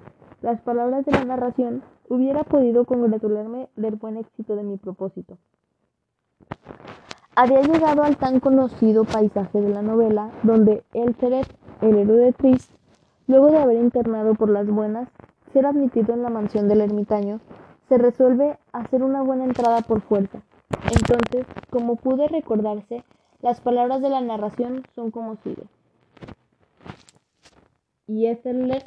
las 0.40 0.60
palabras 0.62 1.04
de 1.04 1.12
la 1.12 1.24
narración, 1.24 1.82
hubiera 2.08 2.44
podido 2.44 2.84
congratularme 2.84 3.68
del 3.76 3.96
buen 3.96 4.16
éxito 4.16 4.56
de 4.56 4.62
mi 4.62 4.76
propósito. 4.78 5.36
Había 7.38 7.60
llegado 7.60 8.02
al 8.02 8.16
tan 8.16 8.40
conocido 8.40 9.04
paisaje 9.04 9.60
de 9.60 9.68
la 9.68 9.82
novela, 9.82 10.30
donde 10.42 10.84
Elferet, 10.94 11.46
el 11.82 11.98
héroe 11.98 12.32
de 12.32 12.58
luego 13.26 13.48
de 13.48 13.58
haber 13.58 13.76
internado 13.76 14.34
por 14.34 14.48
las 14.48 14.66
buenas, 14.66 15.10
ser 15.52 15.66
admitido 15.66 16.14
en 16.14 16.22
la 16.22 16.30
mansión 16.30 16.66
del 16.66 16.80
ermitaño, 16.80 17.40
se 17.90 17.98
resuelve 17.98 18.58
a 18.72 18.78
hacer 18.78 19.02
una 19.02 19.20
buena 19.20 19.44
entrada 19.44 19.82
por 19.82 20.00
fuerza. 20.00 20.40
Entonces, 20.90 21.44
como 21.68 21.96
pude 21.96 22.26
recordarse, 22.26 23.04
las 23.42 23.60
palabras 23.60 24.00
de 24.00 24.08
la 24.08 24.22
narración 24.22 24.84
son 24.94 25.10
como 25.10 25.36
sigue. 25.36 25.64
Y 28.06 28.28
Ethelred 28.28 28.84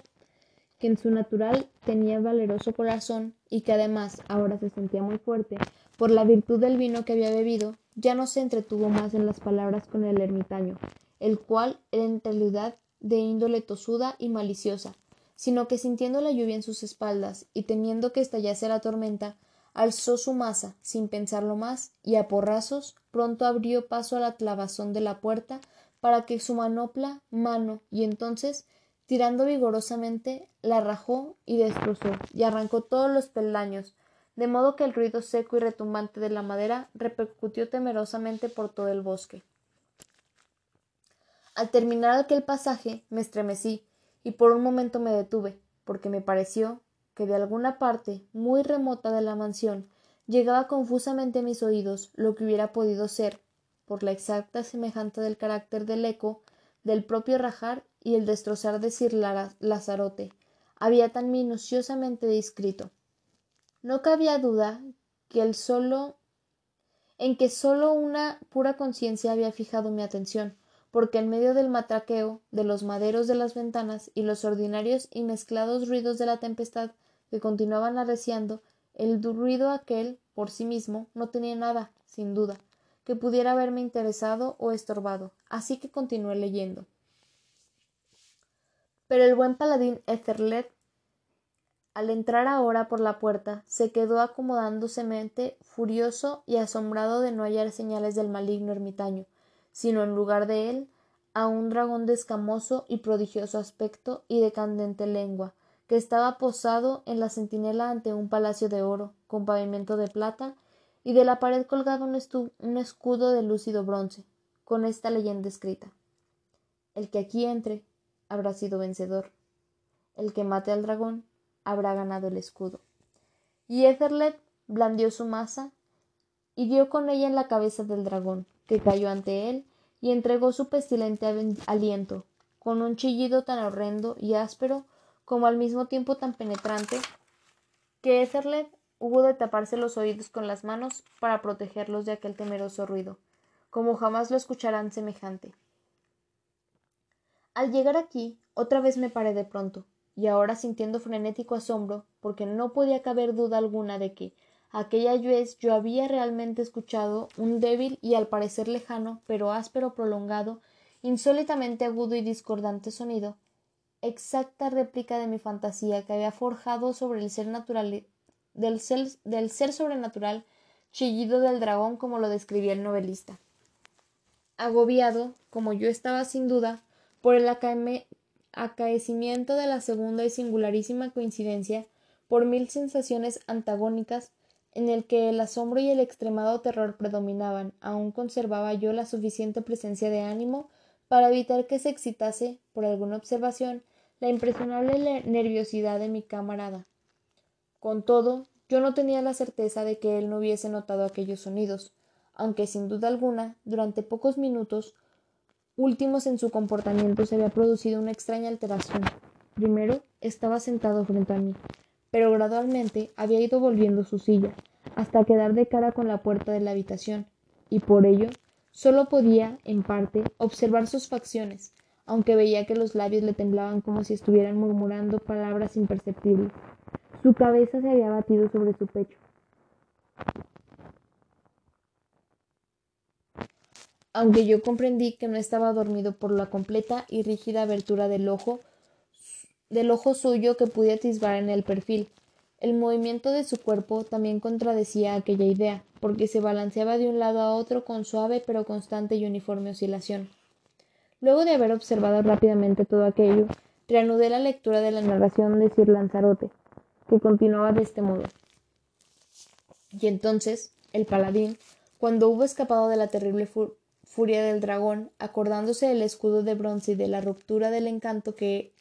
que 0.79 0.87
en 0.87 0.97
su 0.97 1.11
natural 1.11 1.67
tenía 1.85 2.19
valeroso 2.19 2.73
corazón 2.73 3.35
y 3.49 3.61
que 3.61 3.73
además 3.73 4.23
ahora 4.27 4.57
se 4.57 4.69
sentía 4.69 5.03
muy 5.03 5.17
fuerte 5.19 5.57
por 5.97 6.09
la 6.09 6.23
virtud 6.23 6.59
del 6.59 6.77
vino 6.77 7.03
que 7.03 7.13
había 7.13 7.29
bebido, 7.29 7.75
ya 7.99 8.15
no 8.15 8.27
se 8.27 8.39
entretuvo 8.39 8.89
más 8.89 9.13
en 9.13 9.25
las 9.25 9.39
palabras 9.39 9.87
con 9.87 10.05
el 10.05 10.21
ermitaño, 10.21 10.77
el 11.19 11.37
cual 11.37 11.79
era 11.91 12.05
en 12.05 12.21
realidad 12.23 12.75
de 12.99 13.17
índole 13.17 13.61
tosuda 13.61 14.15
y 14.19 14.29
maliciosa, 14.29 14.95
sino 15.35 15.67
que 15.67 15.77
sintiendo 15.77 16.21
la 16.21 16.31
lluvia 16.31 16.55
en 16.55 16.63
sus 16.63 16.83
espaldas 16.83 17.47
y 17.53 17.63
temiendo 17.63 18.13
que 18.13 18.21
estallase 18.21 18.69
la 18.69 18.79
tormenta, 18.79 19.37
alzó 19.73 20.17
su 20.17 20.33
masa 20.33 20.75
sin 20.81 21.09
pensarlo 21.09 21.55
más 21.55 21.91
y 22.03 22.15
a 22.15 22.27
porrazos 22.27 22.95
pronto 23.11 23.45
abrió 23.45 23.87
paso 23.87 24.15
a 24.15 24.19
la 24.19 24.35
clavazón 24.35 24.93
de 24.93 25.01
la 25.01 25.19
puerta 25.19 25.59
para 25.99 26.25
que 26.25 26.39
su 26.39 26.55
manopla, 26.55 27.21
mano 27.29 27.81
y 27.91 28.03
entonces 28.05 28.65
tirando 29.09 29.45
vigorosamente, 29.45 30.47
la 30.61 30.81
rajó 30.81 31.35
y 31.43 31.57
destrozó, 31.57 32.11
y 32.31 32.43
arrancó 32.43 32.83
todos 32.83 33.09
los 33.09 33.25
peldaños, 33.25 33.95
de 34.39 34.47
modo 34.47 34.77
que 34.77 34.85
el 34.85 34.93
ruido 34.93 35.21
seco 35.21 35.57
y 35.57 35.59
retumbante 35.59 36.21
de 36.21 36.29
la 36.29 36.41
madera 36.41 36.89
repercutió 36.93 37.67
temerosamente 37.67 38.47
por 38.47 38.69
todo 38.69 38.87
el 38.87 39.01
bosque. 39.01 39.43
Al 41.55 41.71
terminar 41.71 42.17
aquel 42.17 42.43
pasaje 42.43 43.03
me 43.09 43.19
estremecí 43.19 43.85
y 44.23 44.31
por 44.31 44.53
un 44.53 44.63
momento 44.63 45.01
me 45.01 45.11
detuve, 45.11 45.59
porque 45.83 46.07
me 46.07 46.21
pareció 46.21 46.79
que 47.15 47.25
de 47.25 47.35
alguna 47.35 47.79
parte 47.79 48.23
muy 48.31 48.63
remota 48.63 49.11
de 49.11 49.21
la 49.21 49.35
mansión 49.35 49.89
llegaba 50.25 50.67
confusamente 50.67 51.39
a 51.39 51.43
mis 51.43 51.61
oídos 51.61 52.13
lo 52.15 52.33
que 52.33 52.45
hubiera 52.45 52.71
podido 52.71 53.09
ser, 53.09 53.41
por 53.85 54.03
la 54.03 54.11
exacta 54.13 54.63
semejanza 54.63 55.21
del 55.21 55.35
carácter 55.35 55.85
del 55.85 56.05
eco, 56.05 56.43
del 56.85 57.03
propio 57.03 57.37
rajar 57.39 57.83
y 58.01 58.15
el 58.15 58.25
destrozar 58.25 58.79
de 58.79 58.89
Sir 58.89 59.13
Lazarote 59.59 60.31
había 60.77 61.09
tan 61.09 61.29
minuciosamente 61.29 62.25
descrito. 62.25 62.89
No 63.81 64.01
cabía 64.01 64.37
duda 64.39 64.81
que 65.29 65.41
el 65.41 65.55
solo 65.55 66.17
en 67.17 67.37
que 67.37 67.49
sólo 67.49 67.93
una 67.93 68.39
pura 68.49 68.77
conciencia 68.77 69.31
había 69.31 69.51
fijado 69.51 69.91
mi 69.91 70.01
atención, 70.01 70.57
porque 70.91 71.19
en 71.19 71.29
medio 71.29 71.53
del 71.53 71.69
matraqueo, 71.69 72.41
de 72.51 72.63
los 72.63 72.83
maderos 72.83 73.27
de 73.27 73.35
las 73.35 73.53
ventanas 73.53 74.09
y 74.13 74.23
los 74.23 74.45
ordinarios 74.45 75.07
y 75.11 75.23
mezclados 75.23 75.87
ruidos 75.87 76.17
de 76.17 76.25
la 76.25 76.39
tempestad, 76.39 76.91
que 77.29 77.39
continuaban 77.39 77.97
arreciando, 77.97 78.61
el 78.95 79.21
ruido 79.21 79.69
aquel, 79.69 80.17
por 80.33 80.49
sí 80.49 80.65
mismo, 80.65 81.07
no 81.13 81.29
tenía 81.29 81.55
nada, 81.55 81.91
sin 82.05 82.33
duda, 82.33 82.59
que 83.03 83.15
pudiera 83.15 83.51
haberme 83.51 83.81
interesado 83.81 84.55
o 84.57 84.71
estorbado, 84.71 85.31
así 85.49 85.77
que 85.77 85.89
continué 85.89 86.35
leyendo. 86.35 86.85
Pero 89.07 89.23
el 89.23 89.35
buen 89.35 89.55
paladín 89.55 90.01
Etherlet, 90.07 90.71
al 91.99 92.09
entrar 92.09 92.47
ahora 92.47 92.87
por 92.87 93.01
la 93.01 93.19
puerta, 93.19 93.61
se 93.67 93.91
quedó 93.91 94.25
mente 95.03 95.57
furioso 95.59 96.43
y 96.45 96.55
asombrado 96.55 97.19
de 97.19 97.33
no 97.33 97.43
hallar 97.43 97.71
señales 97.71 98.15
del 98.15 98.29
maligno 98.29 98.71
ermitaño, 98.71 99.25
sino 99.73 100.01
en 100.03 100.15
lugar 100.15 100.47
de 100.47 100.69
él 100.69 100.87
a 101.33 101.47
un 101.47 101.69
dragón 101.69 102.05
de 102.05 102.13
escamoso 102.13 102.85
y 102.87 102.99
prodigioso 102.99 103.57
aspecto 103.57 104.23
y 104.29 104.39
de 104.39 104.53
candente 104.53 105.07
lengua, 105.07 105.53
que 105.87 105.97
estaba 105.97 106.37
posado 106.37 107.03
en 107.05 107.19
la 107.19 107.29
centinela 107.29 107.89
ante 107.89 108.13
un 108.13 108.29
palacio 108.29 108.69
de 108.69 108.81
oro, 108.81 109.11
con 109.27 109.43
pavimento 109.43 109.97
de 109.97 110.07
plata, 110.07 110.55
y 111.03 111.11
de 111.11 111.25
la 111.25 111.39
pared 111.39 111.65
colgaba 111.65 112.05
un, 112.05 112.17
un 112.59 112.77
escudo 112.77 113.33
de 113.33 113.43
lúcido 113.43 113.83
bronce, 113.83 114.23
con 114.63 114.85
esta 114.85 115.09
leyenda 115.09 115.49
escrita 115.49 115.91
El 116.95 117.09
que 117.09 117.19
aquí 117.19 117.43
entre 117.43 117.83
habrá 118.29 118.53
sido 118.53 118.79
vencedor. 118.79 119.33
El 120.15 120.31
que 120.31 120.45
mate 120.45 120.71
al 120.71 120.83
dragón 120.83 121.25
habrá 121.63 121.93
ganado 121.93 122.27
el 122.27 122.37
escudo. 122.37 122.79
Y 123.67 123.85
Etherlet 123.85 124.39
blandió 124.67 125.11
su 125.11 125.25
masa 125.25 125.71
y 126.55 126.67
dio 126.67 126.89
con 126.89 127.09
ella 127.09 127.27
en 127.27 127.35
la 127.35 127.47
cabeza 127.47 127.83
del 127.83 128.03
dragón, 128.03 128.45
que 128.67 128.79
cayó 128.79 129.09
ante 129.09 129.49
él 129.49 129.65
y 130.01 130.11
entregó 130.11 130.51
su 130.51 130.69
pestilente 130.69 131.25
aliento, 131.67 132.25
con 132.59 132.81
un 132.81 132.95
chillido 132.95 133.43
tan 133.43 133.59
horrendo 133.59 134.15
y 134.19 134.33
áspero 134.33 134.85
como 135.25 135.47
al 135.47 135.57
mismo 135.57 135.85
tiempo 135.85 136.17
tan 136.17 136.33
penetrante, 136.33 136.99
que 138.01 138.21
Etherlet 138.21 138.67
hubo 138.97 139.21
de 139.21 139.33
taparse 139.33 139.77
los 139.77 139.97
oídos 139.97 140.29
con 140.29 140.47
las 140.47 140.63
manos 140.63 141.03
para 141.19 141.41
protegerlos 141.41 142.05
de 142.05 142.13
aquel 142.13 142.35
temeroso 142.35 142.85
ruido, 142.85 143.17
como 143.69 143.95
jamás 143.95 144.31
lo 144.31 144.37
escucharán 144.37 144.91
semejante. 144.91 145.53
Al 147.53 147.71
llegar 147.71 147.97
aquí, 147.97 148.37
otra 148.53 148.81
vez 148.81 148.97
me 148.97 149.09
paré 149.09 149.33
de 149.33 149.45
pronto, 149.45 149.85
y 150.19 150.27
ahora 150.27 150.57
sintiendo 150.57 150.99
frenético 150.99 151.55
asombro, 151.55 152.03
porque 152.19 152.45
no 152.45 152.73
podía 152.73 153.01
caber 153.01 153.33
duda 153.33 153.57
alguna 153.57 153.99
de 153.99 154.13
que 154.13 154.33
aquella 154.69 155.15
vez 155.17 155.57
yo 155.59 155.73
había 155.73 156.09
realmente 156.09 156.61
escuchado 156.61 157.29
un 157.37 157.61
débil 157.61 157.97
y 158.01 158.15
al 158.15 158.27
parecer 158.27 158.67
lejano, 158.67 159.21
pero 159.27 159.53
áspero 159.53 159.93
prolongado, 159.93 160.59
insólitamente 161.01 161.85
agudo 161.85 162.15
y 162.15 162.21
discordante 162.21 162.91
sonido, 162.91 163.37
exacta 164.01 164.69
réplica 164.69 165.17
de 165.19 165.27
mi 165.27 165.39
fantasía 165.39 166.05
que 166.05 166.11
había 166.11 166.33
forjado 166.33 166.91
sobre 166.91 167.21
el 167.21 167.29
ser 167.29 167.47
natural 167.47 168.05
del 168.53 168.79
ser, 168.81 169.07
del 169.23 169.49
ser 169.49 169.71
sobrenatural 169.71 170.43
chillido 170.91 171.39
del 171.39 171.61
dragón 171.61 171.95
como 171.95 172.19
lo 172.19 172.27
describía 172.27 172.73
el 172.73 172.83
novelista. 172.83 173.39
Agobiado, 174.57 175.33
como 175.49 175.71
yo 175.71 175.87
estaba 175.87 176.25
sin 176.25 176.49
duda, 176.49 176.83
por 177.21 177.35
el 177.35 177.47
acaecimiento 178.53 179.55
de 179.55 179.67
la 179.67 179.81
segunda 179.81 180.25
y 180.25 180.29
singularísima 180.29 181.11
coincidencia, 181.11 181.85
por 182.27 182.45
mil 182.45 182.69
sensaciones 182.69 183.39
antagónicas, 183.47 184.31
en 184.73 184.89
el 184.89 185.05
que 185.05 185.29
el 185.29 185.39
asombro 185.39 185.79
y 185.79 185.89
el 185.89 185.99
extremado 185.99 186.61
terror 186.61 186.97
predominaban, 186.97 187.73
aún 187.81 188.11
conservaba 188.11 188.73
yo 188.73 188.93
la 188.93 189.05
suficiente 189.05 189.61
presencia 189.61 190.09
de 190.09 190.21
ánimo 190.21 190.69
para 191.07 191.29
evitar 191.29 191.65
que 191.65 191.79
se 191.79 191.89
excitase, 191.89 192.59
por 192.71 192.85
alguna 192.85 193.17
observación, 193.17 193.83
la 194.19 194.29
impresionable 194.29 195.23
nerviosidad 195.25 195.99
de 195.99 196.09
mi 196.09 196.21
camarada. 196.21 196.85
Con 197.79 198.03
todo, 198.03 198.45
yo 198.67 198.79
no 198.79 198.93
tenía 198.93 199.21
la 199.21 199.33
certeza 199.33 199.83
de 199.83 199.97
que 199.97 200.19
él 200.19 200.29
no 200.29 200.37
hubiese 200.37 200.69
notado 200.69 201.03
aquellos 201.03 201.39
sonidos, 201.39 201.93
aunque 202.35 202.67
sin 202.67 202.87
duda 202.87 203.07
alguna, 203.07 203.57
durante 203.65 204.03
pocos 204.03 204.37
minutos 204.37 204.93
últimos 205.79 206.27
en 206.27 206.37
su 206.37 206.51
comportamiento 206.51 207.25
se 207.25 207.35
había 207.35 207.47
producido 207.47 208.01
una 208.01 208.11
extraña 208.11 208.49
alteración. 208.49 209.01
Primero 209.55 210.01
estaba 210.19 210.59
sentado 210.59 211.05
frente 211.05 211.33
a 211.33 211.37
mí, 211.37 211.53
pero 212.11 212.31
gradualmente 212.31 213.11
había 213.15 213.39
ido 213.39 213.61
volviendo 213.61 214.03
su 214.03 214.19
silla, 214.19 214.53
hasta 214.95 215.23
quedar 215.23 215.53
de 215.53 215.67
cara 215.67 215.93
con 215.93 216.09
la 216.09 216.21
puerta 216.21 216.51
de 216.51 216.59
la 216.59 216.71
habitación, 216.71 217.27
y 217.69 217.79
por 217.79 218.05
ello 218.05 218.27
solo 218.71 219.07
podía, 219.07 219.57
en 219.63 219.83
parte, 219.83 220.23
observar 220.37 220.85
sus 220.87 221.07
facciones, 221.07 221.73
aunque 222.05 222.35
veía 222.35 222.65
que 222.65 222.75
los 222.75 222.93
labios 222.93 223.23
le 223.23 223.31
temblaban 223.33 223.79
como 223.79 224.03
si 224.03 224.13
estuvieran 224.13 224.57
murmurando 224.57 225.19
palabras 225.19 225.77
imperceptibles. 225.77 226.51
Su 227.23 227.33
cabeza 227.33 227.79
se 227.79 227.89
había 227.89 228.09
batido 228.09 228.49
sobre 228.49 228.73
su 228.73 228.85
pecho, 228.85 229.17
aunque 234.13 234.45
yo 234.45 234.61
comprendí 234.61 235.13
que 235.13 235.27
no 235.27 235.37
estaba 235.37 235.73
dormido 235.73 236.13
por 236.13 236.31
la 236.31 236.49
completa 236.49 237.05
y 237.09 237.23
rígida 237.23 237.61
abertura 237.61 238.07
del 238.07 238.27
ojo 238.29 238.59
del 239.69 239.91
ojo 239.91 240.15
suyo 240.15 240.57
que 240.57 240.67
pude 240.67 240.93
atisbar 240.93 241.35
en 241.35 241.49
el 241.49 241.63
perfil. 241.63 242.09
El 242.59 242.73
movimiento 242.73 243.31
de 243.31 243.43
su 243.43 243.57
cuerpo 243.57 244.03
también 244.03 244.39
contradecía 244.39 245.15
aquella 245.15 245.45
idea, 245.45 245.83
porque 245.99 246.27
se 246.27 246.41
balanceaba 246.41 246.97
de 246.97 247.07
un 247.07 247.19
lado 247.19 247.39
a 247.39 247.53
otro 247.53 247.85
con 247.85 248.03
suave 248.03 248.43
pero 248.45 248.65
constante 248.65 249.15
y 249.15 249.25
uniforme 249.25 249.69
oscilación. 249.71 250.29
Luego 251.21 251.45
de 251.45 251.51
haber 251.51 251.71
observado 251.71 252.21
rápidamente 252.21 252.85
todo 252.85 253.05
aquello, 253.05 253.47
reanudé 253.87 254.29
la 254.29 254.39
lectura 254.39 254.81
de 254.81 254.91
la 254.91 255.01
narración 255.01 255.59
de 255.59 255.69
Sir 255.69 255.89
Lanzarote, 255.89 256.49
que 257.07 257.19
continuaba 257.19 257.71
de 257.71 257.83
este 257.83 258.01
modo. 258.01 258.23
Y 259.91 260.07
entonces, 260.07 260.73
el 260.93 261.05
paladín, 261.05 261.57
cuando 261.97 262.29
hubo 262.29 262.43
escapado 262.43 262.87
de 262.87 262.97
la 262.97 263.07
terrible 263.07 263.45
furia 264.09 264.43
del 264.43 264.59
dragón, 264.59 265.11
acordándose 265.19 265.87
del 265.87 266.01
escudo 266.01 266.41
de 266.41 266.55
bronce 266.55 266.93
y 266.93 266.95
de 266.95 267.07
la 267.07 267.21
ruptura 267.21 267.69
del 267.69 267.85
encanto 267.85 268.35
que, 268.35 268.73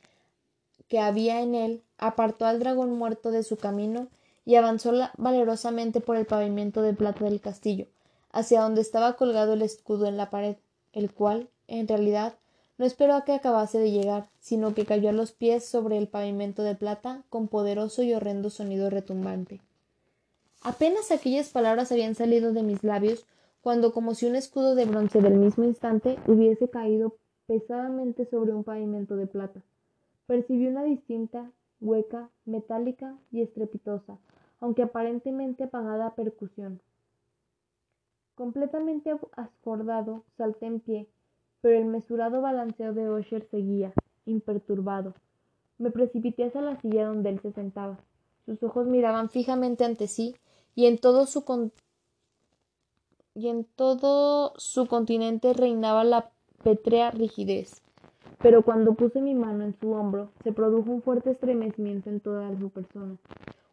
que 0.88 1.00
había 1.00 1.42
en 1.42 1.54
él, 1.54 1.82
apartó 1.98 2.46
al 2.46 2.58
dragón 2.58 2.96
muerto 2.96 3.30
de 3.30 3.42
su 3.42 3.58
camino 3.58 4.08
y 4.46 4.54
avanzó 4.54 4.92
valerosamente 5.18 6.00
por 6.00 6.16
el 6.16 6.24
pavimento 6.24 6.80
de 6.80 6.94
plata 6.94 7.26
del 7.26 7.42
castillo, 7.42 7.86
hacia 8.32 8.62
donde 8.62 8.80
estaba 8.80 9.16
colgado 9.16 9.52
el 9.52 9.60
escudo 9.60 10.06
en 10.06 10.16
la 10.16 10.30
pared, 10.30 10.56
el 10.94 11.12
cual, 11.12 11.50
en 11.66 11.86
realidad, 11.86 12.34
no 12.78 12.86
esperó 12.86 13.14
a 13.14 13.24
que 13.24 13.32
acabase 13.32 13.78
de 13.78 13.90
llegar, 13.90 14.30
sino 14.40 14.72
que 14.72 14.86
cayó 14.86 15.10
a 15.10 15.12
los 15.12 15.32
pies 15.32 15.66
sobre 15.66 15.98
el 15.98 16.08
pavimento 16.08 16.62
de 16.62 16.74
plata 16.74 17.22
con 17.28 17.48
poderoso 17.48 18.02
y 18.02 18.14
horrendo 18.14 18.48
sonido 18.48 18.88
retumbante. 18.88 19.60
Apenas 20.62 21.10
aquellas 21.10 21.50
palabras 21.50 21.92
habían 21.92 22.14
salido 22.14 22.54
de 22.54 22.62
mis 22.62 22.82
labios, 22.82 23.26
cuando 23.60 23.92
como 23.92 24.14
si 24.14 24.26
un 24.26 24.36
escudo 24.36 24.74
de 24.74 24.84
bronce 24.84 25.20
del 25.20 25.34
mismo 25.34 25.64
instante 25.64 26.18
hubiese 26.26 26.70
caído 26.70 27.16
pesadamente 27.46 28.26
sobre 28.26 28.52
un 28.52 28.64
pavimento 28.64 29.16
de 29.16 29.26
plata. 29.26 29.62
Percibí 30.26 30.66
una 30.66 30.84
distinta, 30.84 31.50
hueca, 31.80 32.30
metálica 32.44 33.16
y 33.32 33.40
estrepitosa, 33.40 34.18
aunque 34.60 34.82
aparentemente 34.82 35.64
apagada 35.64 36.14
percusión. 36.14 36.80
Completamente 38.34 39.12
ascordado, 39.32 40.24
salté 40.36 40.66
en 40.66 40.80
pie, 40.80 41.08
pero 41.60 41.78
el 41.78 41.86
mesurado 41.86 42.40
balanceo 42.40 42.92
de 42.92 43.08
Osher 43.08 43.48
seguía, 43.50 43.92
imperturbado. 44.26 45.14
Me 45.78 45.90
precipité 45.90 46.44
hacia 46.44 46.60
la 46.60 46.80
silla 46.80 47.06
donde 47.06 47.30
él 47.30 47.40
se 47.40 47.52
sentaba. 47.52 47.98
Sus 48.46 48.62
ojos 48.62 48.86
miraban 48.86 49.30
fijamente 49.30 49.84
ante 49.84 50.06
sí, 50.06 50.36
y 50.74 50.86
en 50.86 50.98
todo 50.98 51.26
su 51.26 51.44
y 53.38 53.48
en 53.48 53.64
todo 53.64 54.52
su 54.56 54.86
continente 54.86 55.52
reinaba 55.52 56.02
la 56.02 56.30
pétrea 56.64 57.12
rigidez. 57.12 57.82
Pero 58.42 58.62
cuando 58.62 58.94
puse 58.94 59.20
mi 59.20 59.34
mano 59.34 59.64
en 59.64 59.76
su 59.80 59.92
hombro, 59.92 60.30
se 60.42 60.52
produjo 60.52 60.90
un 60.90 61.02
fuerte 61.02 61.30
estremecimiento 61.30 62.10
en 62.10 62.20
toda 62.20 62.56
su 62.58 62.70
persona, 62.70 63.16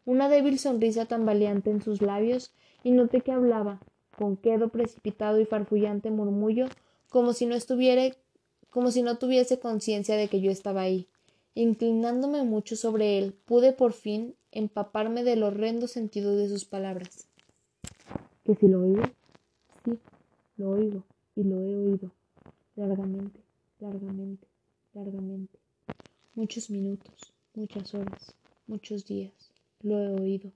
una 0.04 0.28
débil 0.28 0.58
sonrisa 0.60 1.06
tambaleante 1.06 1.70
en 1.70 1.82
sus 1.82 2.00
labios, 2.00 2.52
y 2.84 2.92
noté 2.92 3.22
que 3.22 3.32
hablaba, 3.32 3.80
con 4.16 4.36
quedo 4.36 4.68
precipitado 4.68 5.40
y 5.40 5.46
farfullante 5.46 6.10
murmullo, 6.10 6.66
como 7.10 7.32
si 7.32 7.46
no 7.46 7.56
estuviera 7.56 8.02
como 8.70 8.90
si 8.90 9.02
no 9.02 9.16
tuviese 9.16 9.58
conciencia 9.58 10.16
de 10.16 10.28
que 10.28 10.40
yo 10.40 10.50
estaba 10.50 10.82
ahí. 10.82 11.08
Inclinándome 11.54 12.42
mucho 12.44 12.76
sobre 12.76 13.18
él, 13.18 13.34
pude 13.46 13.72
por 13.72 13.94
fin 13.94 14.34
empaparme 14.52 15.24
del 15.24 15.42
horrendo 15.42 15.88
sentido 15.88 16.36
de 16.36 16.48
sus 16.48 16.66
palabras. 16.66 17.26
¿Que 18.44 18.54
si 18.54 18.68
lo 18.68 18.82
oigo? 18.82 19.02
Lo 20.56 20.70
oigo 20.70 21.04
y 21.36 21.44
lo 21.44 21.60
he 21.60 21.76
oído, 21.76 22.10
largamente, 22.74 23.40
largamente, 23.78 24.46
largamente. 24.94 25.58
Muchos 26.34 26.70
minutos, 26.70 27.32
muchas 27.54 27.94
horas, 27.94 28.34
muchos 28.66 29.04
días, 29.04 29.32
lo 29.82 29.98
he 29.98 30.08
oído, 30.08 30.50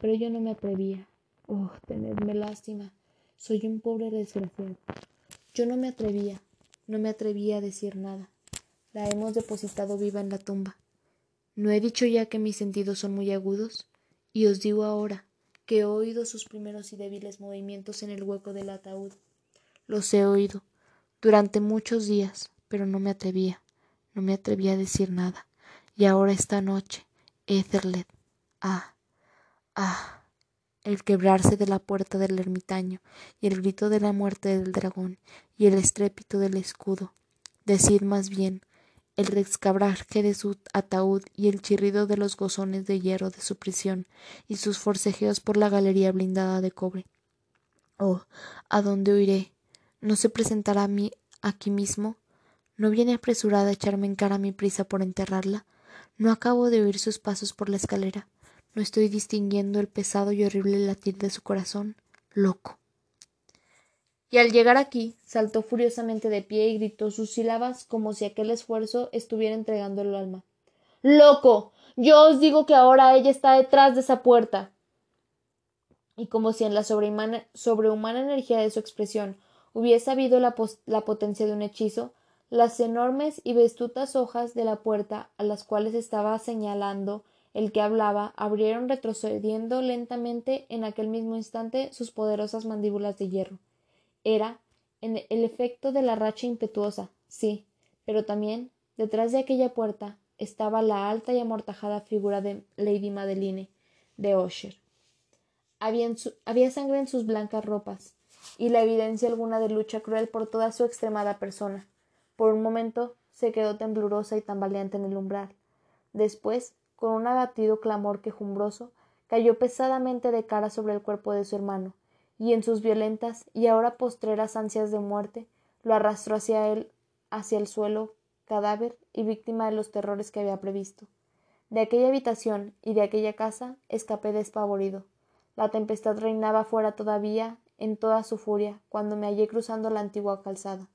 pero 0.00 0.14
yo 0.14 0.28
no 0.30 0.40
me 0.40 0.50
atrevía. 0.50 1.06
Oh, 1.46 1.70
tenedme 1.86 2.34
lástima, 2.34 2.92
soy 3.36 3.66
un 3.66 3.80
pobre 3.80 4.10
desgraciado. 4.10 4.76
Yo 5.54 5.64
no 5.64 5.76
me 5.76 5.88
atrevía, 5.88 6.42
no 6.86 6.98
me 6.98 7.08
atrevía 7.08 7.58
a 7.58 7.60
decir 7.62 7.96
nada. 7.96 8.28
La 8.92 9.08
hemos 9.08 9.34
depositado 9.34 9.96
viva 9.96 10.20
en 10.20 10.28
la 10.28 10.38
tumba. 10.38 10.76
¿No 11.54 11.70
he 11.70 11.80
dicho 11.80 12.04
ya 12.04 12.26
que 12.26 12.38
mis 12.38 12.56
sentidos 12.56 12.98
son 12.98 13.14
muy 13.14 13.30
agudos? 13.30 13.88
Y 14.32 14.46
os 14.46 14.60
digo 14.60 14.84
ahora 14.84 15.24
que 15.66 15.80
he 15.80 15.84
oído 15.84 16.24
sus 16.24 16.44
primeros 16.44 16.92
y 16.92 16.96
débiles 16.96 17.40
movimientos 17.40 18.02
en 18.02 18.10
el 18.10 18.22
hueco 18.22 18.52
del 18.52 18.70
ataúd. 18.70 19.12
Los 19.86 20.12
he 20.14 20.24
oído 20.24 20.62
durante 21.20 21.60
muchos 21.60 22.06
días, 22.06 22.50
pero 22.68 22.86
no 22.86 23.00
me 23.00 23.10
atrevía, 23.10 23.62
no 24.14 24.22
me 24.22 24.32
atrevía 24.32 24.72
a 24.72 24.76
decir 24.76 25.10
nada. 25.10 25.46
Y 25.96 26.04
ahora 26.04 26.32
esta 26.32 26.60
noche, 26.60 27.06
Etherlet, 27.46 28.06
ah, 28.60 28.94
ah, 29.74 30.22
el 30.84 31.02
quebrarse 31.02 31.56
de 31.56 31.66
la 31.66 31.80
puerta 31.80 32.16
del 32.18 32.38
ermitaño, 32.38 33.00
y 33.40 33.48
el 33.48 33.60
grito 33.60 33.88
de 33.88 34.00
la 34.00 34.12
muerte 34.12 34.56
del 34.56 34.72
dragón, 34.72 35.18
y 35.56 35.66
el 35.66 35.74
estrépito 35.74 36.38
del 36.38 36.56
escudo. 36.56 37.12
Decid 37.64 38.02
más 38.02 38.30
bien, 38.30 38.62
el 39.16 39.26
rescabraje 39.26 40.22
de 40.22 40.34
su 40.34 40.56
ataúd 40.72 41.22
y 41.34 41.48
el 41.48 41.62
chirrido 41.62 42.06
de 42.06 42.16
los 42.16 42.36
gozones 42.36 42.86
de 42.86 43.00
hierro 43.00 43.30
de 43.30 43.40
su 43.40 43.56
prisión 43.56 44.06
y 44.46 44.56
sus 44.56 44.78
forcejeos 44.78 45.40
por 45.40 45.56
la 45.56 45.68
galería 45.68 46.12
blindada 46.12 46.60
de 46.60 46.70
cobre. 46.70 47.06
Oh, 47.98 48.22
¿a 48.68 48.82
dónde 48.82 49.14
huiré? 49.14 49.52
¿No 50.00 50.16
se 50.16 50.28
presentará 50.28 50.84
a 50.84 50.88
mí 50.88 51.12
aquí 51.40 51.70
mismo? 51.70 52.16
¿No 52.76 52.90
viene 52.90 53.14
apresurada 53.14 53.68
a 53.68 53.72
echarme 53.72 54.06
en 54.06 54.16
cara 54.16 54.36
mi 54.36 54.52
prisa 54.52 54.84
por 54.84 55.02
enterrarla? 55.02 55.64
¿No 56.18 56.30
acabo 56.30 56.68
de 56.68 56.82
oír 56.82 56.98
sus 56.98 57.18
pasos 57.18 57.54
por 57.54 57.70
la 57.70 57.76
escalera? 57.76 58.28
¿No 58.74 58.82
estoy 58.82 59.08
distinguiendo 59.08 59.80
el 59.80 59.88
pesado 59.88 60.32
y 60.32 60.44
horrible 60.44 60.78
latir 60.78 61.16
de 61.16 61.30
su 61.30 61.42
corazón? 61.42 61.96
Loco 62.32 62.78
y 64.36 64.38
al 64.38 64.52
llegar 64.52 64.76
aquí 64.76 65.16
saltó 65.24 65.62
furiosamente 65.62 66.28
de 66.28 66.42
pie 66.42 66.68
y 66.68 66.76
gritó 66.76 67.10
sus 67.10 67.30
sílabas 67.30 67.86
como 67.86 68.12
si 68.12 68.26
aquel 68.26 68.50
esfuerzo 68.50 69.08
estuviera 69.12 69.54
entregando 69.54 70.02
el 70.02 70.14
alma. 70.14 70.42
¡Loco! 71.00 71.72
Yo 71.96 72.20
os 72.20 72.38
digo 72.38 72.66
que 72.66 72.74
ahora 72.74 73.16
ella 73.16 73.30
está 73.30 73.54
detrás 73.54 73.94
de 73.94 74.02
esa 74.02 74.22
puerta. 74.22 74.72
Y 76.18 76.26
como 76.26 76.52
si 76.52 76.64
en 76.64 76.74
la 76.74 76.82
sobrehumana, 76.84 77.46
energía 78.20 78.58
de 78.58 78.68
su 78.68 78.78
expresión 78.78 79.38
hubiese 79.72 80.10
habido 80.10 80.38
la, 80.38 80.54
la 80.84 81.00
potencia 81.00 81.46
de 81.46 81.52
un 81.54 81.62
hechizo, 81.62 82.12
las 82.50 82.78
enormes 82.78 83.40
y 83.42 83.54
vestutas 83.54 84.16
hojas 84.16 84.52
de 84.52 84.64
la 84.64 84.76
puerta 84.76 85.30
a 85.38 85.44
las 85.44 85.64
cuales 85.64 85.94
estaba 85.94 86.38
señalando 86.38 87.24
el 87.54 87.72
que 87.72 87.80
hablaba 87.80 88.34
abrieron 88.36 88.90
retrocediendo 88.90 89.80
lentamente 89.80 90.66
en 90.68 90.84
aquel 90.84 91.08
mismo 91.08 91.36
instante 91.36 91.90
sus 91.94 92.10
poderosas 92.10 92.66
mandíbulas 92.66 93.16
de 93.16 93.30
hierro. 93.30 93.58
Era 94.28 94.60
en 95.02 95.18
el 95.30 95.44
efecto 95.44 95.92
de 95.92 96.02
la 96.02 96.16
racha 96.16 96.48
impetuosa, 96.48 97.12
sí, 97.28 97.64
pero 98.04 98.24
también 98.24 98.72
detrás 98.96 99.30
de 99.30 99.38
aquella 99.38 99.72
puerta 99.72 100.18
estaba 100.36 100.82
la 100.82 101.08
alta 101.08 101.32
y 101.32 101.38
amortajada 101.38 102.00
figura 102.00 102.40
de 102.40 102.64
Lady 102.74 103.10
Madeline 103.10 103.70
de 104.16 104.36
Usher. 104.36 104.74
Había, 105.78 106.10
había 106.44 106.72
sangre 106.72 106.98
en 106.98 107.06
sus 107.06 107.24
blancas 107.24 107.64
ropas 107.64 108.16
y 108.58 108.70
la 108.70 108.82
evidencia 108.82 109.28
alguna 109.28 109.60
de 109.60 109.68
lucha 109.68 110.00
cruel 110.00 110.28
por 110.28 110.48
toda 110.48 110.72
su 110.72 110.84
extremada 110.84 111.38
persona. 111.38 111.86
Por 112.34 112.52
un 112.52 112.64
momento 112.64 113.14
se 113.30 113.52
quedó 113.52 113.76
temblorosa 113.76 114.36
y 114.36 114.42
tambaleante 114.42 114.96
en 114.96 115.04
el 115.04 115.16
umbral. 115.16 115.54
Después, 116.12 116.74
con 116.96 117.12
un 117.12 117.28
abatido 117.28 117.78
clamor 117.78 118.22
quejumbroso, 118.22 118.90
cayó 119.28 119.56
pesadamente 119.56 120.32
de 120.32 120.46
cara 120.46 120.68
sobre 120.68 120.94
el 120.94 121.02
cuerpo 121.02 121.32
de 121.32 121.44
su 121.44 121.54
hermano, 121.54 121.94
y 122.38 122.52
en 122.52 122.62
sus 122.62 122.82
violentas 122.82 123.46
y 123.52 123.66
ahora 123.66 123.96
postreras 123.96 124.56
ansias 124.56 124.90
de 124.90 124.98
muerte, 124.98 125.46
lo 125.82 125.94
arrastró 125.94 126.36
hacia 126.36 126.68
él, 126.68 126.90
hacia 127.30 127.58
el 127.58 127.66
suelo, 127.66 128.14
cadáver 128.44 128.96
y 129.12 129.24
víctima 129.24 129.66
de 129.66 129.72
los 129.72 129.90
terrores 129.90 130.30
que 130.30 130.40
había 130.40 130.60
previsto. 130.60 131.06
De 131.70 131.80
aquella 131.80 132.08
habitación 132.08 132.74
y 132.82 132.94
de 132.94 133.02
aquella 133.02 133.32
casa 133.32 133.76
escapé 133.88 134.32
despavorido. 134.32 135.04
La 135.56 135.70
tempestad 135.70 136.18
reinaba 136.18 136.64
fuera 136.64 136.92
todavía 136.92 137.58
en 137.78 137.96
toda 137.96 138.22
su 138.22 138.38
furia 138.38 138.80
cuando 138.88 139.16
me 139.16 139.26
hallé 139.26 139.48
cruzando 139.48 139.90
la 139.90 140.00
antigua 140.00 140.42
calzada. 140.42 140.88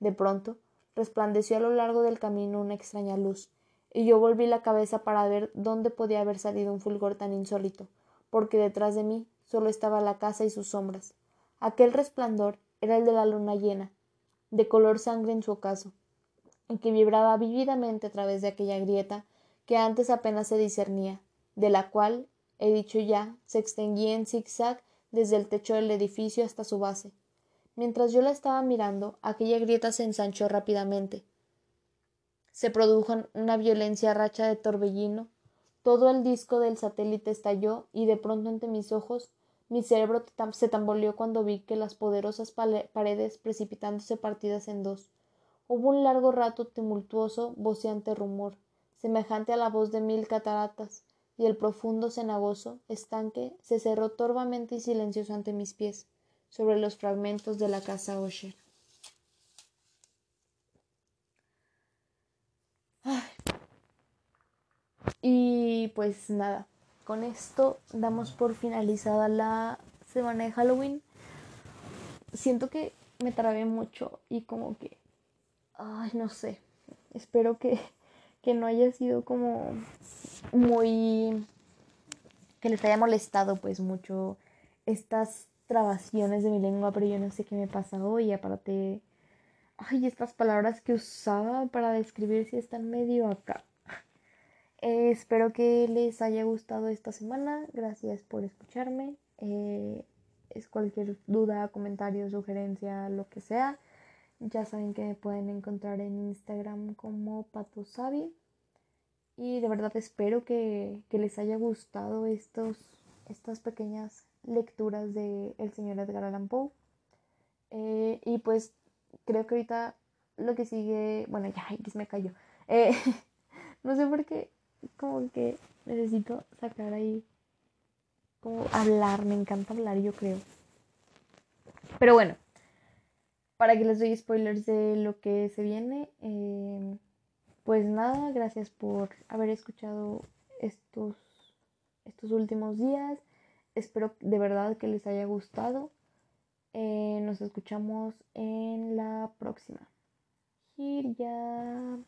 De 0.00 0.12
pronto 0.12 0.58
resplandeció 0.94 1.56
a 1.56 1.60
lo 1.60 1.70
largo 1.70 2.02
del 2.02 2.18
camino 2.18 2.60
una 2.60 2.74
extraña 2.74 3.16
luz, 3.16 3.50
y 3.92 4.06
yo 4.06 4.18
volví 4.18 4.46
la 4.46 4.62
cabeza 4.62 5.00
para 5.00 5.26
ver 5.28 5.50
dónde 5.54 5.90
podía 5.90 6.20
haber 6.20 6.38
salido 6.38 6.72
un 6.72 6.80
fulgor 6.80 7.14
tan 7.14 7.32
insólito, 7.32 7.88
porque 8.30 8.58
detrás 8.58 8.94
de 8.94 9.02
mí 9.02 9.26
solo 9.52 9.68
estaba 9.68 10.00
la 10.00 10.18
casa 10.18 10.46
y 10.46 10.50
sus 10.50 10.68
sombras. 10.68 11.12
Aquel 11.60 11.92
resplandor 11.92 12.58
era 12.80 12.96
el 12.96 13.04
de 13.04 13.12
la 13.12 13.26
luna 13.26 13.54
llena, 13.54 13.92
de 14.50 14.66
color 14.66 14.98
sangre 14.98 15.32
en 15.32 15.42
su 15.42 15.52
ocaso, 15.52 15.92
y 16.70 16.78
que 16.78 16.90
vibraba 16.90 17.36
vívidamente 17.36 18.06
a 18.06 18.10
través 18.10 18.40
de 18.40 18.48
aquella 18.48 18.78
grieta 18.78 19.26
que 19.66 19.76
antes 19.76 20.08
apenas 20.08 20.48
se 20.48 20.56
discernía, 20.56 21.20
de 21.54 21.68
la 21.68 21.90
cual, 21.90 22.26
he 22.58 22.72
dicho 22.72 22.98
ya, 22.98 23.36
se 23.44 23.58
extendía 23.58 24.14
en 24.14 24.24
zigzag 24.24 24.82
desde 25.10 25.36
el 25.36 25.46
techo 25.46 25.74
del 25.74 25.90
edificio 25.90 26.46
hasta 26.46 26.64
su 26.64 26.78
base. 26.78 27.12
Mientras 27.76 28.10
yo 28.10 28.22
la 28.22 28.30
estaba 28.30 28.62
mirando, 28.62 29.18
aquella 29.20 29.58
grieta 29.58 29.92
se 29.92 30.04
ensanchó 30.04 30.48
rápidamente. 30.48 31.24
Se 32.52 32.70
produjo 32.70 33.24
una 33.34 33.58
violencia 33.58 34.14
racha 34.14 34.46
de 34.46 34.56
torbellino, 34.56 35.28
todo 35.82 36.08
el 36.08 36.24
disco 36.24 36.58
del 36.58 36.78
satélite 36.78 37.30
estalló 37.30 37.88
y 37.92 38.06
de 38.06 38.16
pronto 38.16 38.48
ante 38.48 38.66
mis 38.66 38.92
ojos 38.92 39.30
mi 39.72 39.82
cerebro 39.82 40.26
se 40.52 40.68
tamboleó 40.68 41.16
cuando 41.16 41.44
vi 41.44 41.60
que 41.60 41.76
las 41.76 41.94
poderosas 41.94 42.50
paredes 42.50 43.38
precipitándose 43.38 44.18
partidas 44.18 44.68
en 44.68 44.82
dos. 44.82 45.08
Hubo 45.66 45.88
un 45.88 46.04
largo 46.04 46.30
rato 46.30 46.66
tumultuoso, 46.66 47.54
voceante 47.56 48.14
rumor, 48.14 48.58
semejante 48.98 49.54
a 49.54 49.56
la 49.56 49.70
voz 49.70 49.90
de 49.90 50.02
mil 50.02 50.28
cataratas, 50.28 51.04
y 51.38 51.46
el 51.46 51.56
profundo 51.56 52.10
cenagoso 52.10 52.80
estanque 52.88 53.56
se 53.62 53.80
cerró 53.80 54.10
torvamente 54.10 54.74
y 54.74 54.80
silencioso 54.80 55.32
ante 55.32 55.54
mis 55.54 55.72
pies, 55.72 56.06
sobre 56.50 56.78
los 56.78 56.96
fragmentos 56.98 57.58
de 57.58 57.68
la 57.68 57.80
casa 57.80 58.20
Osher. 58.20 58.54
Y 65.22 65.88
pues 65.94 66.28
nada, 66.28 66.68
con 67.04 67.24
esto 67.24 67.78
damos 67.92 68.32
por 68.32 68.54
finalizada 68.54 69.28
la 69.28 69.78
semana 70.06 70.44
de 70.44 70.52
Halloween. 70.52 71.02
Siento 72.32 72.68
que 72.68 72.92
me 73.22 73.32
trabé 73.32 73.64
mucho 73.64 74.20
y 74.28 74.42
como 74.42 74.76
que, 74.78 74.96
ay, 75.74 76.10
no 76.14 76.28
sé, 76.28 76.58
espero 77.14 77.58
que, 77.58 77.80
que 78.42 78.54
no 78.54 78.66
haya 78.66 78.90
sido 78.92 79.24
como 79.24 79.74
muy, 80.52 81.46
que 82.60 82.68
les 82.68 82.84
haya 82.84 82.96
molestado 82.96 83.56
pues 83.56 83.80
mucho 83.80 84.36
estas 84.86 85.46
trabaciones 85.66 86.42
de 86.42 86.50
mi 86.50 86.60
lengua, 86.60 86.92
pero 86.92 87.06
yo 87.06 87.18
no 87.18 87.30
sé 87.30 87.44
qué 87.44 87.54
me 87.54 87.66
pasa 87.66 88.04
hoy, 88.04 88.32
aparte, 88.32 89.00
ay, 89.78 90.06
estas 90.06 90.32
palabras 90.34 90.80
que 90.80 90.94
usaba 90.94 91.66
para 91.66 91.92
describir 91.92 92.48
si 92.48 92.56
están 92.56 92.90
medio 92.90 93.28
acá. 93.28 93.64
Eh, 94.82 95.12
espero 95.12 95.52
que 95.52 95.86
les 95.88 96.20
haya 96.22 96.42
gustado 96.42 96.88
esta 96.88 97.12
semana. 97.12 97.66
Gracias 97.72 98.22
por 98.22 98.44
escucharme. 98.44 99.14
Eh, 99.38 100.04
es 100.50 100.68
cualquier 100.68 101.16
duda, 101.28 101.68
comentario, 101.68 102.28
sugerencia, 102.28 103.08
lo 103.08 103.28
que 103.28 103.40
sea. 103.40 103.78
Ya 104.40 104.64
saben 104.64 104.92
que 104.94 105.04
me 105.04 105.14
pueden 105.14 105.48
encontrar 105.50 106.00
en 106.00 106.18
Instagram 106.18 106.94
como 106.94 107.44
patosabi. 107.52 108.34
Y 109.36 109.60
de 109.60 109.68
verdad 109.68 109.96
espero 109.96 110.44
que, 110.44 111.00
les 111.10 111.38
haya 111.38 111.56
gustado 111.56 112.26
estos, 112.26 112.76
estas 113.28 113.60
pequeñas 113.60 114.26
lecturas 114.44 115.14
de 115.14 115.54
el 115.58 115.72
señor 115.72 116.00
Edgar 116.00 116.24
Allan 116.24 116.48
Poe. 116.48 116.70
Eh, 117.70 118.20
y 118.24 118.38
pues 118.38 118.74
creo 119.26 119.46
que 119.46 119.54
ahorita 119.54 119.96
lo 120.36 120.54
que 120.56 120.64
sigue, 120.66 121.26
bueno, 121.28 121.48
ya 121.48 121.66
X 121.78 121.94
me 121.96 122.06
cayó. 122.08 122.32
no 123.84 123.96
sé 123.96 124.06
por 124.06 124.24
qué 124.24 124.50
como 124.96 125.30
que 125.30 125.56
necesito 125.84 126.44
sacar 126.60 126.92
ahí, 126.92 127.24
como 128.40 128.66
hablar, 128.72 129.24
me 129.24 129.34
encanta 129.34 129.74
hablar, 129.74 129.98
yo 129.98 130.12
creo. 130.12 130.38
Pero 131.98 132.14
bueno, 132.14 132.36
para 133.56 133.76
que 133.76 133.84
les 133.84 133.98
doy 133.98 134.16
spoilers 134.16 134.66
de 134.66 134.96
lo 134.96 135.20
que 135.20 135.48
se 135.50 135.62
viene, 135.62 136.08
em, 136.20 136.98
pues 137.64 137.84
nada, 137.84 138.32
gracias 138.32 138.70
por 138.70 139.10
haber 139.28 139.50
escuchado 139.50 140.22
estos, 140.60 141.14
estos 142.04 142.32
últimos 142.32 142.76
días. 142.78 143.18
Espero 143.74 144.14
de 144.20 144.38
verdad 144.38 144.76
que 144.76 144.88
les 144.88 145.06
haya 145.06 145.24
gustado. 145.26 145.90
Eh, 146.72 147.20
nos 147.22 147.40
escuchamos 147.40 148.14
en 148.34 148.96
la 148.96 149.30
próxima. 149.38 149.88
ya 150.76 151.98